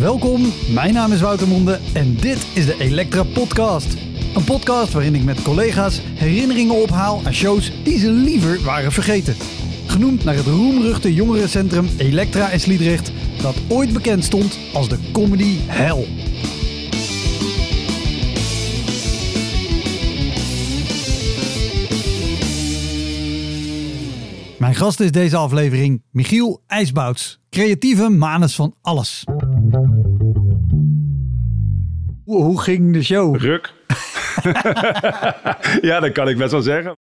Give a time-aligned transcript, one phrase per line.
[0.00, 3.96] Welkom, mijn naam is Wouter Monde en dit is de Elektra Podcast.
[4.34, 9.36] Een podcast waarin ik met collega's herinneringen ophaal aan shows die ze liever waren vergeten.
[9.86, 16.06] Genoemd naar het roemruchte jongerencentrum Elektra Sliedrecht, dat ooit bekend stond als de comedy hell.
[24.58, 29.24] Mijn gast is deze aflevering Michiel IJsbouts, creatieve manus van alles.
[32.24, 33.36] Hoe, hoe ging de show?
[33.36, 33.74] Ruk.
[35.88, 36.96] ja, dat kan ik best wel zeggen.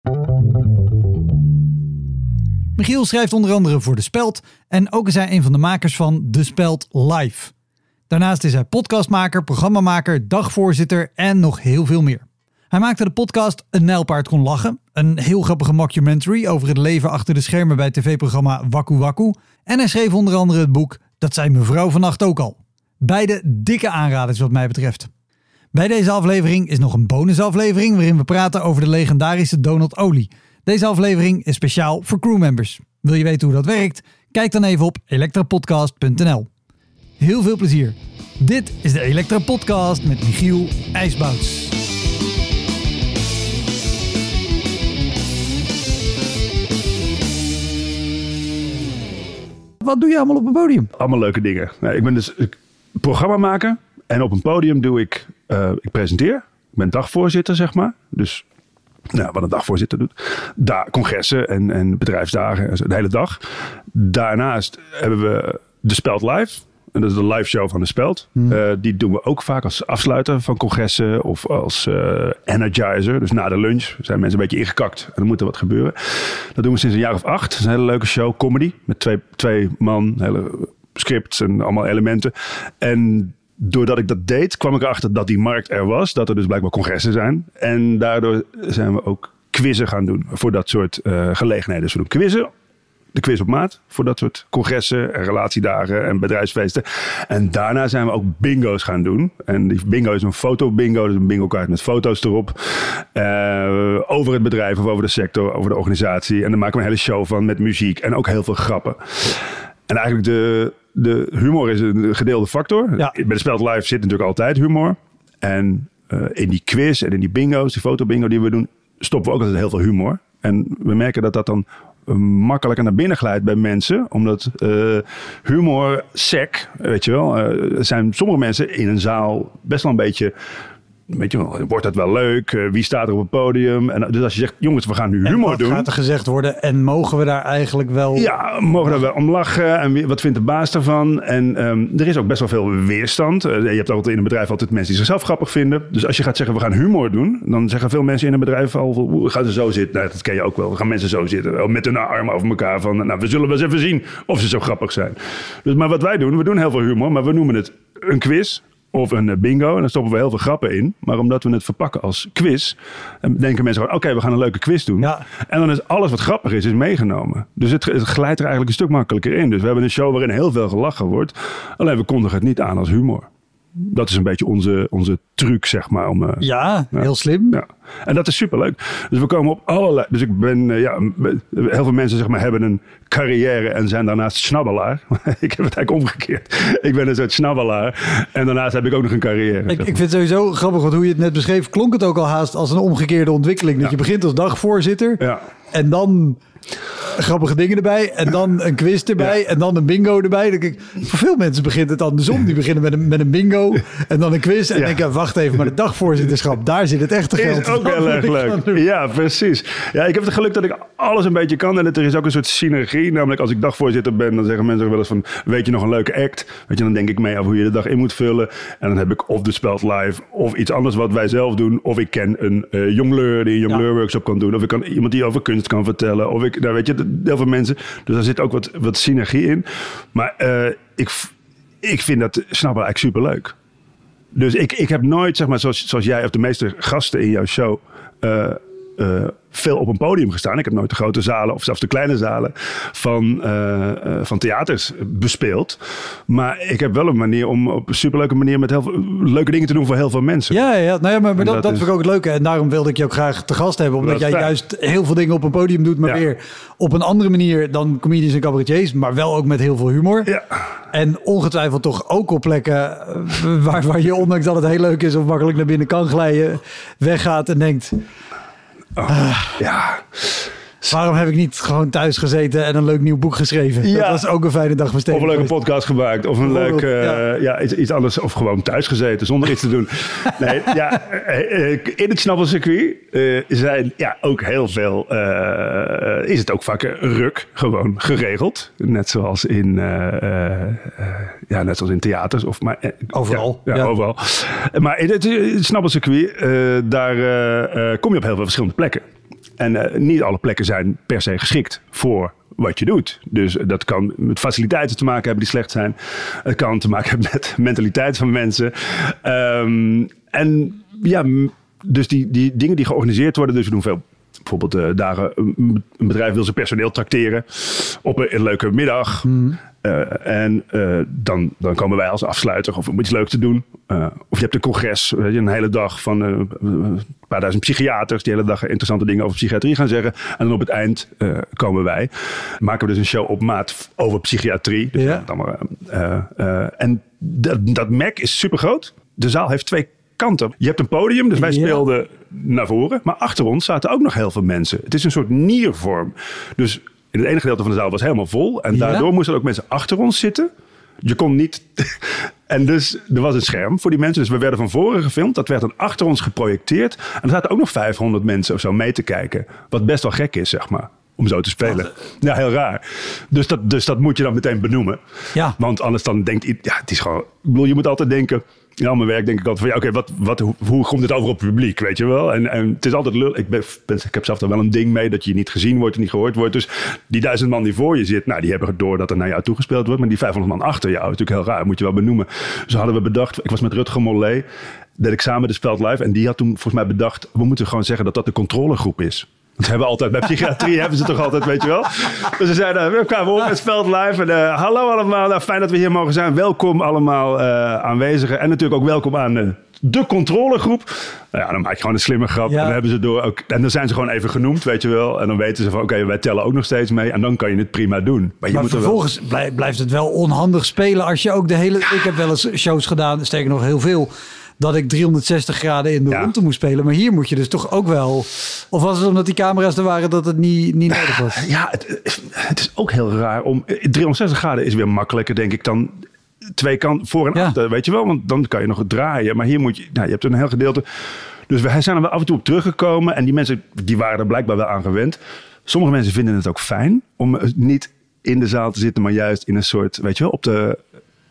[2.75, 5.95] Michiel schrijft onder andere voor De Speld en ook is hij een van de makers
[5.95, 7.51] van De Speld Live.
[8.07, 12.27] Daarnaast is hij podcastmaker, programmamaker, dagvoorzitter en nog heel veel meer.
[12.67, 17.09] Hij maakte de podcast Een Nijlpaard kon lachen, een heel grappige mockumentary over het leven
[17.09, 19.33] achter de schermen bij het tv-programma Waku Waku.
[19.63, 22.57] En hij schreef onder andere het boek Dat zei mevrouw vannacht ook al.
[22.97, 25.07] Beide dikke aanraders wat mij betreft.
[25.71, 30.31] Bij deze aflevering is nog een bonusaflevering waarin we praten over de legendarische Donald Olie.
[30.63, 32.79] Deze aflevering is speciaal voor crewmembers.
[33.01, 34.01] Wil je weten hoe dat werkt?
[34.31, 36.47] Kijk dan even op elektrapodcast.nl.
[37.17, 37.93] Heel veel plezier.
[38.39, 41.68] Dit is de Elektra Podcast met Michiel IJsbouts.
[49.89, 50.89] Wat doe je allemaal op een podium?
[50.97, 51.71] Allemaal leuke dingen.
[51.79, 52.33] Nee, ik ben dus
[52.91, 56.35] programma maken en op een podium doe ik, uh, ik presenteer.
[56.71, 57.93] Ik ben dagvoorzitter, zeg maar.
[58.09, 58.45] Dus
[59.11, 60.13] nou, wat een dagvoorzitter doet.
[60.55, 63.39] Daar, congressen en, en bedrijfsdagen, de hele dag.
[63.91, 66.59] Daarnaast hebben we de Speld Live.
[66.99, 68.29] En dat is de live show van de Speld.
[68.31, 68.51] Hmm.
[68.51, 73.19] Uh, die doen we ook vaak als afsluiter van congressen of als uh, energizer.
[73.19, 75.93] Dus na de lunch zijn mensen een beetje ingekakt en er moet er wat gebeuren.
[76.53, 77.49] Dat doen we sinds een jaar of acht.
[77.49, 78.71] Dat is een hele leuke show, comedy.
[78.85, 82.31] Met twee, twee man, hele scripts en allemaal elementen.
[82.77, 86.13] En doordat ik dat deed, kwam ik erachter dat die markt er was.
[86.13, 87.45] Dat er dus blijkbaar congressen zijn.
[87.53, 91.83] En daardoor zijn we ook quizzen gaan doen voor dat soort uh, gelegenheden.
[91.83, 92.49] Dus we doen quizzen
[93.11, 96.83] de quiz op maat voor dat soort congressen en relatiedagen en bedrijfsfeesten.
[97.27, 99.31] En daarna zijn we ook bingo's gaan doen.
[99.45, 102.61] En die bingo is een foto-bingo, dus een bingo-kaart met foto's erop.
[103.13, 106.43] Uh, over het bedrijf of over de sector, over de organisatie.
[106.43, 108.95] En dan maken we een hele show van met muziek en ook heel veel grappen.
[109.85, 112.97] En eigenlijk de, de humor is een gedeelde factor.
[112.97, 113.11] Ja.
[113.13, 114.95] Bij de Speld Live zit natuurlijk altijd humor.
[115.39, 118.67] En uh, in die quiz en in die bingo's, die fotobingo die we doen,
[118.99, 120.19] stoppen we ook altijd heel veel humor.
[120.39, 121.65] En we merken dat dat dan
[122.17, 124.05] makkelijker naar binnen glijdt bij mensen.
[124.09, 124.97] Omdat uh,
[125.43, 129.97] humor, sec, weet je wel, uh, zijn sommige mensen in een zaal best wel een
[129.97, 130.33] beetje
[131.17, 132.51] weet je wordt dat wel leuk?
[132.51, 133.89] Uh, wie staat er op het podium?
[133.89, 135.71] En, dus als je zegt, jongens, we gaan nu humor doen.
[135.71, 136.61] gaat er gezegd worden?
[136.61, 138.15] En mogen we daar eigenlijk wel...
[138.15, 139.79] Ja, mogen we daar wel om lachen?
[139.79, 141.21] En wie, wat vindt de baas daarvan?
[141.21, 143.45] En um, er is ook best wel veel weerstand.
[143.45, 145.83] Uh, je hebt altijd in een bedrijf altijd mensen die zichzelf grappig vinden.
[145.91, 147.41] Dus als je gaat zeggen, we gaan humor doen.
[147.45, 149.95] Dan zeggen veel mensen in een bedrijf al, gaan ze zo zitten.
[149.95, 150.69] Nou, dat ken je ook wel.
[150.69, 151.71] We gaan mensen zo zitten.
[151.71, 152.81] Met hun armen over elkaar.
[152.81, 155.13] Van, nou, we zullen wel eens even zien of ze zo grappig zijn.
[155.63, 157.11] Dus, maar wat wij doen, we doen heel veel humor.
[157.11, 158.59] Maar we noemen het een quiz
[158.91, 159.73] of een eh, bingo.
[159.73, 160.93] En dan stoppen we heel veel grappen in.
[160.99, 162.75] Maar omdat we het verpakken als quiz,
[163.21, 165.01] denken mensen gewoon: oké, we gaan een leuke quiz doen.
[165.01, 165.25] Ja.
[165.47, 167.47] En dan is alles wat grappig is, is meegenomen.
[167.53, 169.49] Dus het, het, glijdt er eigenlijk een stuk makkelijker in.
[169.49, 171.39] Dus we hebben een show waarin heel veel gelachen wordt.
[171.77, 173.29] Alleen we kondigen het niet aan als humor
[173.71, 176.09] dat is een beetje onze, onze truc, zeg maar.
[176.09, 177.47] Om, uh, ja, heel slim.
[177.51, 177.65] Ja.
[178.05, 179.05] En dat is superleuk.
[179.09, 180.05] Dus we komen op allerlei...
[180.09, 180.99] Dus ik ben, uh, ja,
[181.53, 185.01] heel veel mensen zeg maar, hebben een carrière en zijn daarnaast snabbelaar.
[185.39, 186.77] ik heb het eigenlijk omgekeerd.
[186.81, 188.27] ik ben een soort snabbelaar.
[188.33, 189.71] En daarnaast heb ik ook nog een carrière.
[189.71, 191.69] Ik, ik vind het sowieso grappig, want hoe je het net beschreef...
[191.69, 193.75] klonk het ook al haast als een omgekeerde ontwikkeling.
[193.75, 193.91] Dat ja.
[193.91, 195.15] je begint als dagvoorzitter.
[195.19, 195.41] Ja.
[195.71, 196.37] En dan
[197.17, 198.11] grappige dingen erbij.
[198.11, 199.45] En dan een quiz erbij.
[199.45, 200.51] En dan een bingo erbij.
[200.51, 202.45] Dan ik, voor veel mensen begint het andersom.
[202.45, 203.75] Die beginnen met een, met een bingo.
[204.07, 204.69] En dan een quiz.
[204.69, 204.85] En ja.
[204.85, 207.59] denken, wacht even, maar de dagvoorzitterschap, daar zit het echte geld.
[207.59, 208.77] Is ook heel erg leuk.
[208.77, 209.65] Ja, precies.
[209.93, 211.79] Ja, ik heb het geluk dat ik alles een beetje kan.
[211.79, 213.11] En er is ook een soort synergie.
[213.11, 215.23] Namelijk als ik dagvoorzitter ben, dan zeggen mensen ook wel eens van...
[215.45, 216.45] Weet je nog een leuke act?
[216.67, 218.49] Weet je, dan denk ik mee over hoe je de dag in moet vullen.
[218.79, 221.79] En dan heb ik of de Speld Live of iets anders wat wij zelf doen.
[221.83, 224.55] Of ik ken een uh, jongleur die een jongleur workshop kan doen.
[224.55, 226.31] Of ik kan iemand die over kunst kan vertellen.
[226.31, 227.75] Of ik, nou weet je, heel veel mensen.
[228.03, 229.65] Dus daar zit ook wat, wat synergie in.
[230.11, 230.65] Maar uh,
[230.95, 231.11] ik,
[231.79, 233.55] ik vind dat snappen eigenlijk superleuk.
[234.29, 237.29] dus ik, ik heb nooit, zeg maar, zoals, zoals jij of de meeste gasten in
[237.29, 237.79] jouw show.
[238.19, 238.51] eh,
[238.99, 240.59] eh, veel op een podium gestaan.
[240.59, 242.51] Ik heb nooit de grote zalen of zelfs de kleine zalen
[242.91, 245.79] van, eh, eh, van theaters bespeeld.
[246.25, 249.51] Maar ik heb wel een manier om op een superleuke manier met heel veel leuke
[249.51, 250.55] dingen te doen voor heel veel mensen.
[250.55, 252.29] Ja, ja, nou ja maar, dat, dat dat is- vind ik ook het leuke.
[252.29, 253.99] En daarom wilde ik je ook graag te gast hebben.
[253.99, 255.97] Omdat Dat jij juist heel veel dingen op een podium doet.
[255.97, 256.15] Maar Ja.
[256.19, 256.37] weer
[256.77, 258.93] op een andere manier dan comedians en cabaretiers.
[258.93, 260.21] Maar wel ook met heel veel humor.
[260.25, 260.43] Ja.
[260.91, 262.97] En ongetwijfeld toch ook op plekken
[263.63, 266.59] waar, waar je, ondanks dat het heel leuk is of makkelijk naar binnen kan glijden,
[266.97, 267.91] weggaat en denkt:
[269.59, 269.99] ja.
[270.91, 273.81] Waarom heb ik niet gewoon thuis gezeten en een leuk nieuw boek geschreven?
[273.81, 274.09] Dat Ja.
[274.11, 275.21] was ook een fijne dag Of besteden.
[275.21, 276.25] een leuke podcast gemaakt.
[276.25, 277.61] Of een leuk, Bijvoorbeeld, eh, ja.
[277.61, 278.19] iets, iets anders.
[278.19, 279.87] Of gewoon thuis gezeten zonder iets te doen.
[280.39, 285.05] Nee, ja, eh, eh, in het snappelcircuit eh zijn ja, ook heel veel...
[286.25, 288.71] is het ook vaak ruk gewoon geregeld.
[288.77, 289.73] Net zoals in,
[291.47, 292.43] ja, net zoals in theaters.
[292.43, 292.77] Of, maar,
[293.09, 293.87] Overal, Ja, ja, ja.
[293.87, 294.15] overal.
[294.77, 296.39] Maar in het, het snappelcircuit,
[296.91, 297.15] daar
[297.99, 299.01] kom je op heel veel verschillende plekken.
[299.59, 303.19] En eh, niet alle plekken zijn per se geschikt voor wat je doet.
[303.29, 305.95] Dus dat kan met faciliteiten te maken hebben die slecht zijn.
[306.43, 308.73] Het kan te maken hebben met mentaliteit van mensen.
[309.21, 311.25] Ehm, en ja,
[311.85, 313.55] dus die, die dingen die georganiseerd worden.
[313.55, 314.01] Dus we doen veel
[314.49, 315.31] bijvoorbeeld eh, dagen.
[315.35, 317.45] Een een bedrijf wil zijn personeel tracteren
[318.01, 319.25] op een, een leuke middag.
[319.81, 323.63] Eh, en eh, dan, dan komen wij als afsluiter of om iets leuks te doen.
[323.87, 326.29] Eh, of je hebt een congres, je, een hele dag van eh,
[326.59, 330.13] een paar duizend psychiaters die de hele dag interessante dingen over psychiatrie gaan zeggen.
[330.13, 332.09] En dan op het eind eh, komen wij.
[332.59, 334.89] Maken we dus een show op maat over psychiatrie.
[334.91, 335.23] Dus Ja.
[335.25, 338.93] dan maar, eh, eh, en dat, dat Mac is super groot.
[339.13, 339.87] De zaal heeft twee
[340.19, 340.53] kanten.
[340.57, 341.55] Je hebt een podium, dus wij Ja.
[341.59, 342.99] speelden naar voren.
[343.03, 344.79] Maar achter ons zaten ook nog heel veel mensen.
[344.83, 346.13] Het is een soort niervorm.
[346.55, 346.81] Dus
[347.11, 348.63] in het ene gedeelte van de zaal was helemaal vol.
[348.63, 348.79] En Ja.
[348.79, 350.49] daardoor moesten er ook mensen achter ons zitten.
[350.99, 351.61] Je kon niet.
[352.47, 354.21] En dus er was een scherm voor die mensen.
[354.21, 355.35] Dus we werden van voren gefilmd.
[355.35, 356.95] Dat werd dan achter ons geprojecteerd.
[356.95, 359.45] En er zaten ook nog 500 mensen of zo mee te kijken.
[359.69, 360.89] Wat best wel gek is, zeg maar.
[361.15, 361.91] Om zo te spelen.
[362.19, 362.87] Ja, heel raar.
[363.29, 364.99] Dus dat, dus dat moet je dan meteen benoemen.
[365.33, 365.55] Ja.
[365.57, 367.19] Want anders dan denkt ja, het is gewoon.
[367.19, 368.43] Ik bedoel, je moet altijd denken.
[368.79, 371.11] In al mijn werk denk ik altijd van ja, oké, wat, wat, hoe, komt dit
[371.11, 372.33] over op het publiek, weet je wel?
[372.33, 373.37] En, en het is altijd lul.
[373.37, 375.95] Ik, ben, ik heb zelf er wel een ding mee dat je niet gezien wordt
[375.95, 376.53] en niet gehoord wordt.
[376.53, 376.69] Dus
[377.07, 379.41] die duizend man die voor je zit, nou, die hebben door dat er naar jou
[379.41, 379.99] toegespeeld wordt.
[379.99, 382.27] Maar die 500 man achter jou natuurlijk heel raar, moet je wel benoemen.
[382.65, 384.45] Dus hadden we bedacht, ik was met Rutger Mollet,
[384.95, 386.03] deed ik samen de Speld Live.
[386.03, 389.01] En die had toen volgens mij bedacht, we moeten gewoon zeggen dat dat de controlegroep
[389.01, 389.27] is.
[389.59, 391.85] Ze hebben altijd, bij psychiatrie hebben ze toch altijd, weet je wel.
[392.37, 394.21] Dus ze zeiden, we kwamen op met Speld Live.
[394.21, 396.35] En eh, hallo allemaal, nou, fijn dat we hier mogen zijn.
[396.35, 398.39] Welkom allemaal eh, aanwezigen.
[398.39, 399.43] En natuurlijk ook welkom aan eh,
[399.81, 400.83] de controlegroep.
[401.31, 402.49] Nou ja, dan maak je gewoon een slimme grap.
[402.49, 402.57] Ja.
[402.57, 404.87] En dan hebben ze door ook, en dan zijn ze gewoon even genoemd, weet je
[404.87, 405.21] wel.
[405.21, 407.11] En dan weten ze van, oké, wij tellen ook nog steeds mee.
[407.11, 408.33] En dan kan je het prima doen.
[408.39, 408.87] Maar je Maar moet er wel...
[408.89, 411.77] vervolgens blij- blijft het wel onhandig spelen als je ook de hele...
[411.77, 414.09] Ik heb wel eens shows gedaan, sterker nog heel veel...
[414.59, 416.21] dat ik 360 graden in de Ja.
[416.21, 416.85] rondte moest spelen.
[416.85, 418.17] Maar hier moet je dus toch ook wel...
[418.69, 421.45] Of was het omdat die camera's er waren dat het niet, niet nodig was?
[421.47, 422.01] Ja, het,
[422.31, 423.63] het is ook heel raar om.
[423.65, 425.89] 360 graden is weer makkelijker, denk ik, dan
[426.55, 427.45] twee kanten voor en Ja.
[427.45, 427.69] achter.
[427.69, 429.35] Weet je wel, want dan kan je nog het draaien.
[429.35, 429.85] Maar hier moet je.
[429.93, 430.83] Nou, je hebt een heel gedeelte.
[431.47, 433.15] Dus wij zijn er wel af en toe op teruggekomen.
[433.15, 435.19] En die mensen die waren er blijkbaar wel aan gewend.
[435.63, 437.91] Sommige mensen vinden het ook fijn om eh, niet
[438.21, 440.77] in de zaal te zitten, maar juist in een soort, weet je wel, op de.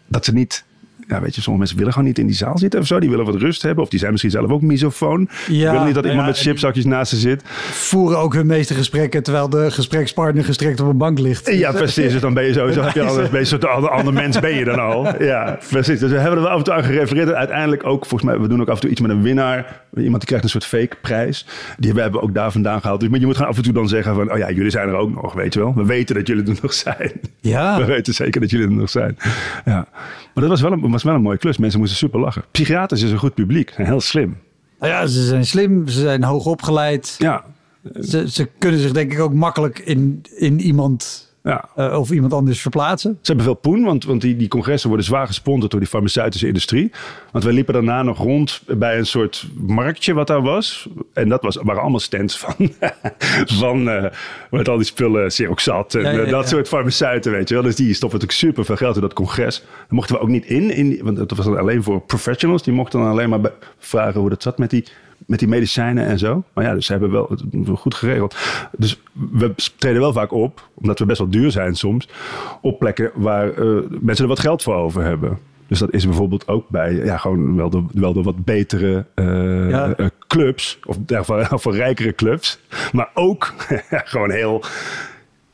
[0.06, 0.64] Dat ze niet.
[1.08, 3.00] Ja, weet je, sommige mensen willen gewoon niet in die zaal zitten of zo.
[3.00, 3.84] Die willen wat rust hebben.
[3.84, 5.28] Of die zijn misschien zelf ook misofoon.
[5.46, 7.42] Die Ja, willen niet dat nou iemand ja, met chipzakjes naast ze zit.
[7.70, 9.22] Voeren ook hun meeste gesprekken...
[9.22, 11.52] terwijl de gesprekspartner gestrekt op een bank ligt.
[11.52, 12.12] Ja, precies.
[12.12, 14.54] Dus dan ben je sowieso heb je al een beetje een ander, ander mens ben
[14.54, 15.22] je dan al.
[15.22, 15.98] Ja, precies.
[15.98, 17.32] Dus we hebben er wel af en toe aan gerefereerd.
[17.32, 19.80] Uiteindelijk ook, volgens mij, we doen ook af en toe iets met een winnaar.
[19.96, 21.46] Iemand die krijgt een soort fake prijs.
[21.78, 23.00] Die we hebben ook daar vandaan gehaald.
[23.00, 24.88] Dus maar je moet gewoon af en toe dan zeggen van, oh ja, jullie zijn
[24.88, 25.74] er ook nog, weet je wel.
[25.74, 27.12] We weten dat jullie er nog zijn.
[27.40, 27.76] Ja.
[27.80, 29.16] We weten zeker dat jullie er nog zijn.
[29.64, 29.86] Ja.
[30.34, 31.58] Maar dat was wel een, was wel een mooie klus.
[31.58, 32.44] Mensen moesten super lachen.
[32.50, 33.72] Psychiaters is een goed publiek.
[33.76, 34.36] Heel slim.
[34.78, 37.14] Nou ja, ze zijn slim, ze zijn hoog opgeleid.
[37.18, 37.44] Ja.
[38.00, 41.68] Ze, ze kunnen zich denk ik ook makkelijk in, in iemand Ja.
[41.76, 43.10] eh, of iemand anders verplaatsen.
[43.10, 46.46] Ze hebben veel poen, want, want die, die congressen worden zwaar gesponsord door die farmaceutische
[46.46, 46.90] industrie.
[47.32, 50.88] Want wij liepen daarna nog rond bij een soort marktje wat daar was.
[51.12, 52.54] En dat was, waren allemaal stands van,
[53.62, 54.04] van eh,
[54.50, 56.48] met al die spullen, Seroxat en Ja, ja, eh, dat ja.
[56.48, 57.62] soort farmaceuten, weet je wel.
[57.62, 59.60] Dus die stoppen natuurlijk super veel geld in dat congres.
[59.60, 62.62] Daar mochten we ook niet in, in die- want dat was dan alleen voor professionals.
[62.62, 63.40] Die mochten dan alleen maar
[63.78, 64.84] vragen hoe dat zat met die,
[65.26, 66.42] met die medicijnen en zo.
[66.52, 67.42] Maar ja, dus ze hebben wel het
[67.78, 68.36] goed geregeld.
[68.76, 72.08] Dus we treden wel vaak op, omdat we best wel duur zijn soms,
[72.60, 73.66] op plekken waar eh,
[74.00, 75.38] mensen er wat geld voor over hebben.
[75.66, 79.68] Dus dat is bijvoorbeeld ook bij ja, gewoon wel de, wel de wat betere eh,
[79.68, 79.92] Ja.
[79.92, 82.60] eh, clubs, of, ja, voor, rijkere clubs.
[82.92, 83.54] Maar ook
[84.12, 84.62] gewoon heel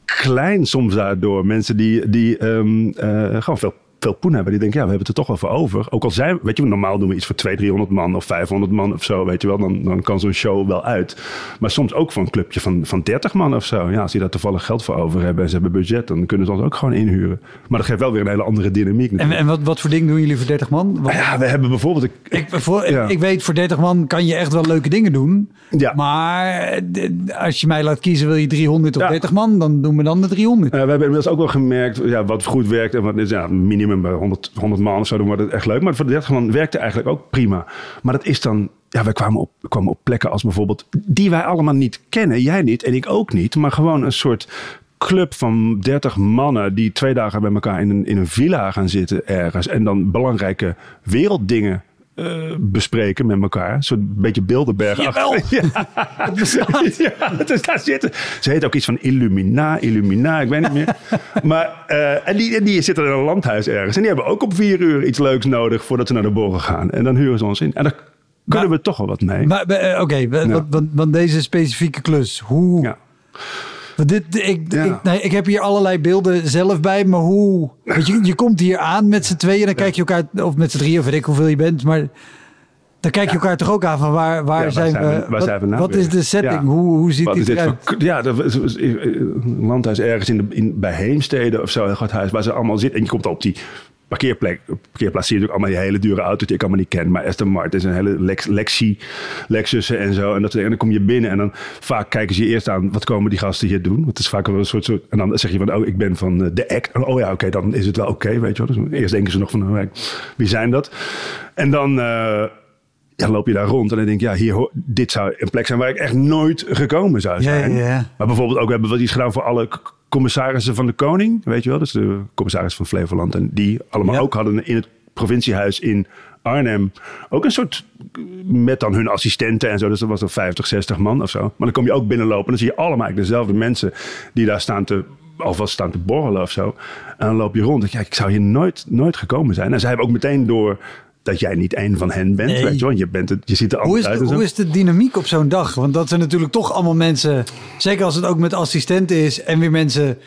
[0.04, 1.46] klein soms daardoor.
[1.46, 4.52] Mensen die, die ehm, eh, gewoon veel, veel poen hebben.
[4.52, 5.86] Die denken, ja, we hebben het er toch wel voor over.
[5.90, 8.72] Ook al zijn, weet je, normaal doen we iets voor 200, 300 man of 500
[8.72, 9.58] man of zo, weet je wel.
[9.58, 11.16] Dan, dan kan zo'n show wel uit.
[11.60, 13.90] Maar soms ook voor een clubje van, van 30 man of zo.
[13.90, 16.46] Ja, als die daar toevallig geld voor over hebben en ze hebben budget, dan kunnen
[16.46, 17.40] ze ons ook gewoon inhuren.
[17.68, 19.12] Maar dat geeft wel weer een hele andere dynamiek.
[19.12, 20.98] En, en wat, wat voor dingen doen jullie voor 30 man?
[21.02, 22.04] Wat, ja, we hebben bijvoorbeeld...
[22.04, 23.08] Ik, ik, voor, ja.
[23.08, 25.50] ik weet, voor 30 man kan je echt wel leuke dingen doen.
[25.70, 25.92] Ja.
[25.96, 26.82] Maar
[27.38, 29.08] als je mij laat kiezen, wil je 300 of ja.
[29.08, 30.74] 30 man, dan doen we dan de 300.
[30.74, 33.46] Uh, we hebben inmiddels ook wel gemerkt ja, wat goed werkt en wat is ja,
[33.46, 35.82] minimum bij 100, 100 man of zo, dan wordt het echt leuk.
[35.82, 37.66] Maar voor de 30 man werkte eigenlijk ook prima.
[38.02, 41.30] Maar dat is dan ja, we kwamen op, we kwamen op plekken als bijvoorbeeld die
[41.30, 42.40] wij allemaal niet kennen.
[42.40, 43.56] Jij niet en ik ook niet.
[43.56, 44.48] Maar gewoon een soort
[44.98, 48.88] club van 30 mannen die twee dagen bij elkaar in een, in een villa gaan
[48.88, 49.66] zitten ergens.
[49.66, 51.82] En dan belangrijke werelddingen
[52.14, 53.74] uh, bespreken met elkaar.
[53.74, 55.02] Een soort beetje Bilderberg.
[55.02, 55.62] Jawel, ja,
[56.26, 56.96] het bestaat.
[57.18, 58.10] ja, dus daar zitten.
[58.40, 60.96] Ze heet ook iets van Illumina, Illumina, ik weet niet meer.
[61.42, 63.96] maar, uh, en, die, die zitten in een landhuis ergens.
[63.96, 66.58] En die hebben ook op vier uur iets leuks nodig voordat ze naar de borrel
[66.58, 66.90] gaan.
[66.90, 67.74] En dan huren ze ons in.
[67.74, 67.94] En daar
[68.48, 69.46] kunnen maar, we toch wel wat mee.
[69.46, 70.66] Maar, uh, Oké, okay, ja.
[70.70, 72.82] want, want deze specifieke klus, hoe...
[72.82, 72.96] Ja.
[74.04, 74.84] Dit, ik, ja.
[74.84, 77.70] ik, nee, ik heb hier allerlei beelden zelf bij, maar hoe...
[77.84, 80.44] Weet je, je komt hier aan met z'n tweeën, dan kijk je elkaar...
[80.44, 82.08] Of met z'n drieën, of weet ik hoeveel je bent, maar...
[83.00, 85.60] Dan kijk je elkaar toch ook aan van waar, waar, zijn, we, waar wat, zijn
[85.60, 86.60] we nou Wat is de setting?
[86.60, 87.94] Hoe, hoe ziet het eruit?
[87.98, 92.42] ja, een landhuis ergens in de, in, bij Heemstede of zo, een groot huis waar
[92.42, 92.98] ze allemaal zitten.
[92.98, 93.56] En je komt op die
[94.08, 97.10] parkeerplek, parkeerplaats zie je natuurlijk allemaal die hele dure auto's die ik allemaal niet ken.
[97.10, 98.98] Maar Aston Martin is een hele Lex, Lexi,
[99.48, 100.34] Lexus en zo.
[100.34, 102.92] En, dat, en dan kom je binnen en dan vaak kijken ze je eerst aan,
[102.92, 103.94] wat komen die gasten hier doen?
[103.94, 105.96] Want het is vaak wel een soort, soort en dan zeg je van, oh, ik
[105.96, 106.92] ben van de act.
[106.92, 108.76] En, oh ja, oké, dan is het wel oké, weet je wel.
[108.76, 109.84] Dus eerst denken ze nog van, oh,
[110.36, 110.90] wie zijn dat?
[111.54, 111.98] En dan...
[111.98, 112.44] Uh,
[113.16, 115.66] ja, loop je daar rond en dan denk je, ja, hier, dit zou een plek
[115.66, 117.72] zijn waar ik echt nooit gekomen zou zijn.
[118.18, 119.68] Maar bijvoorbeeld ook hebben we iets gedaan voor alle
[120.08, 123.34] commissarissen van de koning, weet je wel, dus de commissaris van Flevoland.
[123.34, 126.06] En die allemaal ook hadden in het provinciehuis in
[126.42, 126.92] Arnhem
[127.28, 127.84] ook een soort
[128.44, 129.88] met dan hun assistenten en zo.
[129.88, 131.40] Dus dat was er 50, 60 man of zo.
[131.40, 133.92] Maar dan kom je ook binnenlopen en dan zie je allemaal eigenlijk dezelfde mensen
[134.32, 135.04] die daar staan te
[135.36, 136.74] alvast staan te borrelen of zo.
[137.18, 139.72] En dan loop je rond en kijk, ik zou hier nooit, nooit gekomen zijn.
[139.72, 140.78] En zij hebben ook meteen door
[141.24, 142.50] dat jij niet een van hen bent.
[142.50, 142.64] Nee.
[142.64, 142.96] Weet je, wel?
[142.96, 144.20] je, bent het, je ziet er anders uit.
[144.20, 145.74] hoe is de dynamiek op zo'n dag?
[145.74, 147.44] Want dat zijn natuurlijk toch allemaal mensen,
[147.78, 150.18] zeker als het ook met assistenten is en weer mensen.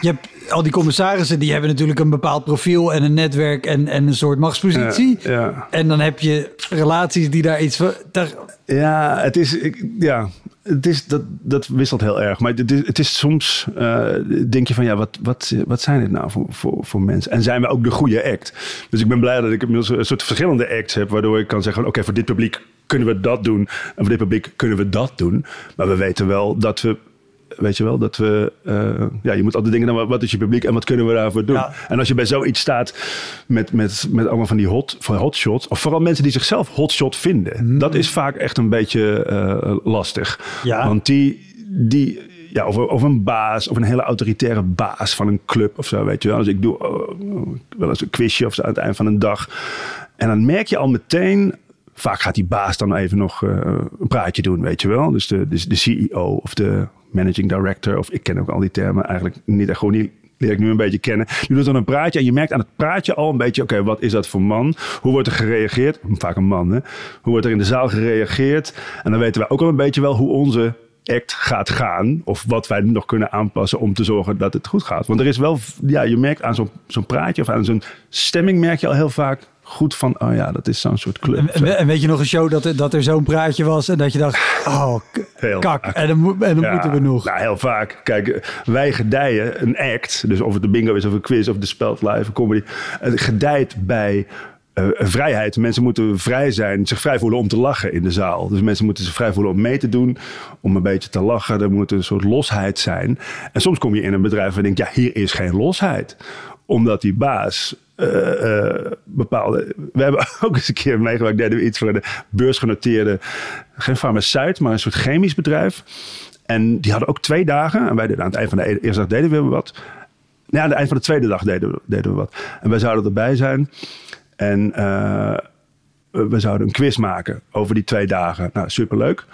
[0.00, 3.88] Je hebt al die commissarissen, die hebben natuurlijk een bepaald profiel en een netwerk en,
[3.88, 5.18] en een soort machtspositie.
[5.20, 5.66] Ja, ja.
[5.70, 7.82] En dan heb je relaties die daar iets.
[8.12, 8.28] Daar...
[8.64, 9.58] Ja, het is.
[9.58, 10.28] Ik, ja,
[10.68, 12.40] het is, dat, dat wisselt heel erg.
[12.40, 14.14] Maar het is, het is soms, uh,
[14.48, 17.32] denk je van ja, wat, wat, wat zijn dit nou voor, voor, voor mensen?
[17.32, 18.52] En zijn we ook de goede act?
[18.90, 21.62] Dus ik ben blij dat ik inmiddels een soort verschillende acts heb, waardoor ik kan
[21.62, 23.60] zeggen: oké, voor dit publiek kunnen we dat doen.
[23.60, 25.44] En voor dit publiek kunnen we dat doen.
[25.76, 26.96] Maar we weten wel dat we
[27.58, 30.36] weet je wel, dat we, uh, ja, je moet altijd denken, nou, wat is je
[30.36, 31.56] publiek en wat kunnen we daarvoor doen?
[31.56, 31.72] Ja.
[31.88, 32.94] En als je bij zoiets staat
[33.46, 37.16] met, met, met allemaal van die hot, van hotshots, of vooral mensen die zichzelf hotshot
[37.16, 37.78] vinden, mm.
[37.78, 40.60] dat is vaak echt een beetje uh, lastig.
[40.64, 40.86] Ja.
[40.86, 42.20] Want die, die,
[42.52, 46.04] ja, of, of een baas, of een hele autoritaire baas van een club of zo,
[46.04, 46.38] weet je wel.
[46.38, 47.38] Dus ik doe uh,
[47.78, 49.48] wel eens een quizje of zo aan het eind van een dag.
[50.16, 51.54] En dan merk je al meteen
[51.94, 53.50] vaak gaat die baas dan even nog uh,
[54.00, 55.10] een praatje doen, weet je wel.
[55.10, 58.70] Dus de, de, de CEO of de managing director, of ik ken ook al die
[58.70, 61.26] termen eigenlijk niet echt gewoon niet leer ik nu een beetje kennen.
[61.46, 63.82] Die doet dan een praatje en je merkt aan het praatje al een beetje, oké,
[63.82, 64.74] wat is dat voor man?
[65.00, 66.00] Hoe wordt er gereageerd?
[66.12, 66.78] Vaak een man, hè?
[67.22, 68.74] Hoe wordt er in de zaal gereageerd?
[69.02, 70.74] En dan weten wij ook al een beetje wel hoe onze
[71.04, 72.22] act gaat gaan.
[72.24, 75.06] Of wat wij nog kunnen aanpassen om te zorgen dat het goed gaat.
[75.06, 78.58] Want er is wel, ja, je merkt aan zo'n zo'n praatje of aan zo'n stemming
[78.58, 81.48] merk je al heel vaak goed van, oh ja, dat is zo'n soort club.
[81.48, 84.18] En, weet je nog een show dat, dat er zo'n praatje was en dat je
[84.18, 84.94] dacht, oh,
[85.34, 85.96] heel kak, vaak.
[85.96, 87.24] en dan, en dan moeten we nog.
[87.24, 88.00] Nou, heel vaak.
[88.04, 91.56] Kijk, wij gedijen een act, dus of het de bingo is of een quiz of
[91.56, 92.62] de speld live, een comedy,
[93.00, 94.26] het gedijt bij
[94.74, 95.56] uh, vrijheid.
[95.56, 98.48] Mensen moeten vrij zijn, zich vrij voelen om te lachen in de zaal.
[98.48, 100.16] Dus mensen moeten zich vrij voelen om mee te doen,
[100.60, 101.60] om een beetje te lachen.
[101.60, 103.18] Er moet een soort losheid zijn.
[103.52, 106.16] En soms kom je in een bedrijf en denk ja, hier is geen losheid.
[106.68, 109.74] Omdat die baas uh, uh, bepaalde.
[109.92, 113.18] We hebben ook eens een keer meegemaakt, deden we iets voor de beursgenoteerde,
[113.76, 115.84] geen farmaceut, maar een soort chemisch bedrijf.
[116.46, 117.88] En die hadden ook twee dagen.
[117.88, 119.74] En wij deden aan het eind van de e-, eerste dag deden we wat.
[120.46, 122.34] Ja, aan het eind van de tweede dag deden we, deden we wat.
[122.60, 123.70] En wij zouden erbij zijn.
[124.36, 125.36] En uh,
[126.10, 128.50] we zouden een quiz maken over die twee dagen.
[128.52, 129.24] Nou, superleuk.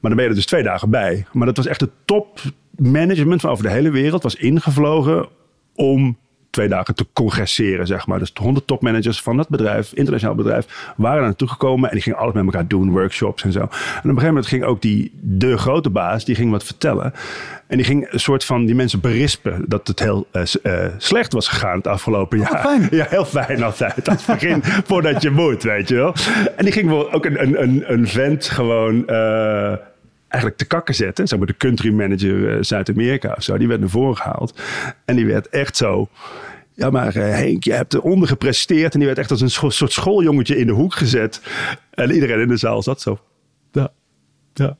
[0.00, 1.26] Maar dan ben je er dus twee dagen bij.
[1.32, 2.40] Maar dat was echt het top
[2.76, 4.22] management van over de hele wereld.
[4.22, 5.28] Was ingevlogen
[5.74, 6.18] om
[6.50, 8.18] twee dagen te congresseren, zeg maar.
[8.18, 12.02] Dus de 100 topmanagers van dat bedrijf, internationaal bedrijf, waren er naartoe gekomen en die
[12.02, 13.60] gingen alles met elkaar doen, workshops en zo.
[13.60, 17.12] En op een gegeven moment ging ook die, de grote baas, die ging wat vertellen.
[17.66, 21.32] En die ging een soort van die mensen berispen dat het heel uh, uh, slecht
[21.32, 22.60] was gegaan het afgelopen jaar.
[22.60, 22.88] fijn.
[22.98, 24.08] Ja, heel fijn altijd.
[24.08, 26.14] Als begin voordat je moet, weet je wel.
[26.56, 29.72] En die ging wel ook een, een, een, een vent gewoon uh,
[30.28, 31.28] eigenlijk te kakken zetten.
[31.28, 33.58] Zeg maar de country manager Zuid-Amerika of zo.
[33.58, 34.60] Die werd naar voren gehaald.
[35.04, 36.08] En die werd echt zo...
[36.74, 38.92] Ja, maar uh, Henk, je hebt eronder gepresteerd.
[38.92, 41.40] En die werd echt als een scho soort schooljongetje in de hoek gezet.
[41.90, 43.18] En iedereen in de zaal zat zo.
[43.72, 43.88] Ja,
[44.54, 44.76] ja.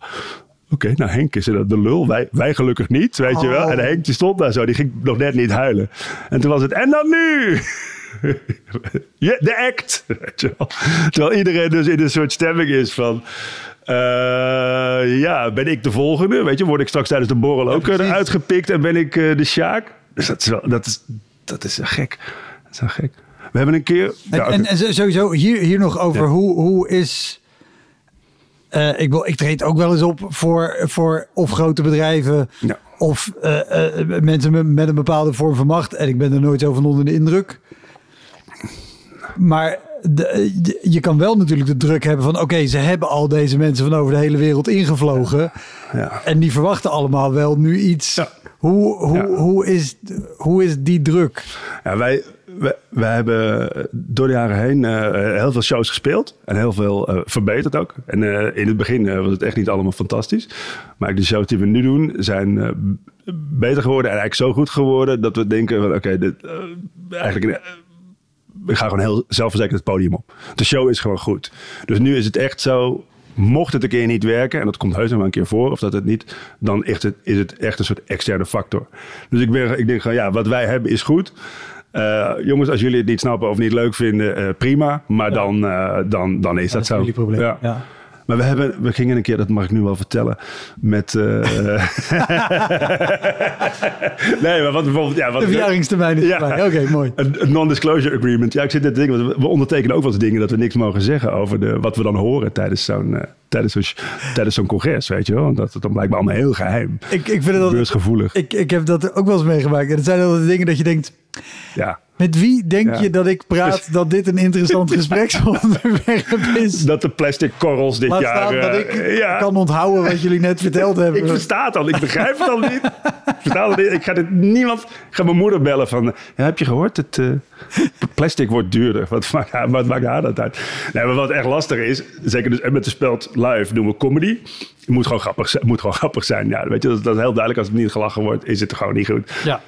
[0.70, 2.06] Oké, okay, nou Henk is er de lul.
[2.06, 3.42] Wij, wij gelukkig niet, weet oh.
[3.42, 3.70] je wel.
[3.70, 5.90] En Henk die stond daar zo, die ging nog net niet huilen.
[6.28, 7.58] En toen was het, en dan nu!
[9.38, 10.04] de act!
[10.20, 10.68] Weet je wel.
[11.10, 13.22] Terwijl iedereen dus in een soort stemming is van...
[13.90, 16.42] Uh, ja, ben ik de volgende?
[16.42, 19.36] Weet je, word ik straks tijdens de borrel ook ja, uitgepikt en ben ik uh,
[19.36, 19.94] de Sjaak?
[20.14, 21.04] Dus dat is, wel, dat is,
[21.44, 22.18] dat is gek.
[22.64, 23.12] Dat is wel gek.
[23.52, 24.14] We hebben een keer...
[24.30, 26.28] En, ja, en, en sowieso hier, hier nog over, ja.
[26.28, 27.40] hoe, hoe is...
[28.70, 32.78] Uh, ik, wil, ik treed ook wel eens op voor, voor of grote bedrijven ja.
[32.98, 33.60] of uh,
[33.98, 35.94] uh, mensen met, met, een bepaalde vorm van macht.
[35.94, 37.60] En ik ben er nooit zo van onder de indruk.
[39.36, 42.40] Maar de, je kan wel natuurlijk de druk hebben van...
[42.40, 45.52] oké, ze hebben al deze mensen van over de hele wereld ingevlogen.
[45.92, 46.22] Ja.
[46.24, 48.14] En die verwachten allemaal wel nu iets.
[48.14, 48.28] Ja.
[48.58, 49.96] Hoe, hoe, hoe, is,
[50.36, 51.44] hoe is die druk?
[51.84, 52.22] Ja, wij,
[52.58, 56.38] wij, wij hebben door de jaren heen uh, heel veel shows gespeeld.
[56.44, 57.94] En heel veel uh, verbeterd ook.
[58.06, 60.48] En uh, in het begin was het echt niet allemaal fantastisch.
[60.96, 62.76] Maar de shows die we nu doen zijn
[63.50, 64.10] beter geworden.
[64.10, 66.34] En eigenlijk zo goed geworden dat we denken van oké, dit
[67.10, 67.60] eigenlijk...
[68.66, 70.32] ik ga gewoon heel zelfverzekerd het podium op.
[70.54, 71.52] De show is gewoon goed.
[71.84, 73.04] Dus nu is het echt zo
[73.38, 75.70] mocht het een keer niet werken, en dat komt heus nog wel een keer voor,
[75.70, 78.86] of dat het niet, dan echt het, is het echt een soort externe factor.
[79.30, 81.32] Dus ik, ben, ik denk gewoon, ja, wat wij hebben is goed.
[81.92, 85.02] Uh, jongens, als jullie het niet snappen of niet leuk vinden, uh, prima.
[85.06, 85.34] Maar ja.
[85.34, 86.98] dan, uh, dan, dan is ja, dat, zo.
[86.98, 87.40] Dat is probleem.
[87.40, 87.58] Ja.
[87.60, 87.84] ja.
[88.28, 90.36] Maar we, hebben, we gingen een keer, dat mag ik nu wel vertellen,
[90.80, 91.14] met...
[94.44, 95.16] nee, maar wat bijvoorbeeld...
[95.16, 97.12] Ja, wat de verjaringstermijn is ja, Oké, okay, mooi.
[97.14, 98.52] Een, non-disclosure agreement.
[98.52, 100.74] Ja, ik zit net te denken, we ondertekenen ook wel eens dingen dat we niks
[100.74, 103.10] mogen zeggen over de, wat we dan horen tijdens zo'n...
[103.10, 103.84] Uh, tijdens zo'n,
[104.34, 105.54] tijdens zo'n congres, weet je wel.
[105.54, 106.98] Dat is dan blijkbaar allemaal heel geheim.
[107.10, 108.34] Ik, ik vind het Beursgevoelig.
[108.34, 109.90] Ik, ik heb dat ook wel eens meegemaakt.
[109.90, 111.12] En het zijn altijd dingen dat je denkt...
[111.74, 111.98] Ja.
[112.18, 113.00] Met wie denk ja.
[113.00, 116.84] je dat ik praat dus, dat dit een interessant gespreksonderwerp is?
[116.84, 118.36] Dat de plastic korrels dit Laat jaar...
[118.36, 119.38] Staan dat ik ja.
[119.38, 121.22] kan onthouden wat jullie net verteld hebben.
[121.22, 122.80] ik versta het al, ik begrijp het al niet.
[123.26, 123.92] ik, versta het niet.
[123.92, 124.82] ik ga dit niemand...
[124.82, 126.04] Ik ga mijn moeder bellen van...
[126.36, 126.96] Ja, heb je gehoord?
[126.96, 127.30] Het uh,
[128.14, 129.06] plastic wordt duurder.
[129.08, 130.60] Wat maakt, haar, wat maakt haar dat uit?
[130.92, 132.02] Nee, maar wat echt lastig is...
[132.24, 134.38] Zeker dus, en met de speld live doen we comedy.
[134.80, 136.48] Het moet gewoon grappig, het moet gewoon grappig zijn.
[136.48, 137.58] Ja, weet je, dat, dat is heel duidelijk.
[137.58, 139.32] Als het niet gelachen wordt, is het gewoon niet goed.
[139.44, 139.60] Ja.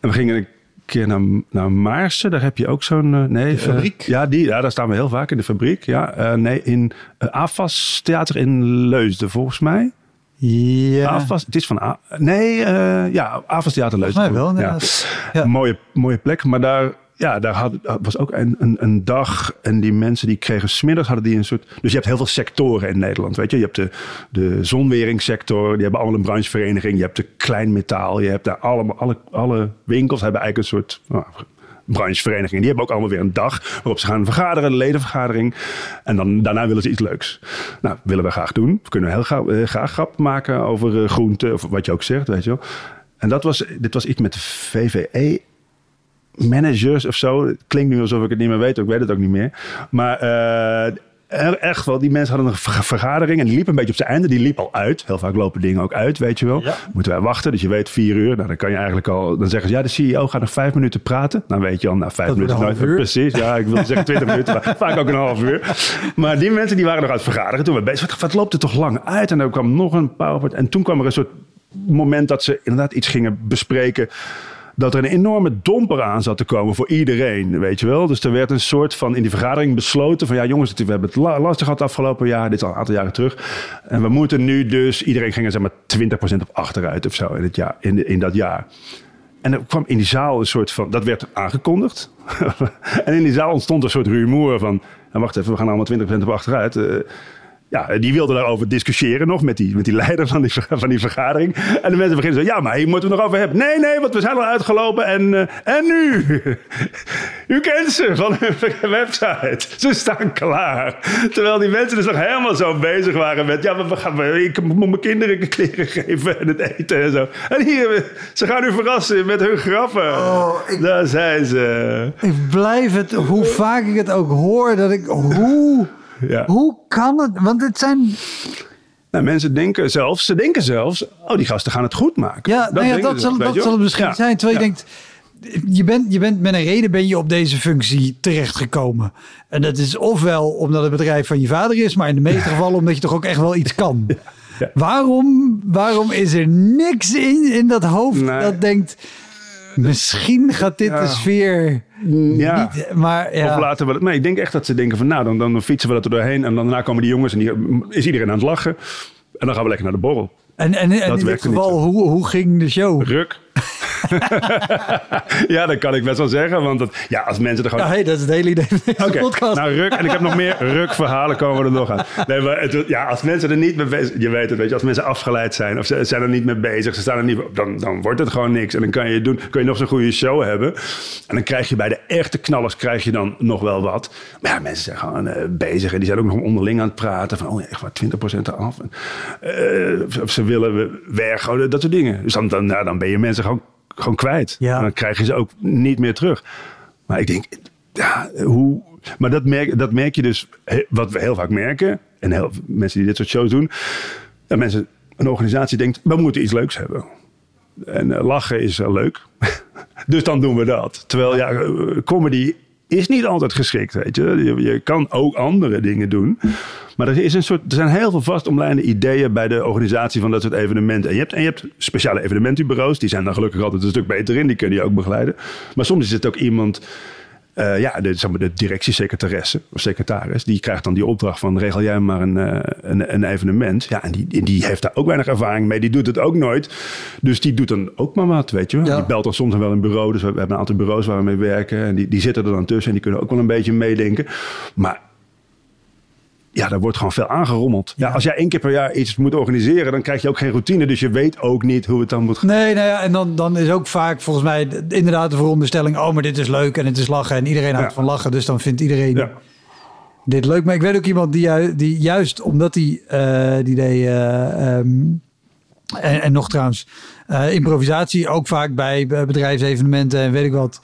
[0.00, 0.46] En we gingen
[0.88, 1.20] keer naar,
[1.50, 2.30] naar Maarsen.
[2.30, 3.12] Daar heb je ook zo'n...
[3.12, 4.02] Uh, nee, de fabriek?
[4.02, 5.84] Ja, die, ja, daar staan we heel vaak in de fabriek.
[5.84, 9.92] Ja, uh, nee, in AFAS Theater in Leusden, volgens mij.
[10.34, 11.08] Ja.
[11.08, 11.82] AFAS, het is van...
[11.82, 12.56] A, nee,
[13.12, 14.34] ja, AFAS Theater Leusden.
[14.34, 14.78] Volgens mij wel,
[15.32, 15.40] ja.
[15.40, 15.46] ja.
[15.46, 16.92] Mooie, mooie plek, maar daar...
[17.18, 21.08] Ja, daar had, was ook een, een, een, dag en die mensen die kregen smiddags
[21.08, 21.66] hadden die een soort...
[21.80, 23.56] Dus je hebt heel veel sectoren in Nederland, weet je.
[23.56, 23.90] Je hebt de,
[24.30, 26.96] de zonweringssector, die hebben allemaal een branchevereniging.
[26.96, 28.98] Je hebt de kleinmetaal, je hebt daar allemaal...
[28.98, 31.00] Alle, alle winkels hebben eigenlijk een soort...
[31.06, 31.24] Nou,
[31.84, 32.58] branchevereniging.
[32.58, 35.54] Die hebben ook allemaal weer een dag waarop ze gaan vergaderen, een ledenvergadering.
[36.04, 37.40] En dan, daarna willen ze iets leuks.
[37.80, 38.80] Nou, willen we graag doen.
[38.82, 42.28] We kunnen heel graag, graag grap maken over uh, groenten, of wat je ook zegt,
[42.28, 42.60] weet je wel.
[43.16, 45.40] En dat was, dit was iets met de VVE
[46.38, 47.46] managers of zo.
[47.46, 49.50] Het klinkt nu alsof ik het niet meer weet, ik weet het ook niet meer.
[49.90, 50.92] Maar uh,
[51.60, 54.28] echt wel, die mensen hadden een vergadering en die liep een beetje op zijn einde.
[54.28, 55.04] Die liep al uit.
[55.06, 56.62] Heel vaak lopen dingen ook uit, weet je wel.
[56.62, 56.74] Ja.
[56.92, 58.36] Moeten wij wachten, dus je weet vier uur.
[58.36, 60.74] Nou, dan kan je eigenlijk al, dan zeggen ze ja, de CEO gaat nog vijf
[60.74, 61.42] minuten praten.
[61.46, 62.86] Dan weet je al, nou, vijf Dat minuten.
[62.88, 62.94] uur.
[62.94, 65.76] Precies, ja, ik wil zeggen twintig minuten, maar vaak ook een half uur.
[66.16, 67.64] Maar die mensen die waren nog aan het vergaderen.
[67.64, 69.30] Toen we bezig, wat, wat loopt er toch lang uit?
[69.30, 70.54] En dan kwam nog een PowerPoint.
[70.54, 71.30] En toen kwam er een soort
[71.86, 74.08] moment dat ze inderdaad iets gingen bespreken
[74.78, 78.06] dat er een enorme domper aan zat te komen voor iedereen, weet je wel.
[78.06, 81.08] Dus er werd een soort van in die vergadering besloten van ja jongens, we hebben
[81.08, 83.36] het lastig gehad afgelopen jaar, dit is al een aantal jaren terug.
[83.88, 85.70] En we moeten nu dus, iedereen ging er zeg maar
[86.36, 88.66] 20% op achteruit of zo in, het jaar, in, in dat jaar.
[89.40, 92.14] En er kwam in die zaal een soort van, dat werd aangekondigd.
[93.04, 96.18] en in die zaal ontstond een soort rumoer van, nou wacht even, we gaan allemaal
[96.20, 96.76] 20% op achteruit.
[96.76, 96.94] Uh,
[97.70, 100.98] ja, die wilde daarover discussiëren nog met die, met die leider van die, van die
[100.98, 101.54] vergadering.
[101.82, 103.58] En de mensen beginnen zo, ja, maar hier moeten we nog over hebben.
[103.58, 106.24] Nee, nee, want we zijn al uitgelopen en, uh, en nu?
[107.56, 109.58] U kent ze van hun website.
[109.76, 110.98] Ze staan klaar.
[111.32, 114.78] Terwijl die mensen dus nog helemaal zo bezig waren met, ja, we gaan, ik moet
[114.78, 117.28] mijn kinderen kleren geven en het eten en zo.
[117.48, 120.12] En hier, ze gaan u verrassen met hun grappen.
[120.12, 122.12] Oh, ik, Daar zijn ze.
[122.20, 125.86] Ik blijf het, hoe vaak ik het ook hoor, dat ik, hoe...
[126.20, 126.44] Ja.
[126.46, 127.30] Hoe kan het?
[127.34, 128.14] Want het zijn.
[129.10, 132.52] Nou, mensen denken zelfs, ze denken zelfs, oh, die gasten gaan het goed maken.
[132.52, 134.36] Ja, dat, nou ja, dat, zal, dat zal het misschien zijn.
[134.36, 134.84] Terwijl je denkt,
[135.68, 139.12] je bent, je bent met een reden ben je op deze functie terechtgekomen.
[139.48, 142.48] En dat is ofwel omdat het bedrijf van je vader is, maar in de meeste
[142.48, 144.06] gevallen omdat je toch ook echt wel iets kan.
[144.74, 148.96] Waarom, waarom is er niks in, in dat hoofd dat denkt,
[149.74, 151.82] misschien gaat dit de sfeer
[152.36, 152.70] ja.
[152.74, 153.54] Niet, maar, ja.
[153.54, 154.02] Of laten we het.
[154.02, 156.10] Nee, ik denk echt dat ze denken van nou, dan, dan fietsen we dat er
[156.10, 156.44] doorheen.
[156.44, 157.52] En dan, daarna komen die jongens en die,
[157.88, 158.76] is iedereen aan het lachen.
[159.38, 160.32] En dan gaan we lekker naar de borrel.
[160.56, 163.02] En, en, en in dit geval, hoe, hoe ging de show?
[163.02, 163.40] Ruk.
[165.56, 166.62] ja, dat kan ik best wel zeggen.
[166.62, 167.86] Want dat, ja, als mensen er gewoon...
[167.86, 169.20] Ja, hey, dat is het hele idee van deze okay.
[169.20, 169.56] podcast.
[169.56, 169.92] Nou, ruk.
[169.92, 172.04] En ik heb nog meer ruk-verhalen komen er nog aan.
[172.26, 174.14] Nee, maar het, ja, als mensen er niet mee bezig...
[174.18, 174.74] Je weet het, weet je.
[174.74, 176.94] Als mensen afgeleid zijn of ze zijn er niet mee bezig.
[176.94, 177.38] Ze staan er niet...
[177.52, 178.74] Dan, dan wordt het gewoon niks.
[178.74, 180.74] En dan kan je, doen, kun je nog zo'n goede show hebben.
[181.26, 184.14] En dan krijg je bij de echte knallers krijg je dan nog wel wat.
[184.40, 185.92] Maar ja, mensen zijn gewoon uh, bezig.
[185.92, 187.38] En die zijn ook nog onderling aan het praten.
[187.38, 187.92] Van, oh, echt maar
[188.36, 188.76] 20% eraf.
[188.78, 188.90] En,
[190.10, 191.50] uh, of ze willen weg.
[191.50, 192.22] Oh, dat soort dingen.
[192.22, 193.62] Dus dan, dan, nou, dan ben je mensen gewoon
[194.00, 194.56] gewoon kwijt.
[194.58, 194.80] Ja.
[194.80, 196.44] dan krijg je ze ook niet meer terug.
[197.06, 197.44] Maar ik denk,
[197.92, 198.82] ja, hoe.
[199.18, 200.48] Maar dat merk, dat merk je dus,
[200.88, 202.00] wat we heel vaak merken.
[202.18, 203.70] En heel, mensen die dit soort shows doen.
[204.46, 207.04] Dat mensen, een organisatie denkt, we moeten iets leuks hebben.
[207.86, 209.20] En uh, lachen is uh, leuk.
[210.06, 211.04] dus dan doen we dat.
[211.06, 212.54] Terwijl ja, eh, comedy
[212.88, 214.22] is niet altijd geschikt, weet je.
[214.22, 214.54] je.
[214.62, 214.80] je.
[214.80, 216.38] kan ook andere dingen doen.
[216.98, 220.30] Maar er, is een soort, er zijn heel veel vastomlijnde ideeën bij de organisatie van
[220.30, 221.10] dat soort evenementen.
[221.10, 222.98] En je hebt, en je hebt speciale evenementenbureaus.
[222.98, 224.46] Die zijn dan gelukkig altijd een stuk beter in.
[224.46, 225.36] Die kun je ook begeleiden.
[225.74, 226.80] Maar soms is het ook iemand
[227.54, 231.58] uh, ja, de, zeg maar, de directiesecretaresse of secretaris, die krijgt dan die opdracht van
[231.58, 233.84] regel jij maar een, uh, een, een, evenement.
[233.84, 235.80] Ja, en die, die heeft daar ook weinig ervaring mee.
[235.80, 236.74] Die doet het ook nooit.
[237.20, 238.96] Dus die doet dan ook maar wat, weet je wel.
[238.96, 240.12] Die belt dan soms wel een bureau.
[240.12, 241.84] Dus we, we hebben een aantal bureaus waar we mee werken.
[241.84, 244.26] En die, die zitten er dan tussen en die kunnen ook wel een beetje meedenken.
[244.74, 245.00] Maar
[246.52, 247.94] ja, daar wordt gewoon veel aangerommeld.
[247.96, 248.10] Ja.
[248.10, 250.86] als jij één keer per jaar iets moet organiseren, dan krijg je ook geen routine.
[250.86, 252.48] Dus je weet ook niet hoe het dan moet gaan.
[252.48, 256.12] Nee, nou ja, en dan, dan is ook vaak volgens mij inderdaad de veronderstelling: oh,
[256.12, 257.36] maar dit is leuk en het is lachen.
[257.36, 258.30] En iedereen houdt van lachen.
[258.30, 259.28] Dus dan vindt iedereen
[260.24, 260.64] dit leuk.
[260.64, 264.06] Maar ik weet ook iemand die, die juist omdat hij uh, die deed.
[264.06, 265.26] Uh, um,
[265.96, 266.86] en, en, nog trouwens,
[267.28, 270.80] uh, improvisatie ook vaak bij bedrijfsevenementen en weet ik wat.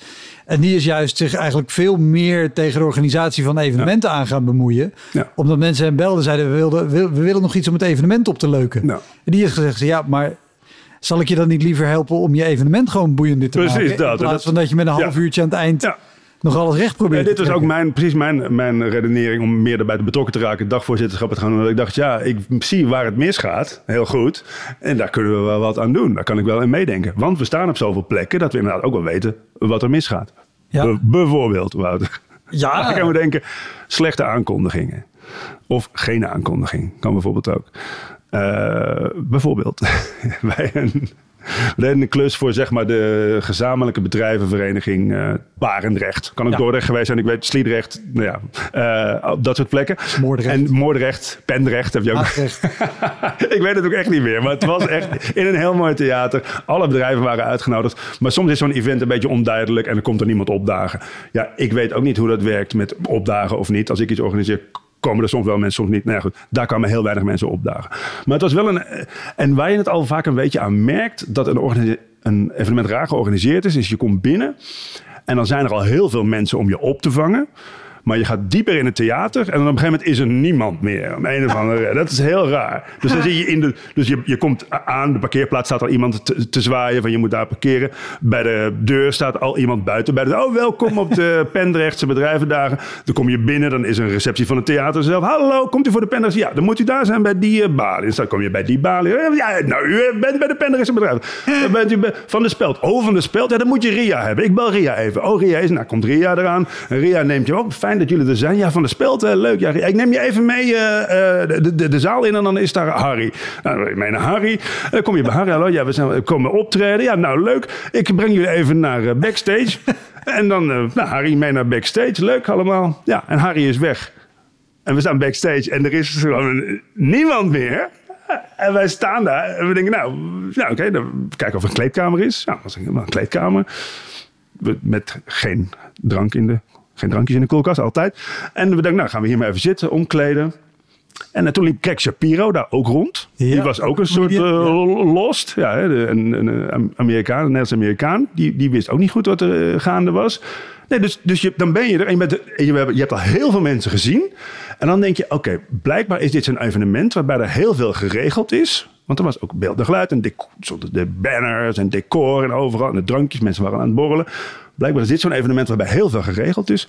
[0.46, 4.44] En die is juist zich eigenlijk veel meer tegen de organisatie van evenementen aan gaan
[4.44, 4.94] bemoeien.
[5.12, 5.30] Ja.
[5.34, 8.28] Omdat mensen hem belden zeiden, we, wilden, we, we, willen nog iets om het evenement
[8.28, 8.90] op te leuken.
[8.90, 10.36] En die heeft gezegd, ja, maar
[11.00, 13.96] zal ik je dan niet liever helpen om je evenement gewoon boeiend te Precies, maken?
[13.96, 15.88] Dat, in plaats van dat je met een half uurtje aan het eind
[16.44, 17.22] nog alles recht probeert.
[17.22, 20.68] Ja, dit was ook mijn, precies mijn, mijn redenering om meer erbij betrokken te raken.
[20.68, 21.68] Dagvoorzitterschap te gaan doen.
[21.68, 23.82] Ik dacht, ja, ik zie waar het misgaat.
[23.86, 24.44] Heel goed.
[24.80, 26.14] En daar kunnen we wel wat aan doen.
[26.14, 27.12] Daar kan ik wel in meedenken.
[27.16, 30.32] Want we staan op zoveel plekken dat we inderdaad ook wel weten wat er misgaat.
[30.68, 30.98] Ja.
[31.00, 32.20] bijvoorbeeld, Wouter.
[32.48, 32.82] Ja.
[32.84, 33.42] Dan kan we denken,
[33.86, 35.04] slechte aankondigingen.
[35.66, 36.92] Of geen aankondiging.
[37.00, 37.70] Kan bijvoorbeeld ook.
[38.30, 39.80] Uh, bijvoorbeeld
[40.56, 41.08] bij een
[41.76, 46.32] we deden een klus voor zeg maar, de gezamenlijke bedrijvenvereniging uh, Barendrecht.
[46.34, 46.58] Kan ook ja.
[46.58, 47.18] Dordrecht geweest zijn.
[47.18, 48.02] Ik weet Sliedrecht.
[48.12, 48.40] Nou ja,
[49.22, 49.96] uh, dat soort plekken.
[50.20, 50.54] Moordrecht.
[50.54, 52.26] En Moordrecht, Pendrecht heb je ook.
[53.56, 54.42] ik weet het ook echt niet meer.
[54.42, 56.62] Maar het was echt in een heel mooi theater.
[56.66, 58.00] Alle bedrijven waren uitgenodigd.
[58.20, 59.86] Maar soms is zo'n event een beetje onduidelijk.
[59.86, 61.00] En dan komt er niemand opdagen.
[61.32, 63.90] Ja, ik weet ook niet hoe dat werkt met opdagen of niet.
[63.90, 64.60] Als ik iets organiseer,
[65.04, 66.04] komen er soms wel mensen, soms niet.
[66.04, 67.90] Nou daar kwamen heel weinig mensen opdagen.
[68.24, 68.82] Maar het was wel een.
[69.36, 73.08] En waar je het al vaak een beetje aan merkt dat een, een evenement raar
[73.08, 74.56] georganiseerd is, is je komt binnen
[75.24, 77.46] en dan zijn er al heel veel mensen om je op te vangen.
[78.04, 80.26] Maar je gaat dieper in het theater en dan op een gegeven moment is er
[80.26, 81.16] niemand meer.
[81.16, 82.96] Om een of andere Dat is heel raar.
[83.00, 83.74] Dus dan zie je in de.
[83.94, 87.18] Dus je, je komt aan, de parkeerplaats staat al iemand te, te, zwaaien van je
[87.18, 87.90] moet daar parkeren.
[88.20, 90.14] Bij de deur staat al iemand buiten.
[90.14, 92.78] Bij de, oh, welkom op de Pendrechtse bedrijvendagen.
[93.04, 95.24] Dan kom je binnen, dan is er een receptie van het theater zelf.
[95.24, 96.40] Hallo, komt u voor de Pendrechtse?
[96.40, 98.06] Ja, dan moet u daar zijn bij die uh, balie.
[98.06, 99.12] Dus dan kom je bij die balie.
[99.12, 101.20] Ja, nou, u bent bij de Pendrechtse bedrijven.
[101.62, 102.80] Dan bent u van de Speld.
[102.80, 103.50] Oh, van de Speld.
[103.50, 104.44] Ja, dan moet je Ria hebben.
[104.44, 105.24] Ik bel Ria even.
[105.24, 105.70] Oh, Ria is.
[105.70, 106.68] Nou, komt Ria eraan.
[106.88, 107.72] Ria neemt je op.
[107.72, 108.56] Fijn dat jullie er zijn.
[108.56, 109.60] Ja, van de speld, leuk.
[109.60, 110.78] Ja, ik neem je even mee uh,
[111.46, 113.32] de, de, de, zaal in en dan is daar Harry.
[113.62, 114.60] Nou, ik meen Harry.
[114.90, 115.50] Dan kom je bij Harry.
[115.50, 117.02] Hallo, ja, we, zijn, we komen optreden.
[117.02, 117.88] Ja, nou leuk.
[117.92, 119.78] Ik breng jullie even naar backstage.
[120.24, 122.24] en dan, nou, Harry mee naar backstage.
[122.24, 123.02] Leuk allemaal.
[123.04, 124.12] Ja, en Harry is weg.
[124.82, 127.88] En we staan backstage en er is gewoon niemand meer.
[128.56, 130.14] En wij staan daar en we denken, nou,
[130.54, 132.44] nou oké, dan kijken of er een kleedkamer is.
[132.44, 133.66] Nou, dat was een, een kleedkamer.
[134.80, 136.58] Met geen drank in de,
[136.94, 138.18] geen drankjes in de koelkast, altijd.
[138.52, 140.54] En we denken, nou, gaan we hier maar even zitten, omkleden.
[141.32, 143.28] En toen liep Greg Shapiro daar ook rond.
[143.34, 143.46] Ja.
[143.46, 145.52] Die was ook een soort eh, lost.
[145.56, 148.28] Ja, een, een, een Amerikaan, een Nederlandse Amerikaan.
[148.34, 150.42] Die, die wist ook niet goed wat er eh, gaande was.
[150.88, 152.98] Nee, dus dus je, dan ben je er en je, bent, en je, hebt, je
[152.98, 154.32] hebt al heel veel mensen gezien.
[154.78, 158.52] En dan denk je, oké, blijkbaar is dit zo'n evenement waarbij er heel veel geregeld
[158.52, 158.88] is.
[159.04, 162.88] Want er was ook beeld en geluid en de banners en decor en overal.
[162.88, 164.26] En de drankjes, mensen waren aan het borrelen.
[164.74, 166.88] Blijkbaar is dit zo'n evenement waarbij heel veel geregeld is.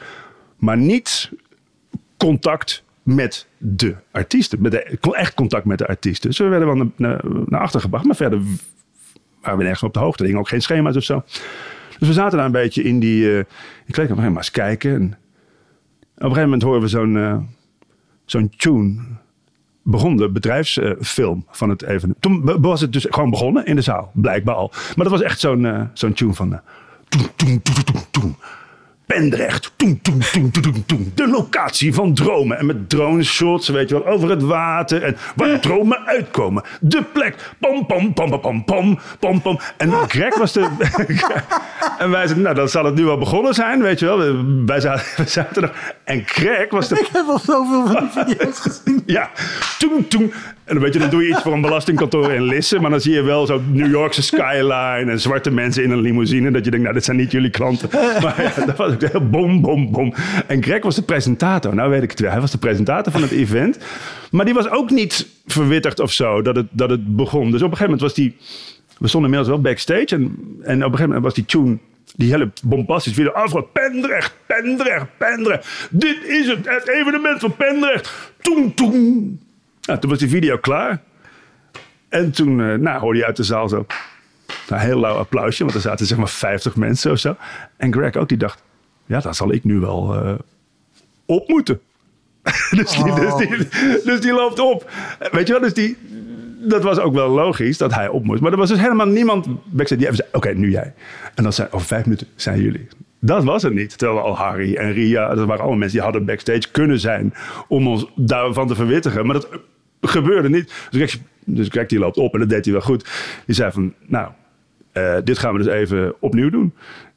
[0.57, 1.31] Maar niet
[2.17, 4.61] contact met de artiesten.
[4.61, 6.29] Met echt contact met de artiesten.
[6.29, 6.91] Dus we werden wel
[7.47, 8.05] naar, achter gebracht.
[8.05, 8.41] Maar verder
[9.41, 10.27] waren we nergens op de hoogte.
[10.27, 11.23] Er ook geen schema's of zo.
[11.99, 13.37] Dus we zaten daar een beetje in die...
[13.37, 13.43] eh
[13.85, 14.91] ik kreeg maar eens kijken.
[14.91, 15.11] En op
[16.15, 17.37] een gegeven moment horen we zo'n eh,
[18.25, 19.01] zo'n tune.
[19.83, 22.21] Begon de bedrijfsfilm van het evenement.
[22.21, 24.11] Toen was het dus gewoon begonnen in de zaal.
[24.13, 24.71] Blijkbaar al.
[24.71, 26.61] Maar dat was echt zo'n eh, zo'n tune van...
[27.15, 28.35] eh, toem, toem, toem, toem, toem.
[29.05, 29.71] Pendrecht.
[29.75, 31.11] Toem, toem, toem, toem, toem, toem.
[31.15, 32.57] De locatie van dromen.
[32.59, 35.03] En met drone shots, weet je wel, over het water.
[35.03, 36.63] En waar dromen uitkomen.
[36.81, 37.35] De plek.
[37.59, 39.59] Pam, pam, pam, pam, pam, pam, pam, pam.
[39.77, 40.61] En Greg was de...
[41.99, 44.17] en wij zeiden, nou, dan zal het nu wel begonnen zijn, weet je wel.
[44.17, 44.79] We- Wij
[45.25, 45.71] zaten, er.
[46.03, 46.95] En Greg was de...
[47.05, 49.03] Ik heb al zoveel van die video's gezien.
[49.05, 49.29] Ja,
[49.79, 50.33] toen, toen.
[50.63, 52.79] En dan weet je, dan doe je iets voor een belastingkantoor in Lisse.
[52.79, 56.51] Maar dan zie je wel zo New Yorkse skyline en zwarte mensen in een limousine.
[56.51, 57.89] Dat je denkt, nou, dit zijn niet jullie klanten.
[57.93, 58.94] Maar ja, dat was
[59.31, 60.13] bom, bom, bom.
[60.47, 61.75] En Greg was de presentator.
[61.75, 62.31] Nou weet ik het weer.
[62.31, 63.77] Hij was de presentator van het event.
[64.31, 67.51] Maar die was ook niet verwittigd of zo dat het, dat het begon.
[67.51, 68.35] Dus op een gegeven moment was die...
[68.97, 70.15] We stonden inmiddels wel backstage.
[70.15, 70.21] En,
[70.61, 71.77] en op een gegeven moment was die tune...
[72.15, 73.33] Die hele bombastische video.
[73.33, 75.87] Afro, Pendrecht, Pendrecht, Pendrecht.
[75.91, 78.31] Dit is het, het evenement van Pendrecht.
[78.41, 79.39] Toen, toen.
[79.81, 81.01] Nou, toen was die video klaar.
[82.09, 83.85] En toen eh, nou, hoorde je uit de zaal zo...
[84.69, 87.35] Een heel lauw applausje, want er zaten zeg maar 50 mensen of zo.
[87.77, 88.63] En Greg ook, die dacht...
[89.05, 90.33] Ja, daar zal ik nu wel eh,
[91.25, 91.79] op moeten.
[92.77, 93.49] dus, die, dus, die,
[94.03, 94.91] dus die loopt op.
[95.31, 95.97] Weet je wel, dus die...
[96.67, 98.41] Dat was ook wel logisch dat hij op moest.
[98.41, 100.29] Maar er was dus helemaal niemand backstage die even zei...
[100.31, 100.93] Oké, nu jij.
[101.35, 102.87] En dan zijn over vijf minuten zijn jullie.
[103.19, 103.97] Dat was het niet.
[103.97, 105.27] Terwijl al Harry en Ria...
[105.27, 107.33] Dat waren allemaal mensen die hadden backstage kunnen zijn...
[107.67, 109.25] om ons daarvan te verwittigen.
[109.25, 109.49] Maar dat
[110.01, 110.65] gebeurde niet.
[110.65, 113.09] Dus Greg, dus Greg die loopt op en dat deed hij wel goed.
[113.45, 113.93] Die zei van...
[114.05, 114.29] Nou,
[114.91, 116.73] eh, dit gaan we dus even opnieuw doen.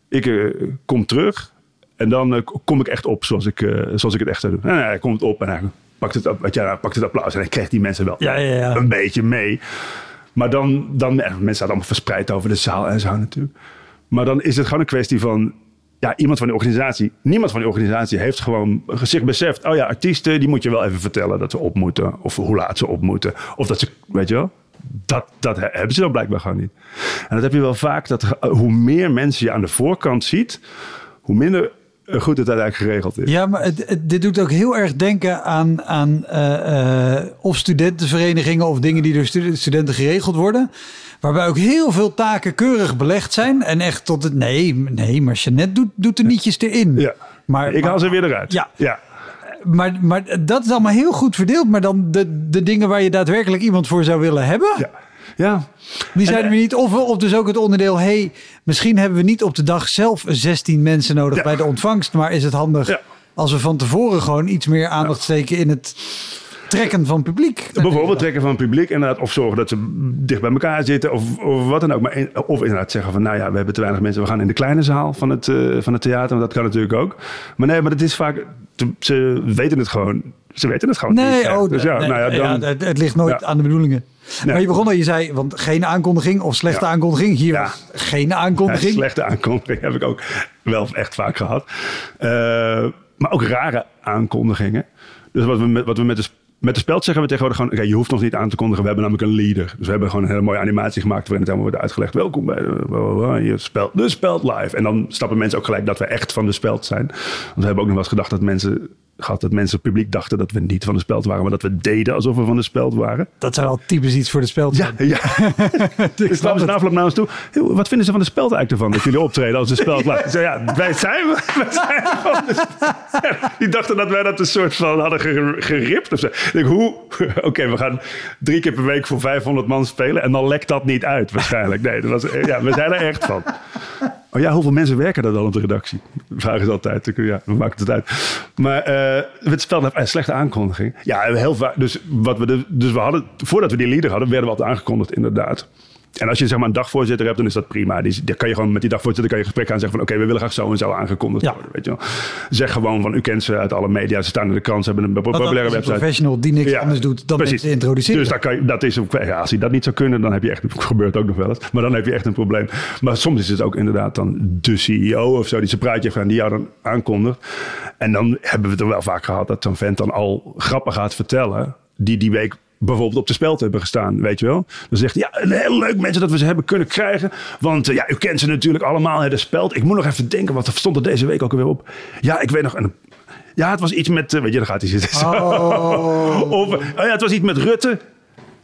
[0.08, 0.44] Ik eh,
[0.84, 1.52] kom terug
[1.98, 4.52] en dan eh, kom ik echt op zoals ik, eh, zoals ik het echt zou
[4.60, 4.70] doen.
[4.70, 5.60] En hij komt op en hij
[5.98, 8.54] pakt het, op- hij pakt het applaus en hij kreeg die mensen wel Ja, ja,
[8.54, 8.76] ja.
[8.76, 9.60] een beetje mee.
[10.32, 13.56] Maar dan, dan eh, mensen zaten allemaal verspreid over de zaal en zo natuurlijk.
[14.08, 15.52] Maar dan is het gewoon een kwestie van
[15.98, 19.64] ja, iemand van de organisatie, niemand van de organisatie heeft gewoon zich beseft.
[19.64, 22.14] Oh ja, artiesten, die moet je wel even vertellen dat ze op moeten.
[22.22, 23.32] Of hoe laat ze op moeten.
[23.56, 24.50] Of dat ze, weet je wel.
[25.06, 26.70] Dat, dat he- hebben ze dan blijkbaar gewoon niet.
[27.28, 30.24] En dat heb je wel vaak, dat eh, hoe meer mensen je aan de voorkant
[30.24, 30.60] ziet,
[31.20, 31.70] hoe minder
[32.08, 33.30] eh, goed het uiteindelijk geregeld is.
[33.30, 38.66] Ja, maar het, dit doet ook heel erg denken aan, aan eh, eh, of studentenverenigingen
[38.68, 40.70] of dingen die door stu- studenten geregeld worden.
[41.20, 43.62] Waarbij ook heel veel taken keurig belegd zijn.
[43.62, 44.34] En echt tot het.
[44.34, 46.94] Nee, nee, maar Jeannette doet, doet de nietjes erin.
[46.98, 47.12] Ja.
[47.44, 48.52] Maar, ik haal ze weer eruit.
[48.52, 48.68] Ja.
[48.76, 48.98] ja.
[49.62, 51.68] maar, maar dat is allemaal heel goed verdeeld.
[51.68, 54.74] Maar dan de, de dingen waar je daadwerkelijk iemand voor zou willen hebben.
[54.78, 54.90] Ja.
[55.36, 55.68] Ja.
[56.14, 56.74] Die zijn er niet.
[56.74, 57.98] Of, of dus ook het onderdeel.
[57.98, 61.42] hey, misschien hebben we niet op de dag zelf 16 mensen nodig Ja.
[61.44, 62.12] bij de ontvangst.
[62.12, 63.00] Maar is het handig Ja.
[63.34, 65.96] als we van tevoren gewoon iets meer aandacht steken in het
[66.68, 67.70] trekken van publiek.
[67.72, 69.18] Bijvoorbeeld trekken van publiek inderdaad.
[69.18, 69.76] Of zorgen dat ze
[70.14, 71.12] dicht bij elkaar zitten.
[71.12, 72.00] Of, of wat dan ook.
[72.00, 74.22] Maar in- of inderdaad zeggen van nou ja, we hebben te weinig mensen.
[74.22, 76.28] We gaan in de kleine zaal van het, eh, van het theater.
[76.28, 77.16] Want dat kan natuurlijk ook.
[77.56, 78.44] Maar nee, maar het is vaak...
[78.98, 80.22] Ze weten het gewoon.
[80.54, 81.24] Ze weten het gewoon niet.
[81.24, 83.46] Nee, oh, dus ja, nee, nou ja, dan, ja, het, het ligt nooit Ja.
[83.46, 84.04] aan de bedoelingen.
[84.44, 84.52] Nee.
[84.52, 86.90] Maar je begon al, je zei, want geen aankondiging of slechte Ja.
[86.90, 87.36] aankondiging.
[87.36, 87.70] Hier Ja.
[87.92, 88.92] geen Ja, aankondiging.
[88.92, 90.22] slechte aankondiging heb ik ook
[90.62, 91.64] wel echt vaak gehad.
[92.18, 92.28] Eh,
[93.16, 94.84] maar ook rare aankondigingen.
[95.32, 96.24] Dus wat we met, wat we met de,
[96.58, 97.78] met de speld zeggen we tegenwoordig gewoon...
[97.80, 98.82] oké, je hoeft ons niet aan te kondigen.
[98.84, 99.74] We hebben namelijk een leader.
[99.76, 101.28] Dus we hebben gewoon een hele mooie animatie gemaakt...
[101.28, 102.14] waarin het helemaal wordt uitgelegd.
[102.14, 104.76] Welkom bij de, je speld, de speld live.
[104.76, 107.06] En dan snappen mensen ook gelijk dat we echt van de speld zijn.
[107.06, 108.88] Want we hebben ook nog wel eens gedacht dat mensen...
[109.18, 111.42] gehad dat mensen, het publiek dachten dat we niet van de speld waren...
[111.42, 113.28] maar dat we deden alsof we van de speld waren.
[113.38, 115.08] Dat zou al typisch iets voor de speld Ja, zijn.
[115.08, 115.18] ja.
[116.28, 117.26] Dus kwamen ze na afloop naar ons toe.
[117.52, 118.90] "Hey, Wat vinden ze van de speld eigenlijk ervan?
[118.90, 123.50] Dat jullie optreden als een speld zei, ja, wij zijn, wij zijn van de speld.
[123.58, 126.26] Die dachten dat wij dat een soort van hadden ger- geript of zo.
[126.26, 126.94] Ik denk, hoe?
[127.48, 128.00] Oké, we gaan
[128.38, 130.22] drie keer per week voor 500 man spelen.
[130.22, 131.82] En dan lekt dat niet uit waarschijnlijk.
[131.82, 133.42] Nee, dat was, ja, we zijn er echt van.
[134.30, 136.00] Oh ja, hoeveel mensen werken er dan op de redactie?
[136.36, 137.12] Vragen ze altijd.
[137.16, 138.10] Ja, we maken het uit.
[138.56, 140.94] Maar eh het spel een slechte aankondiging.
[141.02, 141.74] Ja, heel vaak.
[141.76, 145.12] Dus, wat we dus we hadden, voordat we die leader hadden, werden we altijd aangekondigd,
[145.12, 145.68] inderdaad.
[146.16, 148.02] En als je zeg maar een dagvoorzitter hebt, dan is dat prima.
[148.02, 150.08] Die, daar kan je gewoon met die dagvoorzitter kan je gesprek aan zeggen van...
[150.08, 151.52] oké, we willen graag zo en zo aangekondigd Ja.
[151.52, 151.70] worden.
[151.72, 152.00] Weet je wel.
[152.50, 154.22] Zeg gewoon van, u kent ze uit alle media.
[154.22, 155.92] Ze staan in de krant, ze hebben een populaire is een website.
[155.98, 157.54] professional die niks Ja, anders doet dan precies.
[157.54, 158.20] mensen introduceren.
[158.20, 160.42] Dus daar kan je, dat is, ja, als hij dat niet zou kunnen, dan heb
[160.42, 162.66] je echt, gebeurt ook nog wel eens, maar dan heb je echt een probleem.
[163.00, 166.28] Maar soms is het ook inderdaad dan de CEO of zo, die zijn praatje gedaan,
[166.28, 167.46] die jou dan aankondigt.
[167.98, 170.92] En dan hebben we het er wel vaak gehad dat zo'n vent dan al grappen
[170.92, 174.66] gaat vertellen, die die week bijvoorbeeld op de speld hebben gestaan, weet je wel.
[174.88, 177.30] Dan zegt hij, ja, een heel leuk mensen dat we ze hebben kunnen krijgen.
[177.60, 179.76] Want eh, ja, u kent ze natuurlijk allemaal, hè, de speld.
[179.76, 181.88] Ik moet nog even denken, wat stond er deze week ook alweer op?
[182.20, 182.76] Ja, ik weet nog...
[182.76, 182.94] En,
[183.54, 185.18] ja, het was iets met, eh, weet je, dan gaat hij zitten.
[185.18, 185.30] Zo.
[186.60, 187.98] Of, oh ja, het was iets met Rutte.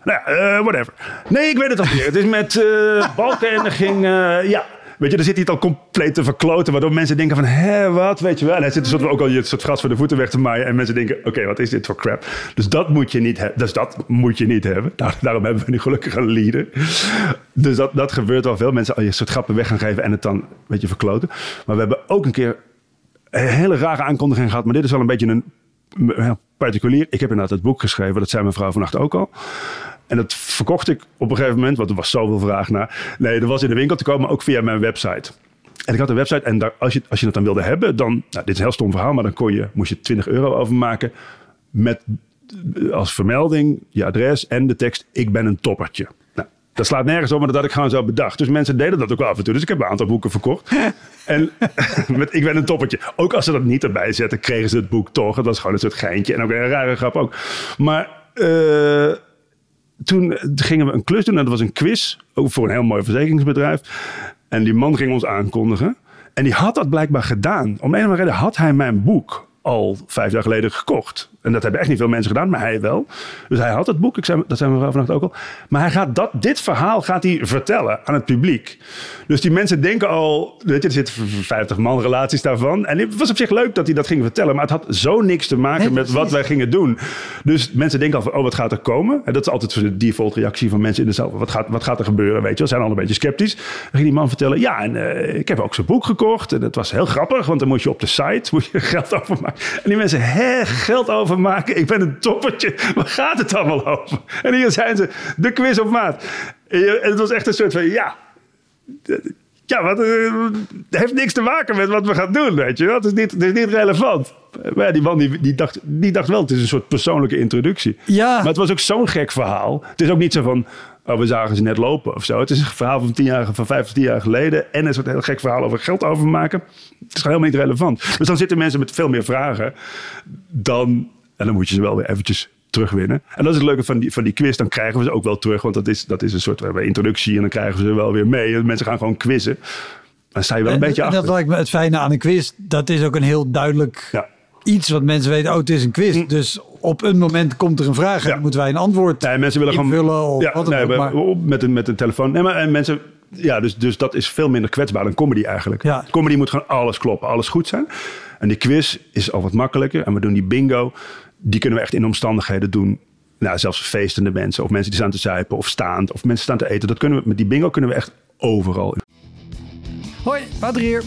[0.05, 0.93] Nou ja, eh, whatever.
[1.29, 2.05] Nee, ik weet het alweer.
[2.05, 2.65] Het is met
[3.17, 4.03] Balken en er ging...
[4.49, 4.65] ja,
[4.99, 6.73] weet je, dan zit hij het al compleet te verkloten.
[6.73, 8.55] Waardoor mensen denken van, hè, wat, weet je wel.
[8.55, 10.39] En hij zit een soort ook al je soort gras voor de voeten weg te
[10.39, 10.67] maaien.
[10.67, 12.25] En mensen denken, oké, wat is dit voor crap?
[12.55, 13.59] Dus dat moet je niet, hebben.
[13.59, 14.93] dus dat moet je niet hebben.
[14.97, 16.69] Daar- daarom hebben we nu gelukkig een leader.
[17.53, 18.73] Dus dat, dat gebeurt wel veel.
[18.73, 21.29] Mensen al je soort grappen weg gaan geven en het dan, weet je, verkloten.
[21.67, 22.57] Maar we hebben ook een keer
[23.31, 24.65] een hele rare aankondiging gehad.
[24.65, 25.45] Maar dit is wel een beetje een
[26.57, 27.07] particulier.
[27.11, 28.15] Ik heb inderdaad het boek geschreven.
[28.21, 29.31] Dat zei mevrouw vannacht ook al.
[30.07, 31.77] En dat verkocht ik op een gegeven moment.
[31.77, 33.15] Want er was zoveel vraag naar.
[33.19, 34.29] Nee, er was in de winkel te komen.
[34.29, 35.33] Ook via mijn website.
[35.85, 36.43] En ik had een website.
[36.43, 37.97] En daar, als, je, als je het dan wilde hebben.
[37.97, 39.13] Dan, nou, dit is een heel stom verhaal.
[39.13, 41.13] Maar dan kon je, moest je 20 euro overmaken.
[41.71, 42.01] Met
[42.93, 45.07] als vermelding je adres en de tekst.
[45.13, 46.07] Ik ben een toppertje.
[46.35, 48.39] Nou, dat slaat nergens op, maar dat had ik gewoon zo bedacht.
[48.39, 49.53] Dus mensen deden dat ook wel af en toe.
[49.53, 50.71] Dus ik heb een aantal boeken verkocht.
[51.25, 51.51] en
[52.09, 52.99] met, ik ben een toppertje.
[53.17, 55.37] Ook als ze dat niet erbij zetten, kregen ze het boek toch.
[55.37, 56.35] Dat was gewoon een soort geintje.
[56.35, 57.35] En ook een rare grap ook.
[57.79, 59.13] Maar eh,
[60.05, 61.39] toen gingen we een klus doen.
[61.39, 62.17] En dat was een quiz.
[62.35, 63.81] Ook voor een heel mooi verzekeringsbedrijf.
[64.49, 65.97] En die man ging ons aankondigen.
[66.35, 67.77] En die had dat blijkbaar gedaan.
[67.81, 71.31] Om een of andere reden had hij mijn boek al vijf jaar geleden gekocht.
[71.45, 73.07] En dat hebben echt niet veel mensen gedaan, maar hij wel.
[73.49, 75.33] Dus hij had het boek, ik zei, dat zei mevrouw vannacht ook al.
[75.69, 78.79] Maar hij gaat dat, dit verhaal gaat hij vertellen aan het publiek.
[79.27, 82.87] Dus die mensen denken al, weet je, er zitten 50 man relaties daarvan.
[82.87, 85.21] En het was op zich leuk dat hij dat ging vertellen, maar het had zo
[85.21, 86.99] niks te maken met wat wij gingen doen.
[87.45, 89.23] Dus mensen denken al van, oh, wat gaat er komen?
[89.25, 91.31] En dat is altijd de default reactie van mensen in de zaal.
[91.31, 92.67] Wat gaat, wat gaat er gebeuren, weet je wel?
[92.67, 93.55] Zijn al een beetje sceptisch.
[93.55, 96.53] Dan ging die man vertellen, ja, en eh, ik heb ook zijn boek gekocht.
[96.53, 99.15] En dat was heel grappig, want dan moet je op de site moet je geld
[99.15, 99.59] overmaken.
[99.83, 101.77] En die mensen, hè, geld overmaken?
[101.77, 102.75] Ik ben een toppertje.
[102.95, 104.19] Waar gaat het allemaal over?
[104.43, 106.25] En hier zijn ze, de quiz op maat.
[106.69, 108.17] En het was echt een soort van, ja,
[109.67, 110.45] ja, wat, eh,
[110.91, 112.95] het heeft niks te maken met wat we gaan doen, weet je wel.
[112.95, 114.35] Het is niet, het is niet relevant.
[114.75, 117.39] Maar ja, die man die, die, dacht, die dacht wel, het is een soort persoonlijke
[117.39, 117.97] introductie.
[118.05, 118.37] Ja.
[118.37, 119.85] Maar het was ook zo'n gek verhaal.
[119.87, 120.67] Het is ook niet zo van,
[121.07, 122.41] oh, we zagen ze net lopen of zo.
[122.41, 124.73] Het is een verhaal van, tien jaar, van vijf of tien jaar geleden.
[124.73, 126.61] En een soort heel gek verhaal over geld overmaken.
[126.61, 128.19] Het is gewoon helemaal niet relevant.
[128.19, 129.75] Dus dan zitten mensen met veel meer vragen
[130.49, 131.09] dan...
[131.37, 133.23] En dan moet je ze wel weer eventjes terugwinnen.
[133.35, 134.57] En dat is het leuke van die, van die quiz.
[134.57, 135.63] Dan krijgen we ze ook wel terug.
[135.63, 137.35] Want dat is, dat is een soort we hebben introductie.
[137.35, 138.55] En dan krijgen we ze wel weer mee.
[138.55, 139.59] En mensen gaan gewoon quizzen.
[140.33, 141.23] Dan sta je wel een beetje En achter.
[141.25, 142.51] dat lijkt me het fijne aan een quiz.
[142.57, 144.27] Dat is ook een heel duidelijk Ja.
[144.63, 145.51] iets wat mensen weten.
[145.53, 146.27] Oh, het is een quiz.
[146.27, 148.33] Dus op een moment komt er een vraag en Ja.
[148.33, 151.13] dan moeten wij een antwoord Nee, mensen willen gewoon of ja, wat dan nee, ook.
[151.13, 152.31] Maar, met, een, met een telefoon.
[152.33, 155.83] Nee, maar en mensen, ja, dus, dus dat is veel minder kwetsbaar dan comedy eigenlijk.
[155.83, 156.05] Ja.
[156.11, 157.87] Comedy moet gewoon alles kloppen, alles goed zijn.
[158.39, 160.03] En die quiz is al wat makkelijker.
[160.03, 160.93] En we doen die bingo.
[161.47, 163.01] Die kunnen we echt in omstandigheden doen.
[163.39, 164.65] Nou, zelfs feestende mensen.
[164.65, 166.13] Of mensen die staan te zuipen of staand.
[166.13, 166.89] Of mensen staan te eten.
[166.89, 168.97] Dat kunnen we, met die bingo kunnen we echt overal.
[170.25, 171.03] Hoi, Wouter hier.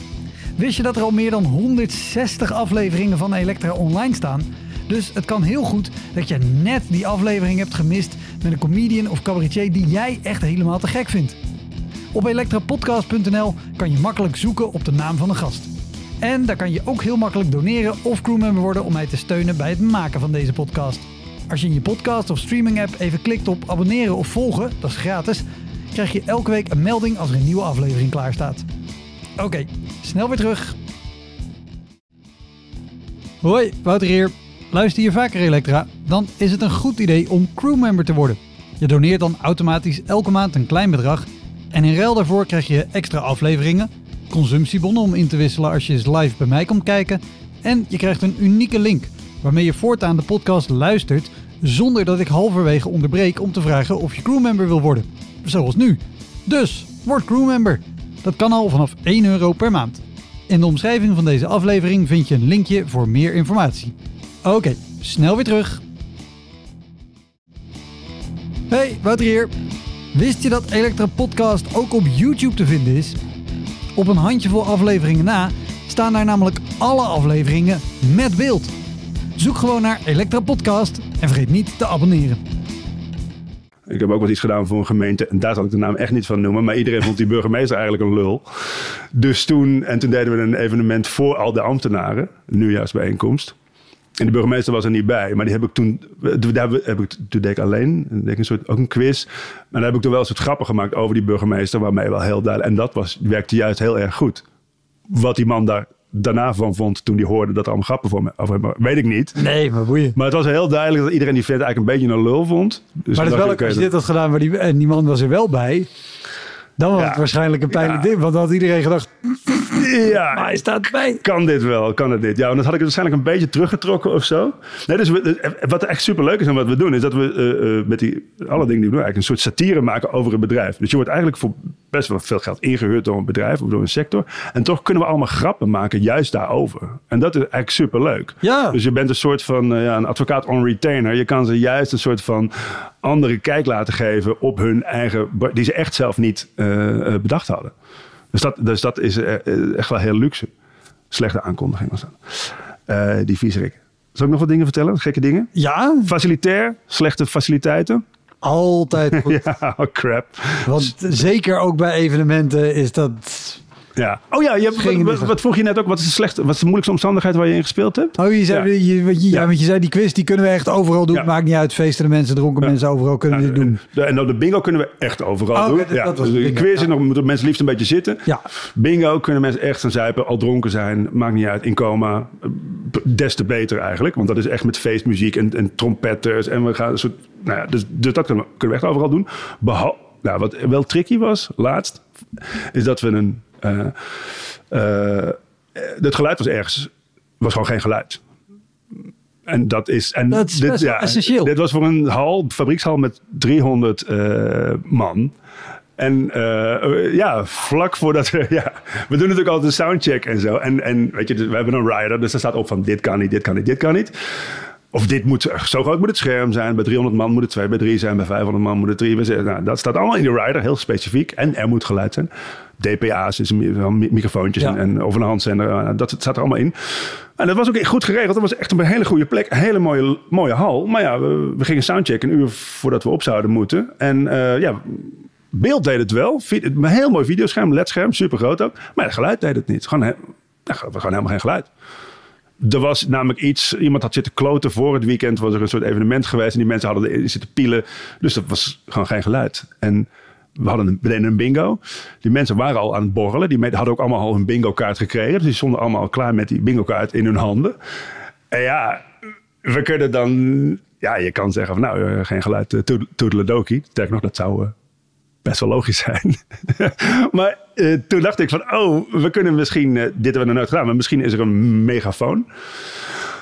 [0.56, 4.41] Wist je dat er al meer dan 160 afleveringen van Elektra online staan?
[4.88, 9.10] Dus het kan heel goed dat je net die aflevering hebt gemist met een comedian
[9.10, 11.36] of cabaretier die jij echt helemaal te gek vindt.
[12.12, 15.77] Op elektrapodcast.nl kan je makkelijk zoeken op de naam van de gast.
[16.20, 19.58] En daar kan je ook heel makkelijk doneren of crewmember worden om mij te steunen
[19.58, 21.00] bij het maken van deze podcast.
[21.50, 24.90] Als je in je podcast of streaming app even klikt op abonneren of volgen, dat
[24.90, 25.44] is gratis,
[25.92, 28.64] krijg je elke week een melding als er een nieuwe aflevering klaar staat.
[29.44, 29.66] Oké,
[30.02, 30.76] snel weer terug.
[33.42, 34.32] Hoi, Wouter hier.
[34.72, 35.88] Luister je vaker Elektra?
[36.06, 38.38] Dan is het een goed idee om crewmember te worden.
[38.78, 41.26] Je doneert dan automatisch elke maand een klein bedrag.
[41.70, 43.90] En in ruil daarvoor krijg je extra afleveringen,
[44.30, 47.22] consumptiebonnen om in te wisselen als je eens live bij mij komt kijken.
[47.62, 49.08] En je krijgt een unieke link
[49.42, 51.30] waarmee je voortaan de podcast luistert
[51.62, 55.06] zonder dat ik halverwege onderbreek om te vragen of je crewmember wil worden.
[55.46, 55.98] Zoals nu.
[56.44, 57.80] Dus, word crewmember.
[58.22, 60.02] Dat kan al vanaf 1 euro per maand.
[60.48, 63.94] In de omschrijving van deze aflevering vind je een linkje voor meer informatie.
[64.44, 65.82] Oké, snel weer terug.
[68.68, 69.50] Hey, Wouter hier.
[70.13, 73.13] Wist je dat Elektra Podcast ook op YouTube te vinden is?
[73.98, 75.50] Op een handjevol afleveringen na
[75.87, 77.79] staan daar namelijk alle afleveringen
[78.15, 78.69] met beeld.
[79.35, 82.37] Zoek gewoon naar Elektra Podcast en vergeet niet te abonneren.
[83.87, 85.27] Ik heb ook wat iets gedaan voor een gemeente.
[85.27, 86.63] En daar zal ik de naam echt niet van noemen.
[86.63, 88.41] Maar iedereen vond die burgemeester eigenlijk een lul.
[89.12, 92.29] Dus toen, en toen deden we een evenement voor al de ambtenaren.
[92.45, 93.56] Een nieuwjaarsbijeenkomst.
[94.18, 95.36] En de burgemeester was er niet bij.
[95.36, 96.02] Maar die heb ik toen,
[96.54, 98.08] daar heb ik, toen deed ik alleen.
[98.10, 99.26] Deed ik een soort, ook een quiz.
[99.26, 101.80] Maar daar heb ik toen wel een soort grappen gemaakt over die burgemeester.
[101.80, 102.72] Waarmee wel heel duidelijk.
[102.72, 104.44] En dat was, werkte juist heel erg goed.
[105.08, 108.24] Wat die man daar daarna van vond toen hij hoorde dat er allemaal grappen voor
[108.24, 109.34] me over hem weet ik niet.
[109.44, 110.12] Nee, maar boeien.
[110.15, 112.84] Maar het was heel duidelijk dat iedereen die vent eigenlijk een beetje een lul vond.
[112.94, 115.06] Dus maar het is wel, als je dit had gedaan maar die, en die man
[115.06, 115.88] was er wel bij,
[116.76, 118.18] dan was het waarschijnlijk een pijnlijk ding.
[118.20, 119.10] Want dan had iedereen gedacht,
[120.15, 121.17] ja, maar hij staat bij.
[121.21, 122.38] Kan dit wel, kan het dit?
[122.38, 124.54] Ja, en dat had ik waarschijnlijk een beetje teruggetrokken of zo.
[124.88, 125.12] Nee, dus
[125.67, 128.00] wat echt super leuk is en wat we doen, is dat we uh, uh, met
[128.00, 130.77] die, alle dingen die we doen, eigenlijk een soort satire maken over een bedrijf.
[130.77, 131.54] Dus je wordt eigenlijk voor
[131.90, 134.23] best wel veel geld ingehuurd door een bedrijf of door een sector.
[134.54, 136.81] En toch kunnen we allemaal grappen maken juist daarover.
[137.08, 138.33] En dat is eigenlijk super leuk.
[138.40, 138.71] Ja.
[138.71, 141.13] Dus je bent een soort van uh, ja, een advocaat on retainer.
[141.13, 142.52] Je kan ze juist een soort van
[143.00, 146.48] andere kijk laten geven op hun eigen, die ze echt zelf niet
[147.21, 147.71] bedacht hadden.
[148.32, 150.50] Dus dat, dus dat is echt wel heel luxe.
[151.10, 152.10] Slechte aankondiging was dat.
[152.88, 153.80] Uh, die viezerik.
[154.12, 155.00] Zal ik nog wat dingen vertellen?
[155.00, 155.50] Gekke dingen?
[155.52, 155.96] Ja.
[156.06, 158.06] Facilitair, slechte faciliteiten.
[158.40, 159.44] Altijd goed.
[159.44, 160.25] ja, oh crap.
[160.65, 163.12] Want zeker ook bij evenementen is dat
[163.98, 164.19] ja.
[164.29, 165.87] Oh ja, je hebt, wat, wat, vroeg je net ook?
[165.87, 168.17] Wat is, de slechte, wat is de moeilijkste omstandigheid waar je in gespeeld hebt?
[168.17, 169.02] Oh, je zei, ja.
[169.10, 171.25] Je, ja, want je zei die quiz, die kunnen we echt overal doen.
[171.25, 173.79] Maakt niet uit, feesten de mensen, dronken mensen, overal kunnen we dit doen.
[173.93, 175.95] De, en de bingo kunnen we echt overal oh, doen.
[175.95, 178.17] ja, dus de quiz is nog, moeten mensen liefst een beetje zitten.
[178.25, 178.41] Ja.
[178.73, 182.27] Bingo kunnen mensen echt gaan zuipen, al dronken zijn, maakt niet uit, in coma.
[183.04, 186.48] Des te beter eigenlijk, want dat is echt met feestmuziek en, en trompetters.
[186.48, 189.10] En we gaan, soort, nou ja, dus, dus dat kunnen we, kunnen we echt overal
[189.10, 189.27] doen.
[189.60, 192.02] Behalve, nou, wat wel tricky was, laatst,
[192.71, 193.41] is dat we een
[196.00, 196.90] het geluid was ergens,
[197.38, 198.22] was gewoon geen geluid.
[199.48, 200.12] En dat is.
[200.12, 201.44] En dat is dit, ja, essentieel.
[201.44, 205.34] Dit was voor een hal, fabriekshal met 300 uh, man.
[205.96, 208.46] En uh, ja, vlak voordat we.
[208.50, 208.72] Ja,
[209.10, 210.58] we doen natuurlijk altijd een soundcheck en zo.
[210.58, 213.02] En, en weet je, dus we hebben een rider, dus er staat op van dit
[213.02, 214.12] kan niet, dit kan niet, dit kan niet.
[214.98, 216.75] Of dit moet, zo groot moet het scherm zijn.
[216.75, 218.17] Bij 300 man moet het 2 bij 3 zijn.
[218.17, 219.43] Bij 500 man moet het 3 bij 6.
[219.43, 221.31] Nou, dat staat allemaal in de rider, heel specifiek.
[221.31, 222.29] En er moet geluid zijn.
[222.79, 225.69] DPA's, dus microfoontjes en, en over een handzender.
[225.69, 226.73] Eh, dat staat er allemaal in.
[227.35, 228.33] En dat was ook goed geregeld.
[228.33, 229.45] Dat was echt een hele goede plek.
[229.50, 230.85] Een hele mooie, mooie hal.
[230.85, 233.89] Maar ja, we, we gingen soundchecken een uur voordat we op zouden moeten.
[233.98, 234.81] En uh, ja,
[235.50, 236.41] beeld deed het wel.
[236.50, 238.73] Een heel mooi videoscherm, ledscherm, super groot ook.
[238.95, 239.87] Maar het geluid deed het niet.
[239.87, 240.13] Gewoon, he,
[240.73, 241.69] gewoon helemaal geen geluid.
[242.70, 245.84] Er was namelijk iets, iemand had zitten kloten voor het weekend, was er een soort
[245.84, 247.84] evenement geweest en die mensen hadden zitten pielen.
[248.20, 249.66] Dus dat was gewoon geen geluid.
[249.80, 250.08] En
[250.54, 251.80] we hadden een, deden een bingo.
[252.20, 253.50] Die mensen waren al aan het borrelen.
[253.50, 255.34] Die hadden ook allemaal al hun bingo kaart gekregen.
[255.34, 257.76] Dus die stonden allemaal al klaar met die bingo kaart in hun handen.
[258.50, 259.02] En ja,
[259.62, 263.84] we kunnen dan, ja, je kan zeggen van nou, eh, geen geluid, uh, toedeledokie.
[263.90, 264.68] Sterk nog, dat zou uh,
[265.48, 266.35] best wel logisch zijn.
[267.37, 270.56] maar uh, toen dacht ik van, oh, we kunnen misschien, uh, dit hebben we nog
[270.56, 272.45] nooit gedaan, maar misschien is er een megafoon.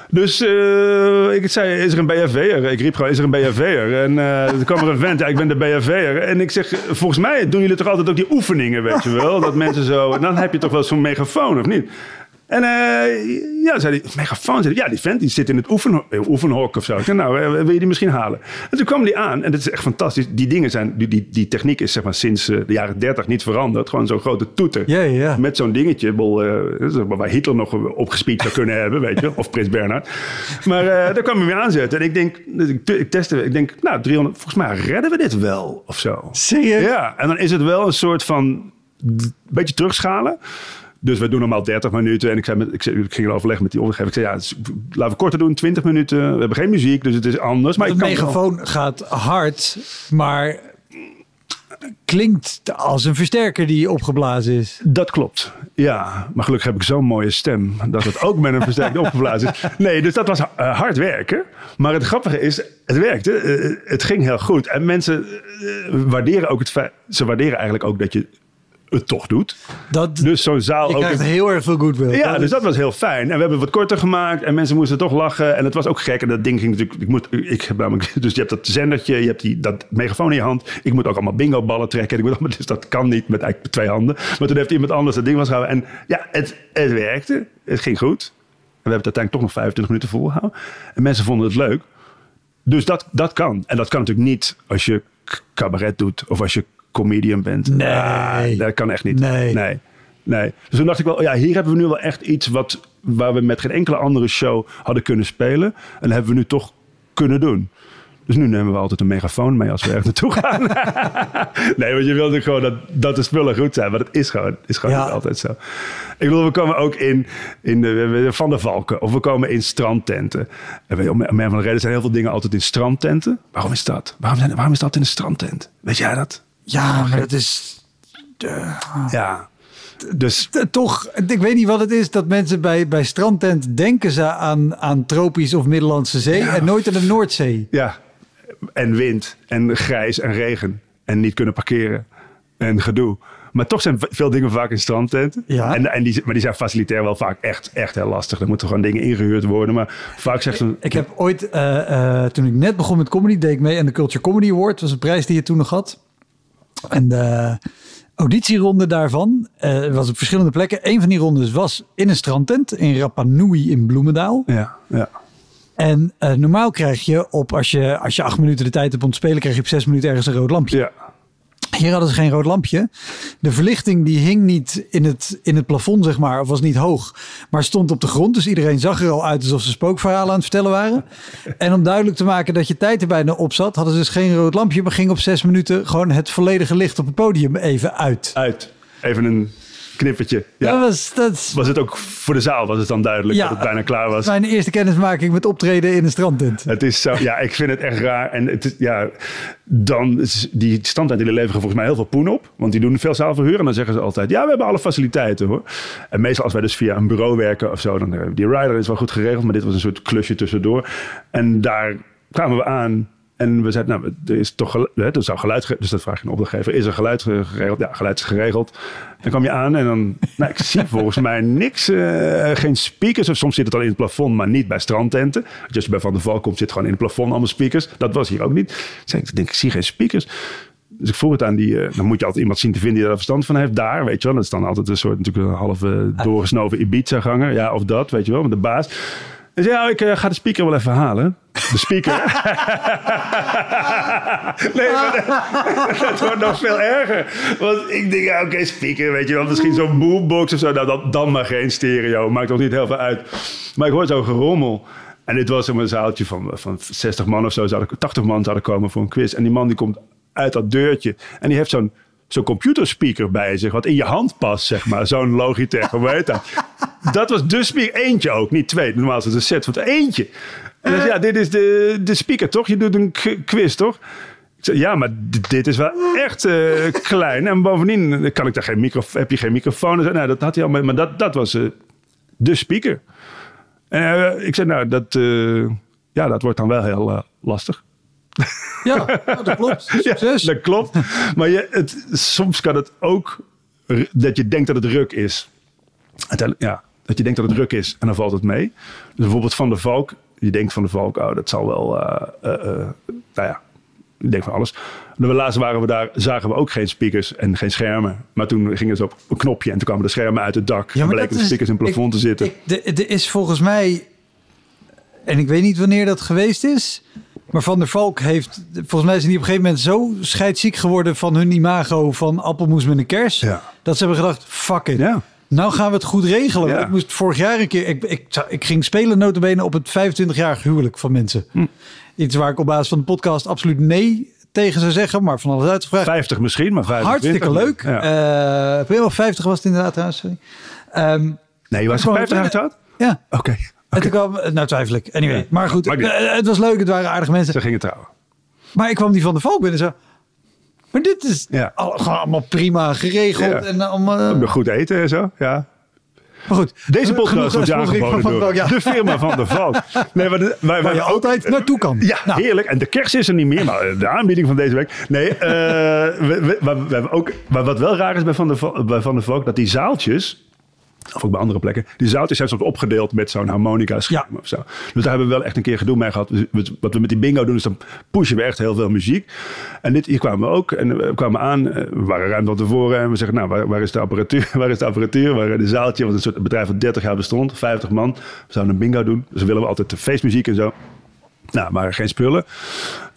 [0.09, 2.63] Dus uh, ik zei, is er een BFV'er?
[2.71, 4.03] Ik riep gewoon, is er een BFV'er?
[4.03, 6.17] En uh, toen kwam er een vent, ja, ik ben de BFV'er.
[6.17, 9.39] En ik zeg, volgens mij doen jullie toch altijd ook die oefeningen, weet je wel?
[9.39, 11.89] Dat mensen zo, dan heb je toch wel zo'n megafoon, of niet?
[12.47, 14.63] En uh, ja, zei hij, megafoon.
[14.63, 16.97] Zei ja, die vent die zit in het oefen, eh, oefenhok of zo.
[16.97, 18.39] Ik zei, nou, eh, wil je die misschien halen?
[18.69, 19.43] En toen kwam die aan.
[19.43, 20.27] En dat is echt fantastisch.
[20.29, 23.43] Die dingen zijn, die, die, die techniek is zeg maar sinds de jaren dertig niet
[23.43, 23.89] veranderd.
[23.89, 24.83] Gewoon zo'n grote toeter.
[25.37, 26.13] Met zo'n dingetje.
[26.13, 26.61] Bol, uh,
[27.07, 29.31] waar Hitler nog opgespied zou kunnen hebben, weet je.
[29.35, 30.09] Of Prins Bernhard.
[30.65, 31.99] Maar uh, daar kwam hij mee aanzetten.
[31.99, 35.39] En ik denk, ik, ik testte, ik denk, nou, 300, volgens mij redden we dit
[35.39, 36.29] wel of zo.
[36.31, 36.79] Zie je?
[36.79, 38.71] Ja, en dan is het wel een soort van,
[39.49, 40.37] beetje terugschalen.
[41.05, 42.31] Dus we doen normaal 30 minuten.
[42.31, 44.07] En ik, zei met, ik, ik ging overleggen met die ondergever.
[44.07, 46.17] Ik zei, ja, laten we korter doen, 20 minuten.
[46.33, 47.77] We hebben geen muziek, dus het is anders.
[47.77, 49.77] Maar de megafoon gaat hard,
[50.09, 50.59] maar
[52.05, 54.81] klinkt als een versterker die opgeblazen is.
[54.83, 56.27] Dat klopt, ja.
[56.33, 59.63] Maar gelukkig heb ik zo'n mooie stem dat het ook met een versterker opgeblazen is.
[59.77, 60.45] Nee, dus dat was uh,
[60.79, 61.43] hard werken.
[61.77, 63.41] Maar het grappige is, het werkte.
[63.41, 64.67] Uh, het ging heel goed.
[64.67, 65.25] En mensen
[65.91, 66.91] waarderen ook het feit...
[67.09, 68.27] Ze waarderen eigenlijk ook dat je
[68.89, 69.55] het toch doet.
[69.91, 71.01] Dat, dus zo'n zaal je ook.
[71.01, 72.17] krijgt heel erg veel goodwill.
[72.17, 73.21] Ja, dat dus dat was heel fijn.
[73.21, 75.55] En we hebben het wat korter gemaakt en mensen moesten toch lachen.
[75.57, 76.21] En het was ook gek.
[76.21, 77.01] En dat ding ging natuurlijk.
[77.01, 80.29] Ik moet, ik heb namelijk, dus je hebt dat zendertje, je hebt die, dat megafoon
[80.29, 80.79] in je hand.
[80.83, 82.17] Ik moet ook allemaal bingo ballen trekken.
[82.17, 84.15] Ik moet allemaal, dus dat kan niet met eigenlijk twee handen.
[84.39, 85.75] Maar toen heeft iemand anders dat ding vastgehouden.
[85.75, 87.47] En ja, het, het werkte.
[87.65, 88.33] Het ging goed.
[88.85, 90.59] En we hebben het uiteindelijk toch nog 25 minuten volgehouden.
[90.95, 91.81] En mensen vonden het leuk.
[92.63, 93.63] Dus dat, dat kan.
[93.67, 95.01] En dat kan natuurlijk niet als je
[95.53, 96.65] cabaret doet of als je
[96.95, 97.77] comedian bent.
[97.77, 97.87] Nee.
[97.87, 99.19] Ah, dat kan echt niet.
[99.19, 99.53] Nee.
[99.53, 99.79] nee.
[100.23, 100.53] Nee.
[100.69, 103.33] Dus toen dacht ik wel, ja, hier hebben we nu wel echt iets wat, waar
[103.33, 105.73] we met geen enkele andere show hadden kunnen spelen.
[105.75, 106.73] En dat hebben we nu toch
[107.13, 107.69] kunnen doen.
[108.25, 110.61] Dus nu nemen we altijd een megafoon mee als we ergens naartoe gaan.
[111.81, 113.89] nee, want je wilt gewoon dat, dat de spullen goed zijn.
[113.89, 115.03] Maar dat is gewoon, is gewoon Ja.
[115.03, 115.47] niet altijd zo.
[115.51, 115.57] Ik
[116.17, 117.25] bedoel, we komen ook in,
[117.61, 119.01] in de, Van de Valken.
[119.01, 120.47] Of we komen in strandtenten.
[120.87, 123.39] En weet om om een van de redenen zijn heel veel dingen altijd in strandtenten.
[123.51, 124.15] Waarom is dat?
[124.19, 125.71] Waarom, zijn, waarom is dat in een strandtent?
[125.79, 126.44] Weet jij dat?
[126.65, 127.79] Ja, maar dat is
[129.09, 129.49] Ja.
[130.15, 134.23] Dus toch, ik weet niet wat het is dat mensen bij, bij strandtent denken ze
[134.31, 136.55] aan, aan tropisch of Middellandse Zee Ja.
[136.55, 137.67] en nooit aan de Noordzee.
[137.71, 137.97] ja,
[138.73, 140.81] en wind en grijs en regen.
[141.05, 142.05] En niet kunnen parkeren.
[142.57, 143.17] En gedoe.
[143.51, 145.43] Maar toch zijn veel dingen vaak in strandtenten.
[145.47, 145.75] Ja.
[145.75, 148.39] En, en die, maar die zijn facilitair wel vaak echt, echt heel lastig.
[148.41, 149.75] Er moeten gewoon dingen ingehuurd worden.
[149.75, 150.75] Maar vaak zegt ze...
[150.79, 153.85] Ik heb ooit, eh, eh, toen ik net begon met comedy, deed ik mee aan
[153.85, 154.71] de Culture Comedy Award.
[154.71, 155.99] Dat was een prijs die je toen nog had.
[156.89, 157.57] En de
[158.15, 160.79] auditieronde daarvan eh, was op verschillende plekken.
[160.81, 164.43] Een van die rondes was in een strandtent in Rapa Nui in Bloemendaal.
[164.45, 165.09] Ja, ja.
[165.75, 169.03] En eh, normaal krijg je op, als je, als je acht minuten de tijd hebt
[169.03, 170.77] om te spelen, krijg je op zes minuten ergens een rood lampje.
[170.77, 170.91] ja.
[171.77, 172.89] Hier hadden ze geen rood lampje.
[173.39, 176.75] De verlichting die hing niet in het, in het plafond, zeg maar, of was niet
[176.75, 177.15] hoog,
[177.49, 178.33] maar stond op de grond.
[178.33, 181.05] Dus iedereen zag er al uit alsof ze spookverhalen aan het vertellen waren.
[181.57, 184.09] En om duidelijk te maken dat je tijd er bijna op zat, hadden ze dus
[184.09, 187.55] geen rood lampje, maar ging op zes minuten gewoon het volledige licht op het podium
[187.55, 188.31] even uit.
[188.33, 188.71] Uit.
[189.01, 189.51] Even een
[189.95, 190.43] knippertje.
[190.57, 190.71] Ja.
[190.71, 193.41] Dat was, dat Was het ook voor de zaal was het dan duidelijk Ja.
[193.47, 194.25] dat het bijna klaar was?
[194.25, 196.63] mijn eerste kennismaking met optreden in een strandtent.
[196.63, 198.31] Het is zo, ja, ik vind het echt raar.
[198.31, 199.07] En het, is- ja,
[199.63, 202.51] dan, is die standaard die leveren volgens mij heel veel poen op.
[202.55, 203.59] Want die doen veel zaalverhuur.
[203.59, 205.61] En dan zeggen ze altijd, ja, we hebben alle faciliteiten hoor.
[206.09, 207.97] En meestal als wij dus via een bureau werken of zo.
[207.97, 209.43] Dan, eh, die rider is wel goed geregeld.
[209.43, 210.89] Maar dit was een soort klusje tussendoor.
[211.31, 211.95] En daar
[212.31, 213.09] kwamen we aan.
[213.35, 216.19] En we zeiden, nou, er is toch hè, er zou geluid, ge- dus dat vraag
[216.19, 217.79] je een opdrachtgever, is er geluid ge- geregeld?
[217.79, 218.77] Ja, geluid is geregeld.
[219.21, 223.29] Dan kwam je aan en dan, nou, ik zie volgens mij niks, eh, geen speakers.
[223.29, 225.41] Of soms zit het al in het plafond, maar niet bij strandtenten.
[225.61, 227.89] Want als je bij Van der Valk komt, zit gewoon in het plafond allemaal speakers.
[227.97, 228.71] Dat was hier ook niet.
[229.05, 230.27] Ik denk, ik zie geen speakers.
[230.87, 232.97] Dus ik vroeg het aan die, eh, dan moet je altijd iemand zien te vinden
[232.97, 233.75] die daar verstand van heeft.
[233.75, 234.35] Daar, weet je wel.
[234.35, 237.51] Dat is dan altijd een soort, natuurlijk een halve doorgesnoven Ibiza-ganger.
[237.51, 238.89] Ja, of dat, weet je wel, met de baas.
[239.55, 241.37] En zei, ja, ik eh, ga de speaker wel even halen.
[241.51, 242.13] De speaker.
[244.77, 244.91] nee,
[246.09, 247.25] dat, wordt nog veel erger.
[247.59, 249.43] Want ik denk, ja, oké, speaker, weet je wel.
[249.43, 250.71] Misschien zo'n boombox of zo.
[250.71, 252.29] Nou, dan, dan maar geen stereo.
[252.29, 253.21] Maakt toch niet heel veel uit.
[253.75, 254.85] Maar ik hoor zo'n gerommel.
[255.25, 257.67] En dit was een zaaltje van, van 60 man of zo.
[257.67, 259.33] Zouden, 80 man zouden komen voor een quiz.
[259.33, 259.97] En die man die komt
[260.33, 261.15] uit dat deurtje.
[261.39, 261.91] En die heeft zo'n
[262.35, 263.71] zo'n computerspeaker bij zich.
[263.71, 265.07] Wat in je hand past, zeg maar.
[265.07, 266.41] Zo'n Logitech, hoe heet dat?
[267.11, 268.01] Dat was de speaker.
[268.01, 268.95] Eentje ook, niet twee.
[268.95, 270.27] Normaal is het een set van eentje.
[270.81, 272.67] En dan zei, ja, dit is de, de speaker, toch?
[272.67, 273.13] Je doet een
[273.45, 273.95] quiz, toch?
[274.57, 275.09] Ik zei, ja, maar
[275.49, 277.47] dit is wel echt eh, klein.
[277.47, 279.97] En bovendien kan ik daar geen micro, heb je geen microfoon.
[279.97, 280.81] Nou, dat had hij al mee.
[280.81, 281.61] Maar dat, dat was eh,
[282.37, 283.01] de speaker.
[283.87, 285.65] En eh, ik zei, nou, dat, eh,
[286.11, 287.83] ja, dat wordt dan wel heel eh, lastig.
[288.83, 289.81] Ja, dat klopt.
[290.03, 290.41] Succes.
[290.41, 290.97] Ja, dat klopt.
[291.35, 293.37] Maar je, het, soms kan het ook
[294.11, 295.49] dat je denkt dat het ruk is.
[296.57, 298.71] Ja, dat je denkt dat het ruk is en dan valt het mee.
[299.07, 300.13] Dus bijvoorbeeld Van de Valk.
[300.39, 301.99] Je denkt Van de Valk, oh, dat zal wel...
[302.01, 302.87] eh, eh, eh,
[303.33, 303.61] nou ja,
[304.19, 304.73] ik denk van alles.
[305.17, 308.25] En laatst waren we daar, zagen we ook geen speakers en geen schermen.
[308.33, 310.91] Maar toen gingen ze op een knopje en toen kwamen de schermen uit het dak.
[310.91, 312.51] Ja, en bleken de is- speakers in het plafond ik- te zitten.
[312.95, 314.07] Er is volgens mij,
[315.25, 317.03] en ik weet niet wanneer dat geweest is,
[317.49, 320.75] maar Van der Valk heeft, volgens mij zijn die op een gegeven moment zo scheidsziek
[320.75, 323.61] geworden van hun imago van appelmoes met een kers, Ja.
[323.81, 324.97] dat ze hebben gedacht, fuck it.
[324.97, 325.21] Ja.
[325.47, 326.67] Nou gaan we het goed regelen.
[326.67, 326.79] Ja.
[326.79, 330.63] Ik moest vorig jaar een keer, ik, ik, ik ging spelen notabene op het 25-jarig
[330.63, 331.45] huwelijk van mensen.
[331.51, 331.65] Hm.
[332.15, 335.51] Iets waar ik op basis van de podcast absoluut nee tegen zou zeggen, maar van
[335.51, 336.05] alles uitgevraagd.
[336.05, 337.09] 50 misschien, maar 25.
[337.39, 337.83] Hartstikke leuk.
[337.83, 338.79] Ja.
[338.79, 340.17] Eh, prima, 50 was het inderdaad trouwens.
[340.19, 340.37] Sorry.
[340.91, 341.31] Ehm,
[341.69, 342.77] nee, je was gewoon 50 jaar getrouwd?
[342.97, 343.55] ja, Oké.
[343.95, 345.09] En toen kwam, nou twijfel ik.
[345.11, 345.43] Anyway, Ja.
[345.49, 347.53] maar goed, eh, het was leuk, het waren aardige mensen.
[347.53, 348.07] Ze gingen trouwen.
[348.73, 349.93] Maar ik kwam die van de Valk binnen en zo.
[350.91, 351.71] Maar dit is Ja.
[351.75, 353.51] al, gewoon allemaal prima geregeld.
[353.51, 353.69] Ja.
[353.69, 355.65] En allemaal, Ook Goed eten en zo, ja.
[356.49, 358.67] maar goed, Deze podcast wordt aangeboden door Valk, ja.
[358.67, 359.75] de firma van de Valk.
[360.13, 361.97] Nee, maar de, wij, Waar je altijd naartoe kan.
[361.99, 362.67] Ja, Nou, heerlijk.
[362.67, 365.05] En de kerst is er niet meer, maar eh, de aanbieding van deze week.
[365.07, 368.47] Nee, eh, we, we, we- we hebben ook, maar wat wel raar is bij Van
[368.47, 370.44] de, bij van de Valk, dat die zaaltjes,
[371.13, 374.37] of ook bij andere plekken, die zaaltjes zijn soms opgedeeld met zo'n harmonica scherm Ja.
[374.39, 374.55] of zo.
[374.93, 376.29] Dus daar hebben we wel echt een keer gedoe mee gehad.
[376.51, 377.77] Dus Wat we met die bingo doen, is dan
[378.11, 379.31] pushen we echt heel veel muziek.
[379.81, 380.71] En dit, hier kwamen we ook.
[380.71, 382.99] En we kwamen aan, eh, we waren ruim van tevoren.
[382.99, 384.49] En we zeggen, nou, waar, waar is de apparatuur?
[384.53, 385.33] Waar is de apparatuur?
[385.33, 388.11] Waar de zaaltje, wat een soort bedrijf van 30 jaar bestond, 50 man.
[388.13, 389.25] We zouden een bingo doen.
[389.29, 390.73] Dus willen we altijd de feestmuziek en zo.
[391.55, 392.45] Nou, maar geen spullen.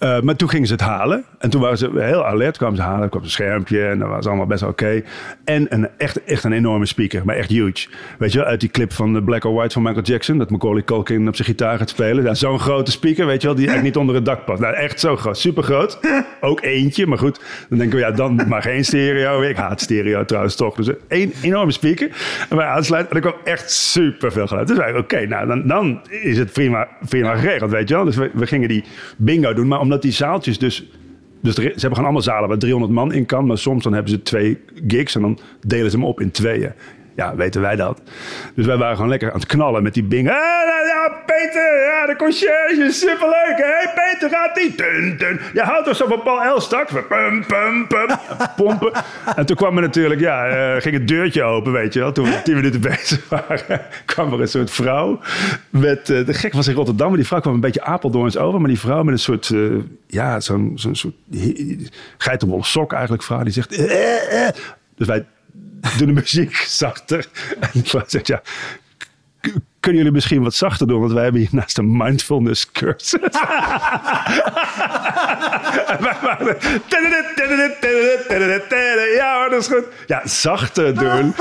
[0.00, 1.24] Uh, maar toen gingen ze het halen.
[1.38, 2.56] En toen waren ze heel alert.
[2.56, 3.02] kwamen ze halen.
[3.02, 3.86] Er kwam een schermpje.
[3.86, 5.02] En dat was allemaal best oké.
[5.44, 7.24] En een, echt, echt een enorme speaker.
[7.24, 7.88] Maar echt huge.
[8.18, 10.38] Weet je wel, uit die clip van de Black or White van Michael Jackson.
[10.38, 12.24] Dat Macaulay Culkin op zijn gitaar gaat spelen.
[12.24, 13.56] Ja, Zo'n grote speaker, weet je wel.
[13.56, 14.60] Die eigenlijk niet onder het dak past.
[14.60, 15.38] Nou, echt zo groot.
[15.38, 15.98] Super groot.
[16.40, 17.06] Ook eentje.
[17.06, 19.42] Maar goed, dan denken we, ja, dan maar geen stereo.
[19.42, 20.74] Ik haat stereo trouwens toch.
[20.74, 22.10] Dus één enorme speaker.
[22.50, 23.16] En wij aansluiten.
[23.16, 24.68] En er kwam echt super veel geluid.
[24.68, 28.04] Dus wij, oké, nou, dan, dan is het prima, prima geregeld, weet je wel.
[28.04, 28.84] Dus we, we gingen die
[29.16, 29.68] bingo doen.
[29.68, 30.84] Maar omdat die zaaltjes dus...
[31.40, 33.46] Dus ze hebben gewoon allemaal zalen waar 300 man in kan.
[33.46, 36.72] Maar soms dan hebben ze twee gigs en dan delen ze hem op in tweeën.
[37.18, 38.00] Ja, weten wij dat.
[38.54, 40.30] Dus wij waren gewoon lekker aan het knallen met die bingo.
[40.30, 43.54] ja, Peter, ja, de conciërge, superleuk.
[43.56, 44.74] Hé, hey, Peter, gaat die?
[44.76, 45.40] Dun, dun.
[45.52, 46.88] Je houdt toch zo van Paul Elstak?
[47.08, 48.06] Pum, pum, pum.
[48.56, 48.92] Pompen.
[49.36, 52.12] En toen kwam er natuurlijk, ja, uh, ging het deurtje open, weet je wel.
[52.12, 55.20] Toen we tien minuten bezig waren, kwam er een soort vrouw.
[55.70, 58.60] Met, uh, de gek was in Rotterdam, maar die vrouw kwam een beetje Apeldoorns over.
[58.60, 59.52] Maar die vrouw met een soort,
[60.06, 61.14] ja, zo'n zo'n soort
[62.18, 63.42] geitenwolle sok eigenlijk, vrouw.
[63.42, 63.78] Die zegt,
[64.96, 65.24] dus wij
[65.80, 67.28] doe de muziek zachter.
[67.60, 68.42] En ik zegt, ja,
[69.88, 71.00] kunnen jullie misschien wat zachter doen?
[71.00, 73.18] Want wij hebben hier naast een mindfulness cursus.
[79.16, 79.84] Ja, dat is goed.
[80.06, 81.34] Ja, zachter doen.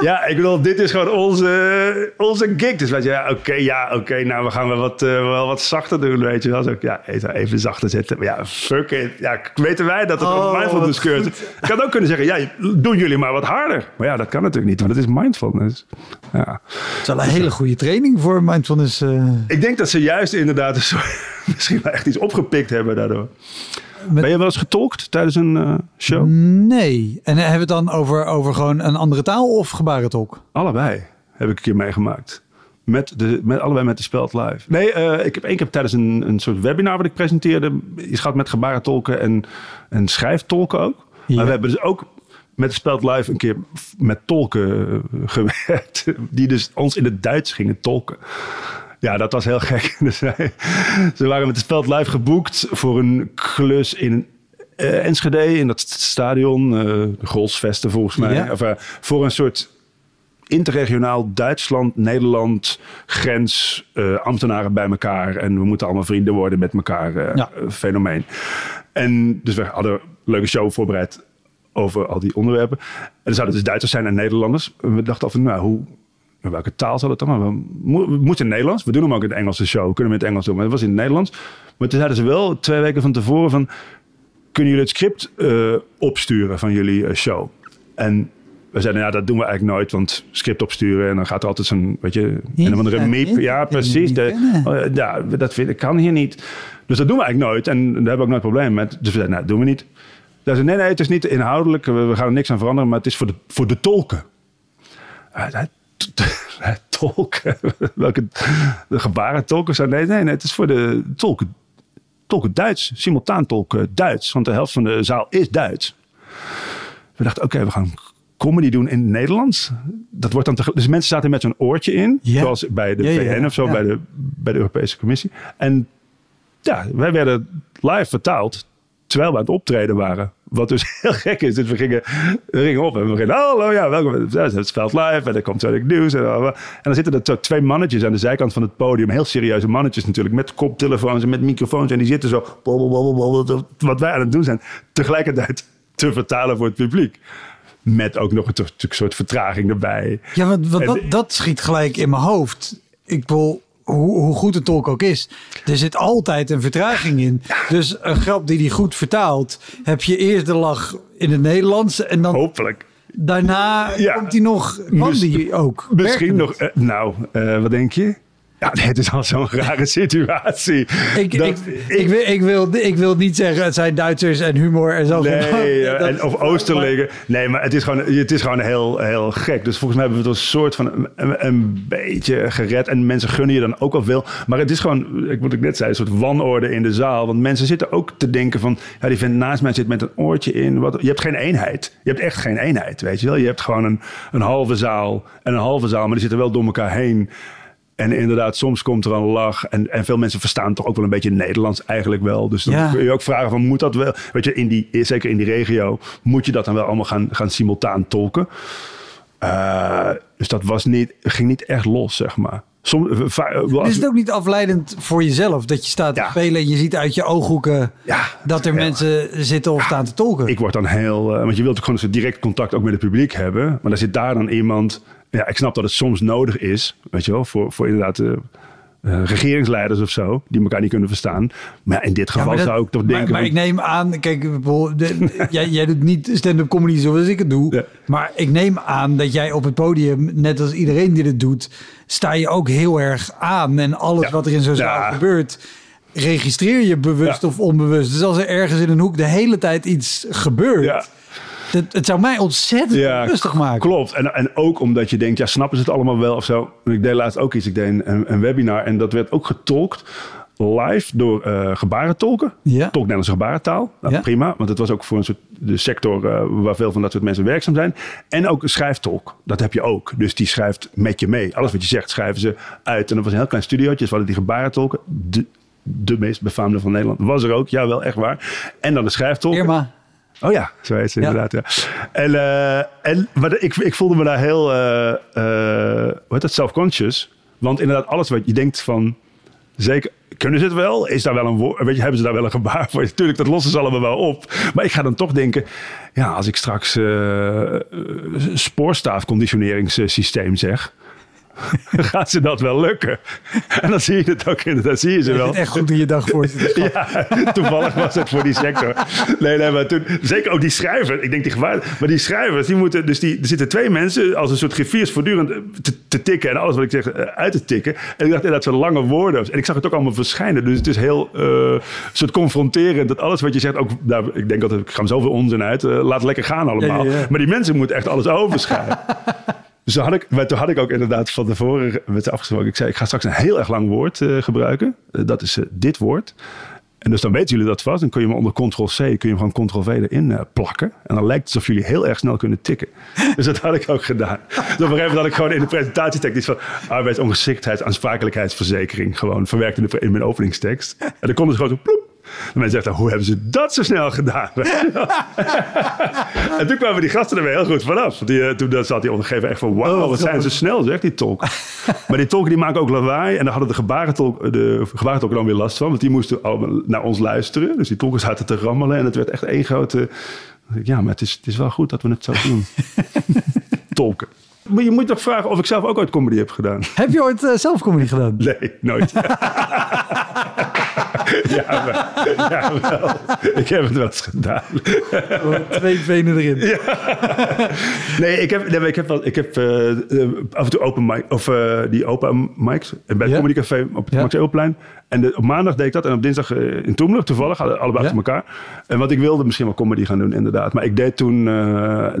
[0.00, 2.76] Ja, ik bedoel, dit is gewoon onze, onze gig.
[2.76, 4.24] Dus weet je, ja, oké, ja, oké.
[4.24, 6.62] nou, we gaan wel wat, uh, wel wat zachter doen, weet je wel.
[6.62, 7.00] Zo, ja,
[7.32, 8.18] even zachter zetten.
[8.18, 9.10] Maar ja, fuck it.
[9.18, 11.40] Ja, weten wij dat het oh, mindfulness cursus.
[11.62, 13.88] Ik had ook kunnen zeggen, ja, doen jullie maar wat harder.
[13.96, 15.86] Maar ja, dat kan natuurlijk niet, want het is mindfulness.
[16.32, 16.60] Ja.
[16.64, 19.02] Het is wel een hele goede training voor mindfulness.
[19.02, 19.32] Uh...
[19.46, 23.28] Ik denk dat ze juist inderdaad een soort, misschien wel echt iets opgepikt hebben daardoor.
[24.10, 26.26] Ben je wel eens getolkt tijdens een uh, show?
[26.26, 27.20] Nee.
[27.22, 30.42] En hebben we het dan over, over gewoon een andere taal of gebarentolk?
[30.52, 31.02] Allebei
[31.32, 32.42] heb ik een keer meegemaakt.
[32.84, 34.58] Met de, met, allebei met de Speld Live.
[34.68, 37.78] Nee, uh, ik heb één keer tijdens een, een soort webinar wat ik presenteerde...
[37.96, 39.44] iets gehad met gebarentolken en,
[39.88, 41.06] en schrijftolken ook.
[41.26, 41.34] Ja.
[41.34, 42.04] Maar we hebben dus ook
[42.54, 43.56] met de Speld Live een keer
[43.98, 46.04] met tolken gewerkt.
[46.30, 48.16] Die dus ons in het Duits gingen tolken.
[48.98, 49.96] Ja, dat was heel gek.
[50.00, 50.18] Dus
[51.14, 54.26] ze waren met de Speld Live geboekt voor een klus in
[54.76, 58.34] uh, Enschede, in dat stadion, uh, de Golsvesten volgens mij.
[58.34, 58.52] Ja.
[58.52, 59.70] Of, uh, voor een soort
[60.46, 63.84] interregionaal Duitsland-Nederland grens
[64.22, 65.36] ambtenaren bij elkaar.
[65.36, 67.50] En we moeten allemaal vrienden worden met elkaar ja.
[67.68, 68.24] fenomeen.
[68.92, 71.24] En dus we hadden een leuke show voorbereid
[71.72, 72.78] over al die onderwerpen.
[72.78, 74.74] En er zouden dus Duitsers zijn en Nederlanders.
[74.80, 75.80] We dachten af, nou, hoe,
[76.40, 77.28] welke taal zal het dan?
[77.28, 78.84] Maar we, we moeten in Nederlands.
[78.84, 79.94] We doen hem ook in het Engelse show.
[79.94, 80.54] Kunnen we in het Engels doen.
[80.54, 81.30] Maar het was in het Nederlands.
[81.76, 83.68] Maar toen zeiden ze wel twee weken van tevoren van...
[84.52, 87.48] Kunnen jullie het script uh, opsturen van jullie uh, show?
[87.94, 88.30] En
[88.70, 89.92] we zeiden, ja, dat doen we eigenlijk nooit.
[89.92, 92.40] Want script opsturen en dan gaat er altijd zo'n, weet je...
[92.56, 93.38] Een of andere meep.
[93.38, 94.14] Ja, precies.
[94.14, 96.44] De, oh, ja, dat vind, kan hier niet.
[96.86, 97.68] Dus dat doen we eigenlijk nooit.
[97.68, 98.90] En daar hebben we ook nooit probleem met.
[98.90, 99.86] Dus we zeiden, nou, dat doen we niet.
[100.42, 101.84] Daar zei, nee, nee, het is niet inhoudelijk.
[101.84, 102.88] We, we gaan er niks aan veranderen.
[102.88, 104.22] Maar het is voor de, voor de tolken.
[105.36, 105.48] Uh,
[106.88, 107.56] tolken.
[107.94, 108.26] Welke
[108.88, 109.88] de gebarentolken zijn?
[109.88, 111.54] Nee, nee, nee, het is voor de tolken,
[112.26, 112.92] tolken Duits.
[112.94, 114.32] Simultaan tolken Duits.
[114.32, 115.96] Want de helft van de zaal is Duits.
[117.16, 117.94] We dachten, oké, we gaan
[118.36, 119.72] comedy doen in het Nederlands.
[120.10, 122.20] Dat wordt dan te, dus mensen zaten met zo'n oortje in.
[122.22, 125.30] Zoals bij de VN of zo, bij, de, bij de Europese Commissie.
[125.56, 125.88] En
[126.60, 128.66] ja, wij werden live vertaald
[129.12, 130.32] terwijl we aan het optreden waren.
[130.42, 131.54] Wat dus heel gek is.
[131.54, 132.00] Dus we gingen,
[132.46, 134.12] we gingen op en we gingen, hallo, ja, welkom.
[134.12, 136.14] Het veld live en er komt zo nieuws.
[136.14, 139.10] En, en dan zitten er twee mannetjes aan de zijkant van het podium.
[139.10, 140.34] Heel serieuze mannetjes natuurlijk.
[140.34, 141.90] Met koptelefoons en met microfoons.
[141.90, 142.44] En die zitten zo,
[143.78, 144.60] wat wij aan het doen zijn.
[144.92, 147.18] Tegelijkertijd te vertalen voor het publiek.
[147.82, 150.20] Met ook nog een soort vertraging erbij.
[150.34, 152.80] Ja, want, dat, dat schiet gelijk in mijn hoofd.
[153.04, 155.28] Ik wil hoe, hoe, goed de tolk ook is,
[155.64, 157.42] er zit altijd een vertraging in.
[157.68, 162.06] Dus een grap die die goed vertaalt, heb je eerst de lach in het Nederlands
[162.06, 162.34] en dan.
[162.34, 162.86] Hopelijk.
[163.14, 164.80] Daarna komt hij nog.
[164.98, 165.88] Kan die ook?
[165.90, 166.60] Misschien nog.
[166.60, 168.14] Uh, nou, uh, wat denk je?
[168.62, 170.80] Ja, het is al zo'n rare situatie.
[171.16, 171.56] Ik, ik,
[171.88, 175.22] ik, wil, ik, wil, ik wil niet zeggen, het zijn Duitsers en humor en zo.
[175.22, 177.08] Nee, en, of Oosterlingen.
[177.26, 179.64] Nee, maar het is gewoon, het is gewoon heel, heel gek.
[179.64, 182.88] Dus volgens mij hebben we het een soort van een, een, beetje gered.
[182.88, 184.24] En mensen gunnen je dan ook al veel.
[184.46, 187.26] Maar het is gewoon, wat ik net zei, een soort wanorde in de zaal.
[187.26, 190.10] Want mensen zitten ook te denken van, ja, die vent naast mij zit met een
[190.16, 190.78] oortje in.
[190.78, 191.96] Wat, je hebt geen eenheid.
[192.02, 193.36] Je hebt echt geen eenheid, weet je wel.
[193.36, 194.00] Je hebt gewoon een,
[194.32, 197.30] een halve zaal en een halve zaal, maar die zitten wel door elkaar heen.
[197.96, 199.64] En inderdaad, soms komt er een lach.
[199.64, 202.48] En, en veel mensen verstaan toch ook wel een beetje Nederlands eigenlijk wel.
[202.48, 204.12] Dus dan kun je ook vragen van, moet dat wel?
[204.32, 207.28] Weet je, in die, zeker in die regio, moet je dat dan wel allemaal gaan,
[207.30, 208.48] gaan simultaan tolken?
[209.44, 212.62] Uh, dus dat was niet, ging niet echt los, zeg maar.
[212.82, 216.20] Soms, eh, eh, als- Is het ook niet afleidend voor jezelf dat je staat te
[216.20, 216.30] Ja.
[216.30, 220.14] spelen en je ziet uit je ooghoeken Ja, dat er mensen zitten of staan te
[220.14, 220.46] tolken?
[220.46, 221.34] ik word dan heel...
[221.36, 223.64] eh, want je wilt ook gewoon direct contact ook met het publiek hebben.
[223.64, 225.02] Maar dan zit daar dan iemand...
[225.38, 228.32] Ja, ik snap dat het soms nodig is, weet je wel, voor, voor inderdaad eh,
[229.24, 231.48] regeringsleiders of zo, die elkaar niet kunnen verstaan.
[231.82, 233.32] Maar in dit geval dat- zou ik toch denken...
[233.32, 234.40] Maar, ik neem aan, kijk,
[234.96, 237.74] de- jij, jij doet niet stand-up comedy zoals ik het doe.
[237.74, 237.84] Ja.
[238.06, 241.70] Maar ik neem aan dat jij op het podium, net als iedereen die het doet,
[242.06, 243.78] sta je ook heel erg aan.
[243.78, 244.30] En alles Ja.
[244.30, 245.58] wat er in zo'n zaal gebeurt,
[246.12, 247.48] registreer je bewust Ja.
[247.48, 248.12] of onbewust.
[248.12, 251.04] Dus als er ergens in een hoek de hele tijd iets gebeurt, Ja.
[251.72, 253.80] Dat, het zou mij ontzettend Ja, rustig maken.
[253.80, 254.12] Klopt.
[254.12, 256.72] En, en ook omdat je denkt, ja, snappen ze het allemaal wel of zo?
[256.84, 257.66] Ik deed laatst ook iets.
[257.66, 260.04] Ik deed een, een webinar en dat werd ook getolkt
[260.56, 262.52] live door eh gebarentolken.
[262.62, 262.80] Ja.
[262.84, 263.92] Tolk Nederlandse gebarentaal.
[264.00, 264.20] Nou, Ja.
[264.20, 267.12] Prima, want het was ook voor een soort de sector eh, waar veel van dat
[267.12, 267.94] soort mensen werkzaam zijn.
[268.28, 269.36] En ook een schrijftolk.
[269.44, 270.12] Dat heb je ook.
[270.16, 271.56] Dus die schrijft met je mee.
[271.56, 273.08] Alles wat je zegt schrijven ze uit.
[273.10, 273.96] En dat was een heel klein studiootje.
[273.96, 274.98] Dus we hadden die gebarentolken.
[275.06, 275.44] De,
[275.82, 277.18] de meest befaamde van Nederland.
[277.22, 277.68] Was er ook.
[277.68, 278.70] Ja, wel echt waar.
[278.80, 279.54] En dan de schrijftolk.
[279.54, 279.90] Irma,
[280.40, 281.26] Oh ja, zo heet ze Ja.
[281.26, 281.52] inderdaad.
[281.52, 281.62] Ja.
[282.12, 285.16] En, eh, en maar ik, ik voelde me daar heel, eh eh,
[286.12, 287.32] hoe heet dat, self-conscious.
[287.58, 289.16] Want inderdaad, alles wat je denkt van,
[289.76, 291.06] zeker, kunnen ze het wel?
[291.06, 293.04] Is daar wel een woord, weet je, hebben ze daar wel een gebaar voor?
[293.14, 294.52] Tuurlijk, dat lossen ze allemaal wel op.
[294.74, 295.64] Maar ik ga dan toch denken,
[296.12, 297.74] ja, als ik straks eh
[298.54, 300.94] spoorstaafconditioneringssysteem zeg,
[302.12, 303.18] gaat ze dat wel lukken?
[303.80, 305.46] En dan zie je het ook inderdaad, zie je ze wel.
[305.46, 306.70] zit echt goed in je dagvoorzitter.
[306.92, 308.94] Ja, toevallig was het voor die sector.
[309.38, 311.22] Nee, nee, maar toen, zeker ook die schrijver.
[311.22, 314.36] Ik denk die gevaar, maar die schrijvers, die moeten, dus die, er zitten twee mensen
[314.36, 315.48] als een soort griffiers voortdurend
[315.82, 317.94] te, te tikken en alles wat ik zeg eh, uit te tikken.
[317.94, 319.44] En ik dacht inderdaad zo'n lange woorden.
[319.52, 320.64] En ik zag het ook allemaal verschijnen.
[320.64, 321.80] Dus het is heel eh,
[322.12, 325.30] soort confronterend dat alles wat je zegt ook, daar, ik denk dat ik ga zoveel
[325.30, 325.84] onzin uit.
[325.84, 327.04] eh, laat lekker gaan allemaal.
[327.04, 327.26] Ja, ja, ja.
[327.30, 328.98] Maar die mensen moeten echt alles overschrijven.
[329.84, 332.66] Dus toen had, ik, maar toen had ik ook inderdaad van tevoren met afgesproken.
[332.66, 334.96] Ik zei, ik ga straks een heel erg lang woord eh, gebruiken.
[335.10, 336.34] Eh, dat is eh, dit woord.
[336.98, 338.00] En dus dan weten jullie dat vast.
[338.00, 340.92] Dan kun je hem onder ctrl-c, kun je hem gewoon ctrl-v erin plakken.
[341.06, 342.88] En dan lijkt het alsof jullie heel erg snel kunnen tikken.
[343.36, 344.38] Dus dat had ik ook gedaan.
[344.48, 346.56] Dus op een gegeven moment had ik gewoon in de presentatietekst iets van...
[346.88, 349.18] arbeidsongeschiktheids, aansprakelijkheidsverzekering.
[349.18, 350.96] Gewoon verwerkt in, mijn openingstekst.
[350.98, 352.01] En dan konden ze gewoon zo ploep.
[352.54, 354.50] En mensen zeggen, hoe hebben ze dat zo snel gedaan?
[356.58, 358.18] en toen kwamen die gasten er weer heel goed vanaf.
[358.18, 361.02] Die, eh, toen dat zat die ondergever echt van, wauw, wat zijn ze snel, zegt
[361.02, 361.40] die tolk.
[362.08, 363.36] maar die tolken die maken ook lawaai.
[363.36, 365.88] En daar hadden de gebarentolk, de gebarentolken dan weer last van.
[365.88, 367.76] Want die moesten allemaal naar ons luisteren.
[367.76, 368.96] Dus die tolken zaten te rammelen.
[368.96, 370.08] En het werd echt één grote...
[370.82, 372.64] Ja, maar het is, het is wel goed dat we het zo doen.
[373.92, 374.28] tolken.
[374.62, 376.80] Maar je moet toch vragen of ik zelf ook ooit comedy heb gedaan?
[376.94, 378.34] Heb je ooit eh, zelf comedy gedaan?
[378.38, 379.12] Nee, nooit.
[381.56, 382.34] ja, wel.
[382.50, 383.10] ja, wel.
[383.54, 384.62] Ik heb het wel eens gedaan.
[385.70, 386.56] Twee benen erin.
[388.18, 389.96] Nee, ik heb, nee, ik heb, wel, ik heb eh, eh,
[390.52, 393.36] af en toe open mic, of eh, die open mics bij het.
[393.36, 394.20] Comedy Café op het Ja.
[394.20, 394.76] Max Eeuwplein.
[395.08, 396.50] En de, op maandag deed ik dat en op dinsdag
[396.84, 398.44] in Toemler, toevallig, alle- allebei achter elkaar.
[398.86, 400.72] En wat ik wilde, misschien wel comedy gaan doen, inderdaad.
[400.72, 401.44] Maar ik deed toen,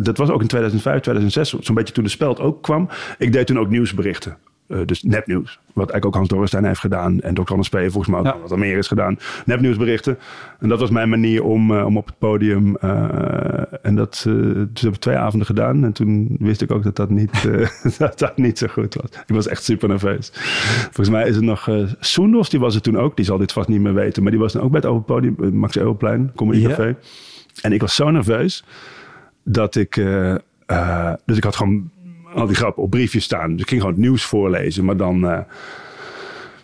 [0.02, 2.88] dat was ook in 2005, 2006, zo'n beetje toen de speld ook kwam.
[3.18, 4.36] Ik deed toen ook nieuwsberichten.
[4.72, 5.58] Eh, dus nepnieuws.
[5.66, 7.20] Wat eigenlijk ook Hans Dorrestein heeft gedaan.
[7.20, 7.50] En Dr.
[7.50, 7.76] Anders P.
[7.78, 8.38] volgens mij ook Ja.
[8.40, 9.18] wat er meer is gedaan.
[9.46, 10.18] Nepnieuwsberichten.
[10.60, 12.76] En dat was mijn manier om, eh, om op het podium...
[12.76, 14.22] eh, en dat
[14.72, 15.84] dus heb ik twee avonden gedaan.
[15.84, 17.48] En toen wist ik ook dat dat niet,
[17.98, 19.10] dat dat niet zo goed was.
[19.26, 20.30] Ik was echt super nerveus.
[20.84, 21.68] Volgens mij is er nog...
[21.68, 23.16] eh Soendos, die was er toen ook.
[23.16, 24.22] Die zal dit vast niet meer weten.
[24.22, 25.54] Maar die was dan ook bij het open podium.
[25.58, 26.68] Max Eeuwplein, Comedy Ja.
[26.68, 26.96] Café.
[27.62, 28.64] En ik was zo nerveus
[29.44, 29.94] dat ik...
[31.24, 31.90] dus ik had gewoon
[32.34, 33.52] al die grappen op briefjes staan.
[33.52, 34.84] Dus ik ging gewoon het nieuws voorlezen.
[34.84, 35.28] Maar dan...
[35.28, 35.40] eh,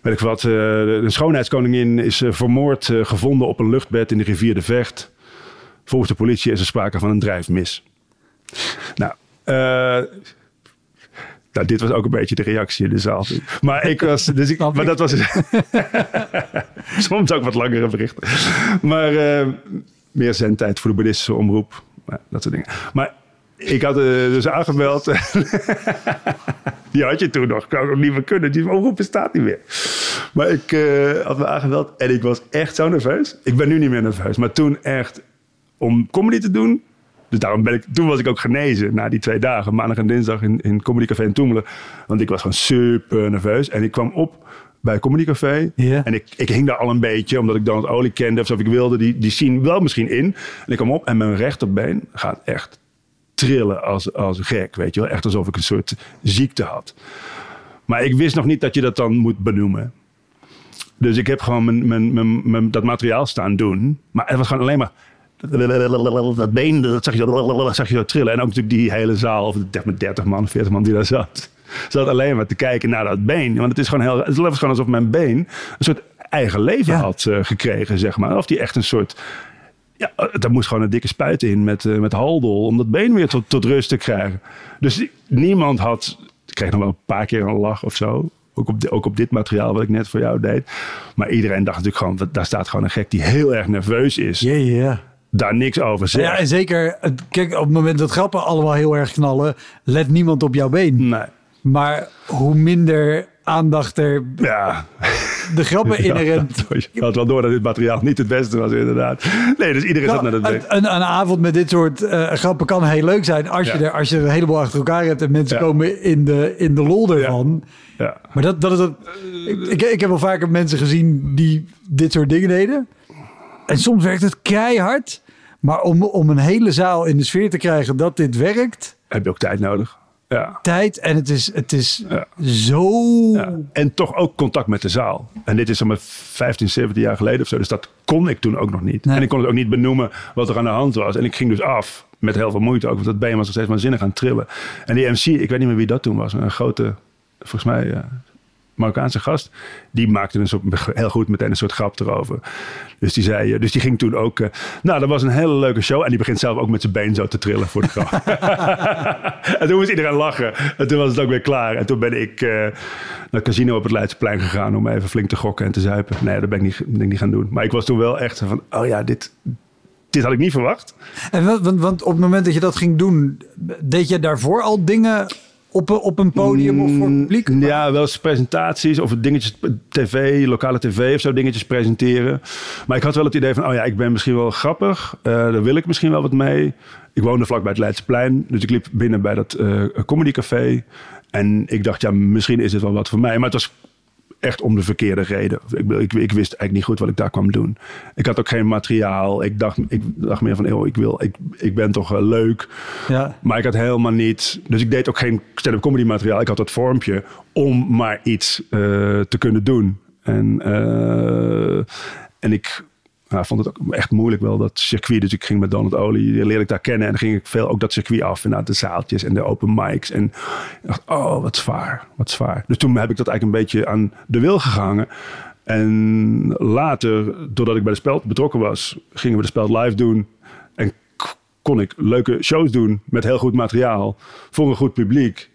[0.03, 0.53] weet ik wat, eh,
[0.87, 5.13] een schoonheidskoningin is eh, vermoord gevonden op een luchtbed in de rivier de Vecht.
[5.85, 7.85] Volgens de politie is er sprake van een drijfmis.
[8.95, 9.13] Nou,
[11.53, 13.27] nou, dit was ook een beetje de reactie in de zaal.
[13.61, 15.15] Maar ik was, dus ik, maar dat was
[17.09, 18.29] soms ook wat langere berichten.
[18.83, 19.13] Maar
[20.11, 21.83] meer zendtijd voor de boeddhistische omroep.
[22.29, 22.69] Dat soort dingen.
[22.93, 23.15] Maar
[23.59, 25.05] ik had eh, dus aangemeld.
[26.91, 27.65] Die had je toen nog.
[27.65, 28.53] Ik nog niet meer kunnen.
[28.53, 29.59] Die omroep bestaat niet meer.
[30.33, 33.39] Maar ik eh, had me aangemeld en ik was echt zo nerveus.
[33.45, 34.37] Ik ben nu niet meer nerveus.
[34.37, 35.23] Maar toen echt
[35.79, 36.83] om comedy te doen.
[37.29, 39.75] Dus daarom ben ik, toen was ik ook genezen na die twee dagen.
[39.75, 41.65] Maandag en dinsdag in, in Comedy Café in Toemelen.
[42.07, 43.69] Want ik was gewoon super nerveus.
[43.69, 44.47] En ik kwam op
[44.81, 45.73] bij Comedy Café.
[45.77, 48.41] En ik, ik hing daar al een beetje, omdat ik Donald Olie kende.
[48.41, 50.25] Of ik wilde die, die scene wel misschien in.
[50.67, 52.79] En ik kwam op en mijn rechterbeen gaat echt
[53.39, 54.77] trillen als, als gek.
[54.77, 55.11] Weet je wel?
[55.11, 56.95] Echt alsof ik een soort ziekte had.
[57.85, 59.93] Maar ik wist nog niet dat je dat dan moet benoemen.
[60.97, 63.99] Dus ik heb gewoon mijn, mijn, mijn, mijn- dat materiaal staan doen.
[64.11, 64.91] Maar het was gewoon alleen maar...
[65.37, 65.51] Dat
[66.53, 68.33] been, dat zag je, zag je zo trillen.
[68.33, 71.51] En ook natuurlijk die hele zaal, of met 30 man, 40 man die daar zat.
[71.89, 73.57] Zat alleen maar te kijken naar dat been.
[73.57, 74.19] Want het is gewoon heel.
[74.25, 75.47] Het was gewoon alsof mijn been een
[75.79, 77.01] soort eigen leven Ja.
[77.01, 78.37] had eh, gekregen, zeg maar.
[78.37, 79.17] Of die echt een soort.
[79.99, 83.15] Ja, daar moest gewoon een dikke spuit in met, eh, met haldol om dat been
[83.15, 84.41] weer tot, tot rust te krijgen.
[84.81, 86.19] Dus niemand had.
[86.47, 88.29] Ik kreeg nog wel een paar keer een lach of zo.
[88.55, 90.71] Ook op, di- ook op dit materiaal wat ik net voor jou deed.
[91.15, 94.19] Maar iedereen dacht natuurlijk gewoon, wat- daar staat gewoon een gek die heel erg nerveus
[94.19, 94.41] is.
[94.41, 95.01] Ja, ja.
[95.31, 96.25] Daar niks over zegt.
[96.25, 96.99] Ja, en zeker,
[97.31, 101.09] kijk, op het moment dat grappen allemaal heel erg knallen, let niemand op jouw been.
[101.09, 101.23] Nee.
[101.61, 104.87] Maar hoe minder aandacht er Ja,
[105.55, 106.65] de grappen inherent.
[106.93, 109.25] Je had wel door dat dit materiaal niet het beste was, inderdaad.
[109.59, 112.67] Nee, dus iedereen zat naar dat een, een, een avond met dit soort eh, grappen
[112.67, 115.23] kan heel leuk zijn als, je er, als je er een heleboel achter elkaar hebt
[115.23, 115.63] en mensen Ja.
[115.63, 117.63] komen in de, in de lol ervan.
[117.99, 118.17] Ja.
[118.33, 118.93] Maar dat, dat is het.
[119.47, 122.89] Ik, ik, ik heb wel vaker mensen gezien die dit soort dingen deden.
[123.67, 125.23] En soms werkt het keihard.
[125.61, 129.25] Maar om, om een hele zaal in de sfeer te krijgen dat dit werkt, Heb
[129.25, 129.98] je ook tijd nodig.
[130.29, 130.59] Ja.
[130.63, 130.99] tijd.
[130.99, 132.27] En het is, het is Ja.
[132.43, 132.91] zo.
[133.33, 133.53] Ja.
[133.73, 135.31] En toch ook contact met de zaal.
[135.45, 137.59] En dit is maar 15, 17 jaar geleden of zo.
[137.59, 139.05] Dus dat kon ik toen ook nog niet.
[139.05, 139.17] Nee.
[139.17, 141.17] En ik kon het ook niet benoemen wat er aan de hand was.
[141.17, 142.07] En ik ging dus af.
[142.19, 142.95] Met heel veel moeite ook.
[142.95, 144.47] Want dat been was nog steeds maar zinnig aan het trillen.
[144.85, 146.33] En die MC, ik weet niet meer wie dat toen was.
[146.33, 146.95] Een grote,
[147.39, 148.05] volgens mij...
[148.79, 149.51] Marokkaanse gast,
[149.91, 150.63] die maakte een soort,
[150.95, 152.39] heel goed meteen een soort grap erover.
[152.99, 154.49] Dus die zei, eh, dus die ging toen ook, eh,
[154.83, 156.03] nou dat was een hele leuke show.
[156.03, 158.11] En die begint zelf ook met zijn been zo te trillen voor de grap.
[159.61, 160.55] en toen moest iedereen lachen.
[160.77, 161.77] En toen was het ook weer klaar.
[161.77, 162.73] En toen ben ik eh, naar
[163.31, 166.17] het casino op het Leidseplein gegaan om even flink te gokken en te zuipen.
[166.21, 167.49] Nee, dat ben ik niet, ben ik niet gaan doen.
[167.51, 169.33] Maar ik was toen wel echt van, oh ja, dit,
[170.11, 170.95] dit had ik niet verwacht.
[171.31, 173.41] En want, want op het moment dat je dat ging doen,
[173.81, 175.27] deed je daarvoor al dingen
[175.71, 177.49] op, een- op een podium of voor het publiek?
[177.49, 179.59] Mm, Ja, wel eens presentaties of dingetjes,
[179.89, 182.41] tv, lokale tv of zo, dingetjes presenteren.
[182.87, 185.17] Maar ik had wel het idee van, oh ja, ik ben misschien wel grappig.
[185.23, 186.73] eh, daar wil ik misschien wel wat mee.
[187.13, 190.85] Ik woonde vlakbij het Leidseplein, dus ik liep binnen bij dat eh comedycafé.
[191.31, 193.35] En ik dacht, ja, misschien is het wel wat voor mij.
[193.39, 193.73] Maar het was
[194.41, 195.61] echt om de verkeerde reden.
[195.71, 197.77] Ik, ik, ik wist eigenlijk niet goed wat ik daar kwam doen.
[198.15, 199.45] Ik had ook geen materiaal.
[199.45, 202.69] Ik dacht, ik dacht meer van, oh, ik, wil, ik, ik ben toch leuk.
[203.09, 203.37] Ja.
[203.43, 204.61] Maar ik had helemaal niet.
[204.69, 206.41] Dus ik deed ook geen stand-up comedy materiaal.
[206.41, 208.79] Ik had dat vormpje om maar iets eh,
[209.21, 209.99] te kunnen doen.
[210.23, 211.79] En, eh,
[212.39, 212.85] en ik
[213.29, 215.21] nou, vond het ook echt moeilijk wel, dat circuit.
[215.21, 217.07] Dus ik ging met Donald Olie, leerde ik daar kennen.
[217.07, 218.45] En dan ging ik veel ook dat circuit af.
[218.45, 220.11] En naar de zaaltjes en de open mics.
[220.11, 220.33] En
[220.83, 222.65] dacht, oh, wat zwaar, wat zwaar.
[222.67, 225.09] Dus toen heb ik dat eigenlijk een beetje aan de wil gehangen.
[225.65, 230.27] En later, doordat ik bij de speld betrokken was, gingen we de speld live doen.
[230.75, 230.93] En
[231.63, 234.17] kon ik leuke shows doen met heel goed materiaal
[234.51, 235.51] voor een goed publiek.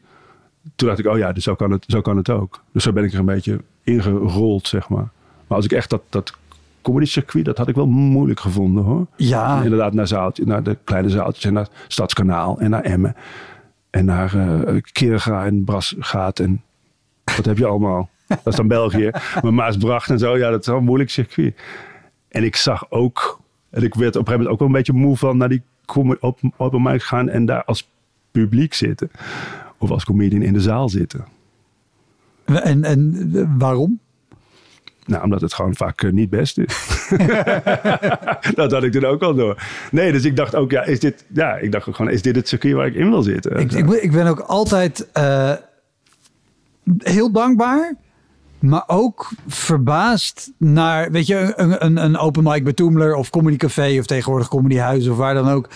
[0.76, 2.64] Toen dacht ik, oh ja, dus zo kan het, zo kan het ook.
[2.72, 5.10] Dus zo ben ik er een beetje ingerold, zeg maar.
[5.48, 6.38] Maar als ik echt dat, dat
[6.84, 9.08] comedy circuit, dat had ik wel moeilijk gevonden hoor.
[9.16, 9.62] Ja.
[9.64, 13.16] Inderdaad, naar, zaaltje, naar de kleine zaaltjes en naar Stadskanaal en naar Emmen.
[13.90, 16.62] En naar uh, en Brasgaat en
[17.24, 18.10] wat heb je allemaal?
[18.28, 19.12] Dat is dan België.
[19.42, 21.56] Maar Maasbracht en zo, ja, dat is wel een moeilijk circuit.
[22.28, 24.94] En ik zag ook, en ik werd op een gegeven moment ook wel een beetje
[24.94, 25.64] moe van naar die
[26.20, 27.90] open, open mic gaan en daar als
[28.32, 29.12] publiek zitten.
[29.78, 31.26] Of als comedian in de zaal zitten.
[32.46, 34.00] En, en eh, waarom?
[35.06, 36.78] Nou, omdat het gewoon vaak eh, niet best is.
[38.56, 39.64] dat had ik toen ook al door.
[39.92, 42.36] Nee, dus ik dacht ook, ja, is dit, ja, ik dacht ook gewoon, is dit
[42.36, 43.58] het circuit waar ik in wil zitten?
[43.60, 45.52] Ik, ik, ben- ik ben ook altijd eh,
[46.98, 47.96] heel dankbaar,
[48.60, 53.58] maar ook verbaasd naar, weet je, een, een, een open mic bij Toomler of Comedy
[53.58, 55.70] Café of tegenwoordig Comedy Huis of waar dan ook.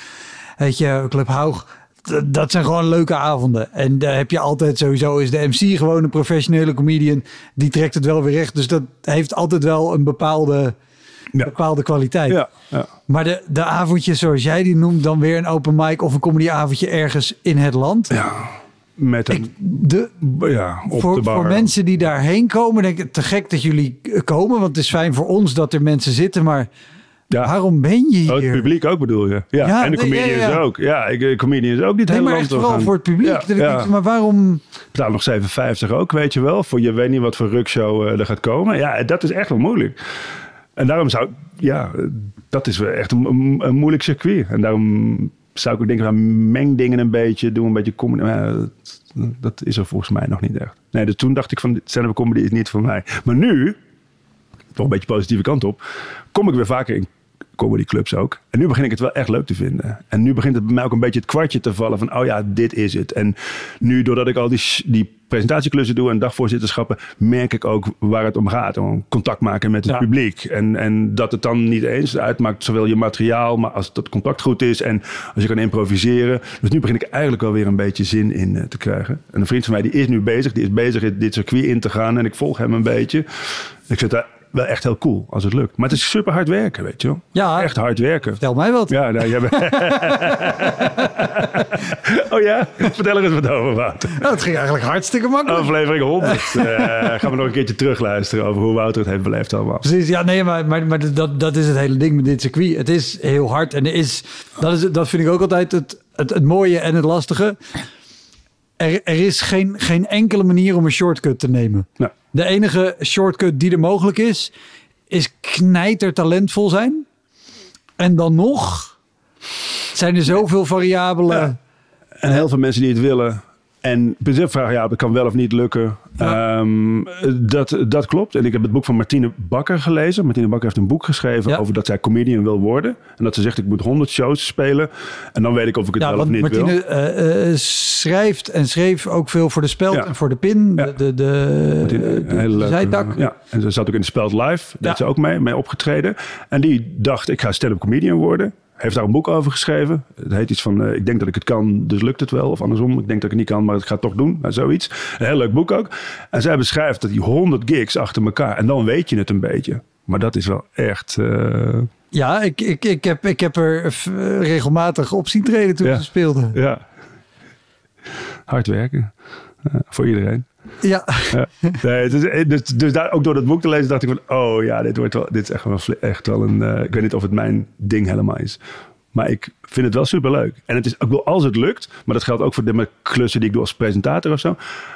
[0.58, 1.87] Weet je, Club Haug.
[2.26, 3.74] Dat zijn gewoon leuke avonden.
[3.74, 7.24] En daar heb je altijd sowieso is de MC gewoon een professionele comedian.
[7.54, 8.56] Die trekt het wel weer recht.
[8.56, 10.74] Dus dat heeft altijd wel een bepaalde,
[11.32, 11.44] Ja.
[11.46, 12.32] bepaalde kwaliteit.
[12.32, 12.86] ja, ja.
[13.06, 16.20] Maar de, de avondjes zoals jij die noemt, dan weer een open mic of een
[16.20, 18.08] comedyavondje ergens in het land.
[18.08, 18.32] ja,
[18.94, 19.50] met een, Ik,
[19.90, 21.36] de, ja, op voor, de bar.
[21.36, 24.56] voor mensen die daarheen komen, denk ik te gek dat jullie komen.
[24.60, 26.44] Want het is fijn voor ons dat er mensen zitten.
[26.44, 26.68] Maar
[27.28, 27.46] ja.
[27.46, 28.34] waarom ben je hier?
[28.34, 29.44] Oh, het publiek ook bedoel je?
[29.50, 30.78] Ja, Ja, en de comedians ja, ook.
[30.78, 32.82] Ja, ik, de comedians ook niet nee, heel maar echt vooral gaan.
[32.82, 33.42] voor het publiek.
[33.42, 34.62] Ik maar waarom?
[34.92, 35.30] betaal nog
[35.88, 36.64] 7,50 ook, weet je wel.
[36.64, 38.78] Voor je weet niet wat voor rukshow eh, er gaat komen.
[38.78, 40.02] Ja, dat is echt wel moeilijk.
[40.74, 42.04] En daarom zou ik, ja, eh,
[42.50, 44.48] dat is wel echt een, een, een moeilijk circuit.
[44.48, 48.22] En daarom zou ik ook denken, van, meng dingen een beetje, doe een beetje comedy.
[48.24, 48.70] Maar dat,
[49.40, 50.74] dat is er volgens mij nog niet echt.
[50.92, 53.04] Nee, dus toen dacht ik van, stand-up comedy is niet voor mij.
[53.24, 53.76] Maar nu,
[54.74, 55.82] toch een beetje positieve kant op,
[56.32, 57.08] kom ik weer vaker in
[57.58, 58.40] comedyclubs ook.
[58.50, 59.98] En nu begin ik het wel echt leuk te vinden.
[60.08, 62.26] En nu begint het bij mij ook een beetje het kwartje te vallen van, oh
[62.26, 63.12] ja, dit is het.
[63.12, 63.36] En
[63.80, 68.38] nu, doordat ik al die, die presentatieklussen doe en dagvoorzitterschappen, merk ik ook waar het
[68.38, 68.78] om gaat.
[68.78, 70.00] Om contact maken met het Ja.
[70.00, 70.44] publiek.
[70.44, 74.42] En, en dat het dan niet eens uitmaakt, zowel je materiaal, maar als het contact
[74.42, 75.02] goed is en
[75.36, 76.42] als je kan improviseren.
[76.62, 79.22] Dus nu begin ik eigenlijk wel weer een beetje zin in eh, te krijgen.
[79.32, 81.64] En een vriend van mij die is nu bezig, die is bezig in dit circuit
[81.64, 83.20] in te gaan en ik volg hem een beetje.
[83.88, 85.78] Ik vind dat wel echt heel cool als het lukt.
[85.78, 87.22] Maar het is super hard werken, weet je wel.
[87.32, 87.62] Ja.
[87.62, 88.32] Echt hard werken.
[88.32, 88.90] Vertel mij wat.
[88.90, 89.54] Ja, nou, jij bent...
[92.34, 92.68] oh ja?
[92.78, 94.10] Vertel er eens wat over, Wouter.
[94.20, 95.62] Nou, het ging eigenlijk hartstikke makkelijk.
[95.62, 96.36] Aflevering 100.
[96.68, 99.80] Eh, gaan we nog een keertje terugluisteren over hoe Wouter het heeft beleefd allemaal.
[99.80, 102.78] Precies, ja, nee, maar, maar, maar dat, dat is het hele ding met dit circuit.
[102.78, 104.24] Het is heel hard en er is,
[104.60, 107.58] dat, is, dat vind ik ook altijd het, het, het mooie en het lastige.
[108.78, 111.88] Er, er is geen, geen enkele manier om een shortcut te nemen.
[111.96, 114.52] Nou, De enige shortcut die er mogelijk is,
[115.08, 117.06] is knijter talentvol zijn.
[117.96, 118.98] En dan nog
[119.94, 121.60] zijn er zoveel variabelen.
[122.10, 123.44] En heel veel mensen die het willen.
[123.92, 124.16] En
[124.48, 125.98] vragen, ja, dat kan wel of niet lukken.
[126.18, 126.58] Ja.
[126.60, 127.04] Ehm,
[127.36, 128.36] dat, dat klopt.
[128.36, 130.26] En ik heb het boek van Martine Bakker gelezen.
[130.26, 131.58] Martine Bakker heeft een boek geschreven Ja.
[131.58, 132.96] over dat zij comedian wil worden.
[133.18, 134.90] En dat ze zegt, ik moet 100 shows spelen.
[135.34, 136.82] En dan weet ik of ik het Ja, wel of niet Martine wil.
[136.84, 140.76] eh, eh, schrijft en schreef ook veel voor de speld en voor de pin.
[140.76, 143.18] De, de, Martine, hele zijtak.
[143.18, 144.44] Ja, en ze zat ook in de Speld Live.
[144.46, 146.16] Daar heeft ze ook mee, mee opgetreden.
[146.50, 148.54] En die dacht, ik ga stand-up comedian worden.
[148.78, 150.04] Heeft daar een boek over geschreven.
[150.16, 152.50] Het heet iets van, eh, ik denk dat ik het kan, dus lukt het wel.
[152.50, 154.38] Of andersom, ik denk dat ik het niet kan, maar ik ga het toch doen.
[154.42, 154.90] Nou, zoiets.
[155.20, 155.88] Een heel leuk boek ook.
[156.30, 158.58] En zij beschrijft dat die 100 gigs achter elkaar.
[158.58, 159.82] En dan weet je het een beetje.
[160.04, 161.18] Maar dat is wel echt...
[161.20, 161.78] eh,
[162.10, 163.92] Ja, ik, ik, ik, heb, ik heb er eh,
[164.42, 165.98] regelmatig op zien treden toen Ja.
[165.98, 166.52] ze speelden.
[166.54, 166.88] ja.
[168.46, 169.14] Hard werken.
[169.72, 170.46] Eh, voor iedereen.
[170.82, 171.48] Ja, Ja.
[171.82, 174.38] Nee, is, dus dus daar, ook door dat boek te lezen dacht ik van...
[174.38, 176.62] Oh ja, dit, wordt wel, dit is echt wel, echt wel een...
[176.62, 178.60] eh, ik weet niet of het mijn ding helemaal is.
[179.12, 180.56] Maar ik vind het wel superleuk.
[180.66, 181.90] En het is ook wel als het lukt...
[182.06, 184.56] Maar dat geldt ook voor de klussen die ik doe als presentator of zo.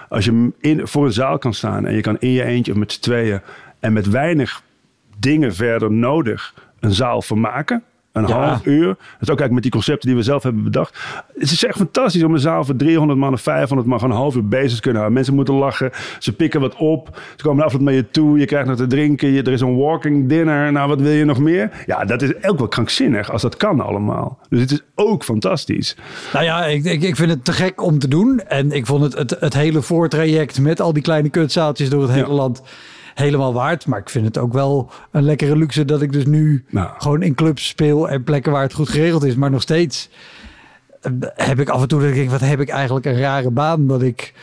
[0.09, 1.86] Als je in, voor een zaal kan staan...
[1.86, 3.41] En je kan in je eentje of met z'n tweeën...
[3.80, 4.61] En met weinig
[5.17, 6.53] dingen verder nodig...
[6.80, 7.84] Een zaal vermaken...
[8.12, 8.45] Een Ja.
[8.47, 8.86] half uur.
[8.88, 10.99] Dat is ook eigenlijk met die concepten die we zelf hebben bedacht.
[11.38, 14.22] Het is echt fantastisch om een zaal van 300 man of 500 man gewoon een
[14.22, 15.14] half uur bezig te kunnen houden.
[15.14, 15.91] Mensen moeten lachen.
[16.20, 17.20] Ze pikken wat op.
[17.36, 18.39] Ze komen afloop naar je toe.
[18.39, 19.32] Je krijgt nog te drinken.
[19.32, 20.72] Je, er is een walking dinner.
[20.72, 21.72] Nou, wat wil je nog meer?
[21.86, 24.39] Ja, dat is ook wel krankzinnig als dat kan allemaal.
[24.49, 25.95] Dus het is ook fantastisch.
[26.34, 28.39] nou ja, ik, ik, ik vind het te gek om te doen.
[28.39, 32.12] En ik vond het, het, het hele voortraject met al die kleine kutzaaltjes door het
[32.12, 32.34] hele Ja.
[32.34, 32.62] land
[33.14, 33.86] helemaal waard.
[33.88, 36.89] Maar ik vind het ook wel een lekkere luxe dat ik dus nu Nou.
[36.97, 39.36] gewoon in clubs speel en plekken waar het goed geregeld is.
[39.36, 40.09] Maar nog steeds
[41.01, 43.49] eh, heb ik af en toe dat ik denk, wat heb ik eigenlijk een rare
[43.51, 44.34] baan dat ik...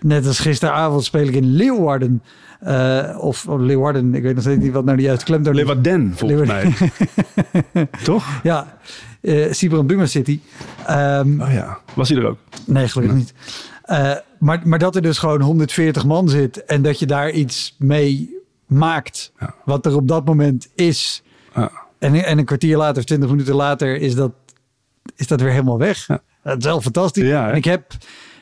[0.00, 2.22] Net als gisteravond speel ik in Leeuwarden.
[2.60, 5.58] Eh, of oh, Leeuwarden, ik weet nog steeds niet wat nou de juiste klemtoon is.
[5.58, 6.72] Leeuwarden, volgens mij.
[8.04, 8.26] Toch?
[8.42, 8.76] Ja,
[9.20, 10.40] eh Cyber Buma City.
[10.86, 11.78] Ehm, Oh ja.
[11.94, 12.38] Was hij er ook?
[12.66, 13.34] nee, gelukkig niet.
[14.42, 18.36] Maar, maar dat er dus gewoon 140 man zit en dat je daar iets mee
[18.66, 19.32] maakt.
[19.38, 19.54] Ja.
[19.64, 21.22] Wat er op dat moment is.
[21.54, 21.70] Ja.
[21.98, 24.32] En, en een kwartier later of 20 minuten later is dat,
[25.16, 26.06] is dat weer helemaal weg.
[26.06, 26.22] Ja.
[26.42, 27.30] Dat is wel fantastisch.
[27.30, 27.94] En ik heb,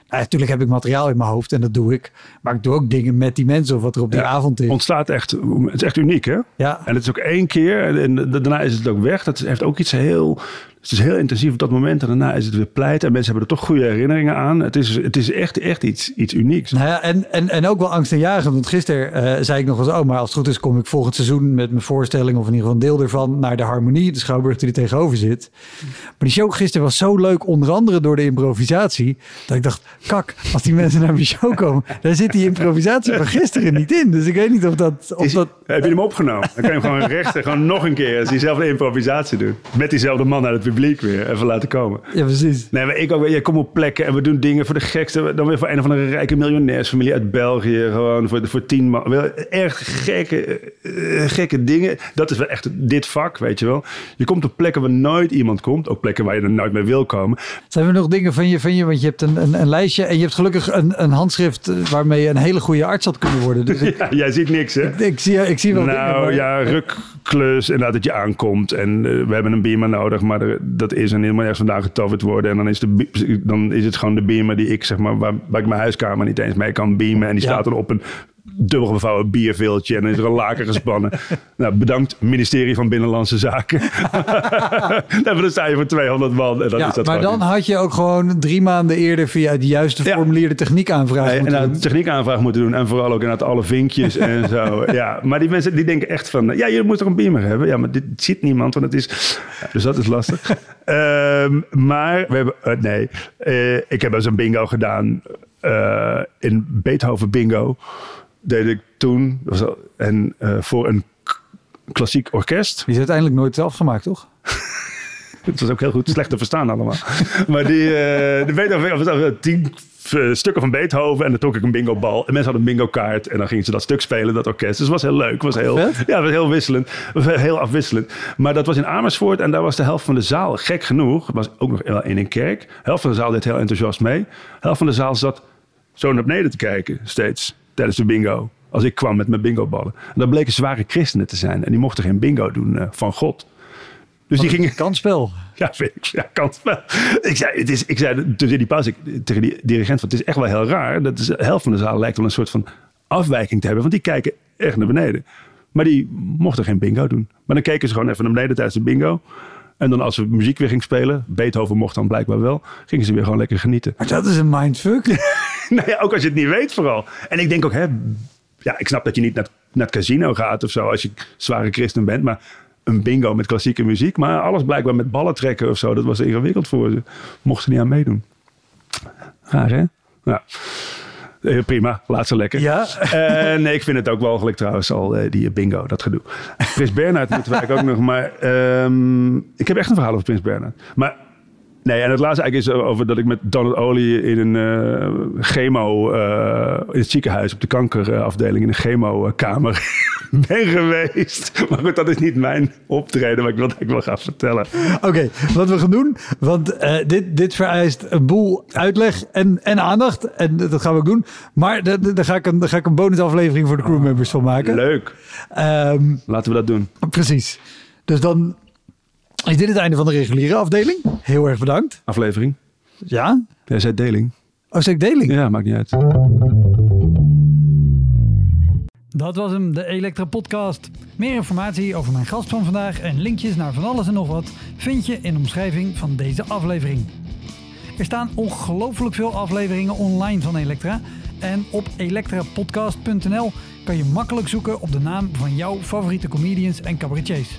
[0.09, 2.13] nou, natuurlijk heb ik materiaal in mijn hoofd en dat doe ik.
[2.41, 4.69] Maar ik doe ook dingen met die mensen of wat er op die avond is.
[4.69, 5.31] Ontstaat echt...
[5.31, 6.39] Het is echt uniek, hè?
[6.57, 6.87] Ja.
[6.87, 9.25] En het is ook één keer en, en daarna is het ook weg.
[9.25, 10.41] Dat heeft ook iets heel...
[10.81, 13.05] Het is heel intensief op dat moment en daarna is het weer pleit.
[13.05, 14.61] En mensen hebben er toch goede herinneringen aan.
[14.61, 16.73] Het is, het is echt, echt iets, iets unieks.
[16.73, 18.55] Nou ja, en, en, en ook wel angstaanjagend.
[18.55, 19.89] Want gisteren eh, zei ik nog eens...
[19.89, 21.55] oh, maar als het goed is kom ik volgend seizoen...
[21.55, 23.39] met mijn voorstelling of in ieder geval een deel ervan...
[23.39, 25.51] naar de Harmonie, de Schouwburg die er tegenover zit.
[25.81, 27.47] Maar die show gisteren was zo leuk...
[27.47, 29.17] onder andere door de improvisatie...
[29.47, 31.85] dat ik dacht, kak, als die mensen naar mijn show komen...
[32.01, 34.11] daar zit die improvisatie van gisteren niet in.
[34.11, 35.13] Dus ik weet niet of dat...
[35.17, 36.49] Of Is- dat Heb je hem opgenomen?
[36.55, 38.21] Dan kan je hem gewoon rechten, gewoon nog een keer.
[38.21, 39.55] Als hij zelf een improvisatie doet.
[39.77, 41.31] Met diezelfde man uit het publiek weer.
[41.31, 42.01] Even laten komen.
[42.15, 42.69] ja, precies.
[42.71, 43.29] Nee, maar ik ook.
[43.29, 45.33] Je komt op plekken en we doen dingen voor de gekste.
[45.35, 47.89] Dan weer voor een of andere rijke miljonairsfamilie uit België.
[47.93, 49.03] Gewoon voor, voor tien man.
[49.09, 51.97] Wel, Echt gekke, eh, gekke dingen.
[52.15, 53.85] Dat is wel echt dit vak, weet je wel.
[54.17, 55.89] Je komt op plekken waar nooit iemand komt.
[55.89, 57.39] Ook plekken waar je er nooit mee wil komen.
[57.69, 60.05] Zijn er nog dingen van je, van je want je hebt een, een, een lijstje...
[60.05, 61.69] en je hebt gelukkig een, een handschrift...
[61.69, 63.65] eh, waarmee je een hele goede arts had kunnen worden.
[63.65, 65.05] Dus ik, Ja, jij ziet niks, hè?
[65.05, 65.99] ik, zie, ik zie wel dingen.
[65.99, 67.69] Nou maar- ja, rukklus.
[67.69, 68.73] Inderdaad dat je aankomt.
[68.73, 70.21] En eh, we hebben een beamer nodig.
[70.21, 72.51] Maar er- dat is en helemaal ergens vandaan getoverd worden.
[72.51, 75.19] En dan is, de, dan is het gewoon de beamer die ik zeg maar...
[75.19, 77.29] Waar, waar ik mijn huiskamer niet eens mee kan beamen.
[77.29, 77.51] En die Ja.
[77.53, 78.03] staat dan op een
[78.63, 81.11] dubbel gevouwen bierveeltje en is er een laken gespannen.
[81.57, 83.81] nou, bedankt ministerie van Binnenlandse Zaken.
[85.23, 86.63] dan sta je voor 200 man.
[86.63, 89.57] En dan Ja, is dat maar dan had je ook gewoon drie maanden eerder via
[89.57, 90.15] de juiste Ja.
[90.17, 91.81] formulier de techniekaanvraag Nee, en moeten doen.
[91.81, 92.75] techniekaanvraag moeten doen.
[92.75, 94.85] En vooral ook inderdaad alle vinkjes en zo.
[94.93, 96.57] Ja, maar die mensen die denken echt van...
[96.57, 97.67] Ja, je moet toch een beamer hebben?
[97.67, 99.39] Ja, maar dit ziet niemand, want het is...
[99.73, 100.51] Dus dat is lastig.
[100.85, 102.55] Ehm, maar we hebben...
[102.63, 103.09] eh, nee,
[103.39, 105.23] eh, ik heb eens een bingo gedaan.
[105.61, 107.77] eh, in Beethoven bingo
[108.41, 109.41] deed ik toen.
[109.97, 111.05] En eh, voor een
[111.93, 112.77] klassiek orkest.
[112.77, 114.29] Die is uiteindelijk nooit zelf gemaakt, toch?
[115.41, 116.95] Het was ook heel goed slecht te verstaan allemaal.
[117.49, 119.75] maar die, eh de Beethoven, al tien
[120.11, 121.25] eh, stukken van Beethoven.
[121.25, 122.27] En dan trok ik een bingo bal.
[122.27, 123.27] En mensen hadden een bingo kaart.
[123.27, 124.79] En dan gingen ze dat stuk spelen, dat orkest.
[124.79, 125.43] Dus het was heel leuk.
[125.43, 126.07] Was heel, Vet.
[126.07, 126.91] ja, was heel wisselend.
[127.13, 128.13] Was heel afwisselend.
[128.37, 129.41] Maar dat was in Amersfoort.
[129.41, 131.27] En daar was de helft van de zaal, gek genoeg.
[131.27, 132.61] Het was ook nog wel in een kerk.
[132.61, 134.19] De helft van de zaal deed heel enthousiast mee.
[134.21, 134.27] De
[134.61, 135.43] helft van de zaal zat
[135.93, 137.60] zo naar beneden te kijken, steeds.
[137.81, 138.51] Tijdens de bingo.
[138.71, 139.95] Als ik kwam met mijn bingoballen.
[139.95, 141.65] En dat bleken zware christenen te zijn.
[141.65, 143.47] En die mochten geen bingo doen eh, van God.
[144.29, 145.31] Dus die gingen, Kansspel.
[145.55, 146.05] ja, weet ik.
[146.05, 146.79] Ja, kan het wel.
[147.21, 150.19] Ik zei, het is, ik zei tussen die pauze ik, tegen die dirigent, van, het
[150.19, 151.03] is echt wel heel raar.
[151.03, 152.67] Dat is, de helft van de zaal lijkt wel een soort van
[153.07, 153.89] afwijking te hebben.
[153.89, 155.25] Want die kijken echt naar beneden.
[155.73, 156.09] Maar die
[156.39, 157.29] mochten geen bingo doen.
[157.45, 159.21] Maar dan keken ze gewoon even naar beneden tijdens de bingo.
[159.77, 163.13] En dan als we muziek weer ging spelen, Beethoven mocht dan blijkbaar wel, gingen ze
[163.13, 163.95] weer gewoon lekker genieten.
[163.99, 165.07] Maar dat is een mindfuck.
[165.77, 167.05] nou ja, ook als je het niet weet vooral.
[167.29, 167.87] En ik denk ook, hè,
[168.59, 171.11] ja, ik snap dat je niet naar, naar het casino gaat of zo als je
[171.37, 172.23] zware christen bent.
[172.23, 172.41] Maar
[172.85, 174.17] een bingo met klassieke muziek.
[174.17, 175.95] Maar alles blijkbaar met ballen trekken of zo.
[175.95, 177.03] Dat was ingewikkeld voor ze.
[177.43, 178.25] Mochten ze niet aan meedoen.
[179.43, 179.85] Raar hè?
[180.25, 180.43] Ja.
[181.43, 182.61] Eh, Prima, laat ze lekker.
[182.61, 182.87] Ja.
[183.01, 186.21] Eh, nee, ik vind het ook wel gelijk trouwens al, eh, die bingo, dat gedoe.
[186.75, 190.41] Prins Bernhard moeten eigenlijk ook nog, maar ehm, ik heb echt een verhaal over Prins
[190.41, 190.81] Bernhard.
[190.95, 191.17] Maar
[191.83, 195.09] nee, en het laatste eigenlijk is over dat ik met Donald Olie in een eh,
[195.41, 199.83] chemo, eh, in het ziekenhuis op de kankerafdeling in een chemokamer
[200.49, 201.65] ben geweest.
[201.69, 204.67] Maar goed, dat is niet mijn optreden, maar ik wil het wel gaan vertellen.
[205.03, 209.81] Oké, wat we gaan doen, want eh, dit, dit vereist een boel uitleg en, en
[209.81, 210.25] aandacht.
[210.35, 211.25] En dat gaan we ook doen.
[211.53, 214.43] Maar da- da- daar ga ik een, ga ik een bonusaflevering voor de crewmembers van
[214.43, 214.75] maken.
[214.75, 215.15] Leuk,
[215.51, 216.89] Ehm, laten we dat doen.
[217.11, 217.61] precies.
[218.05, 218.57] Dus dan
[219.45, 220.99] is dit het einde van de reguliere afdeling.
[221.21, 222.03] Heel erg bedankt.
[222.05, 222.55] Aflevering.
[223.07, 223.43] Ja?
[223.65, 224.31] Jij zei deling.
[224.69, 225.33] Oh, zeg ik deling?
[225.33, 225.91] Ja, maakt niet uit.
[229.09, 230.91] Dat was hem, de Elektra Podcast.
[231.17, 234.53] Meer informatie over mijn gast van vandaag en linkjes naar van alles en nog wat
[234.77, 237.07] vind je in de omschrijving van deze aflevering.
[237.99, 241.01] Er staan ongelooflijk veel afleveringen online van Elektra.
[241.39, 243.53] En op elektrapodcast.nl
[243.85, 247.59] kan je makkelijk zoeken op de naam van jouw favoriete comedians en cabaretiers.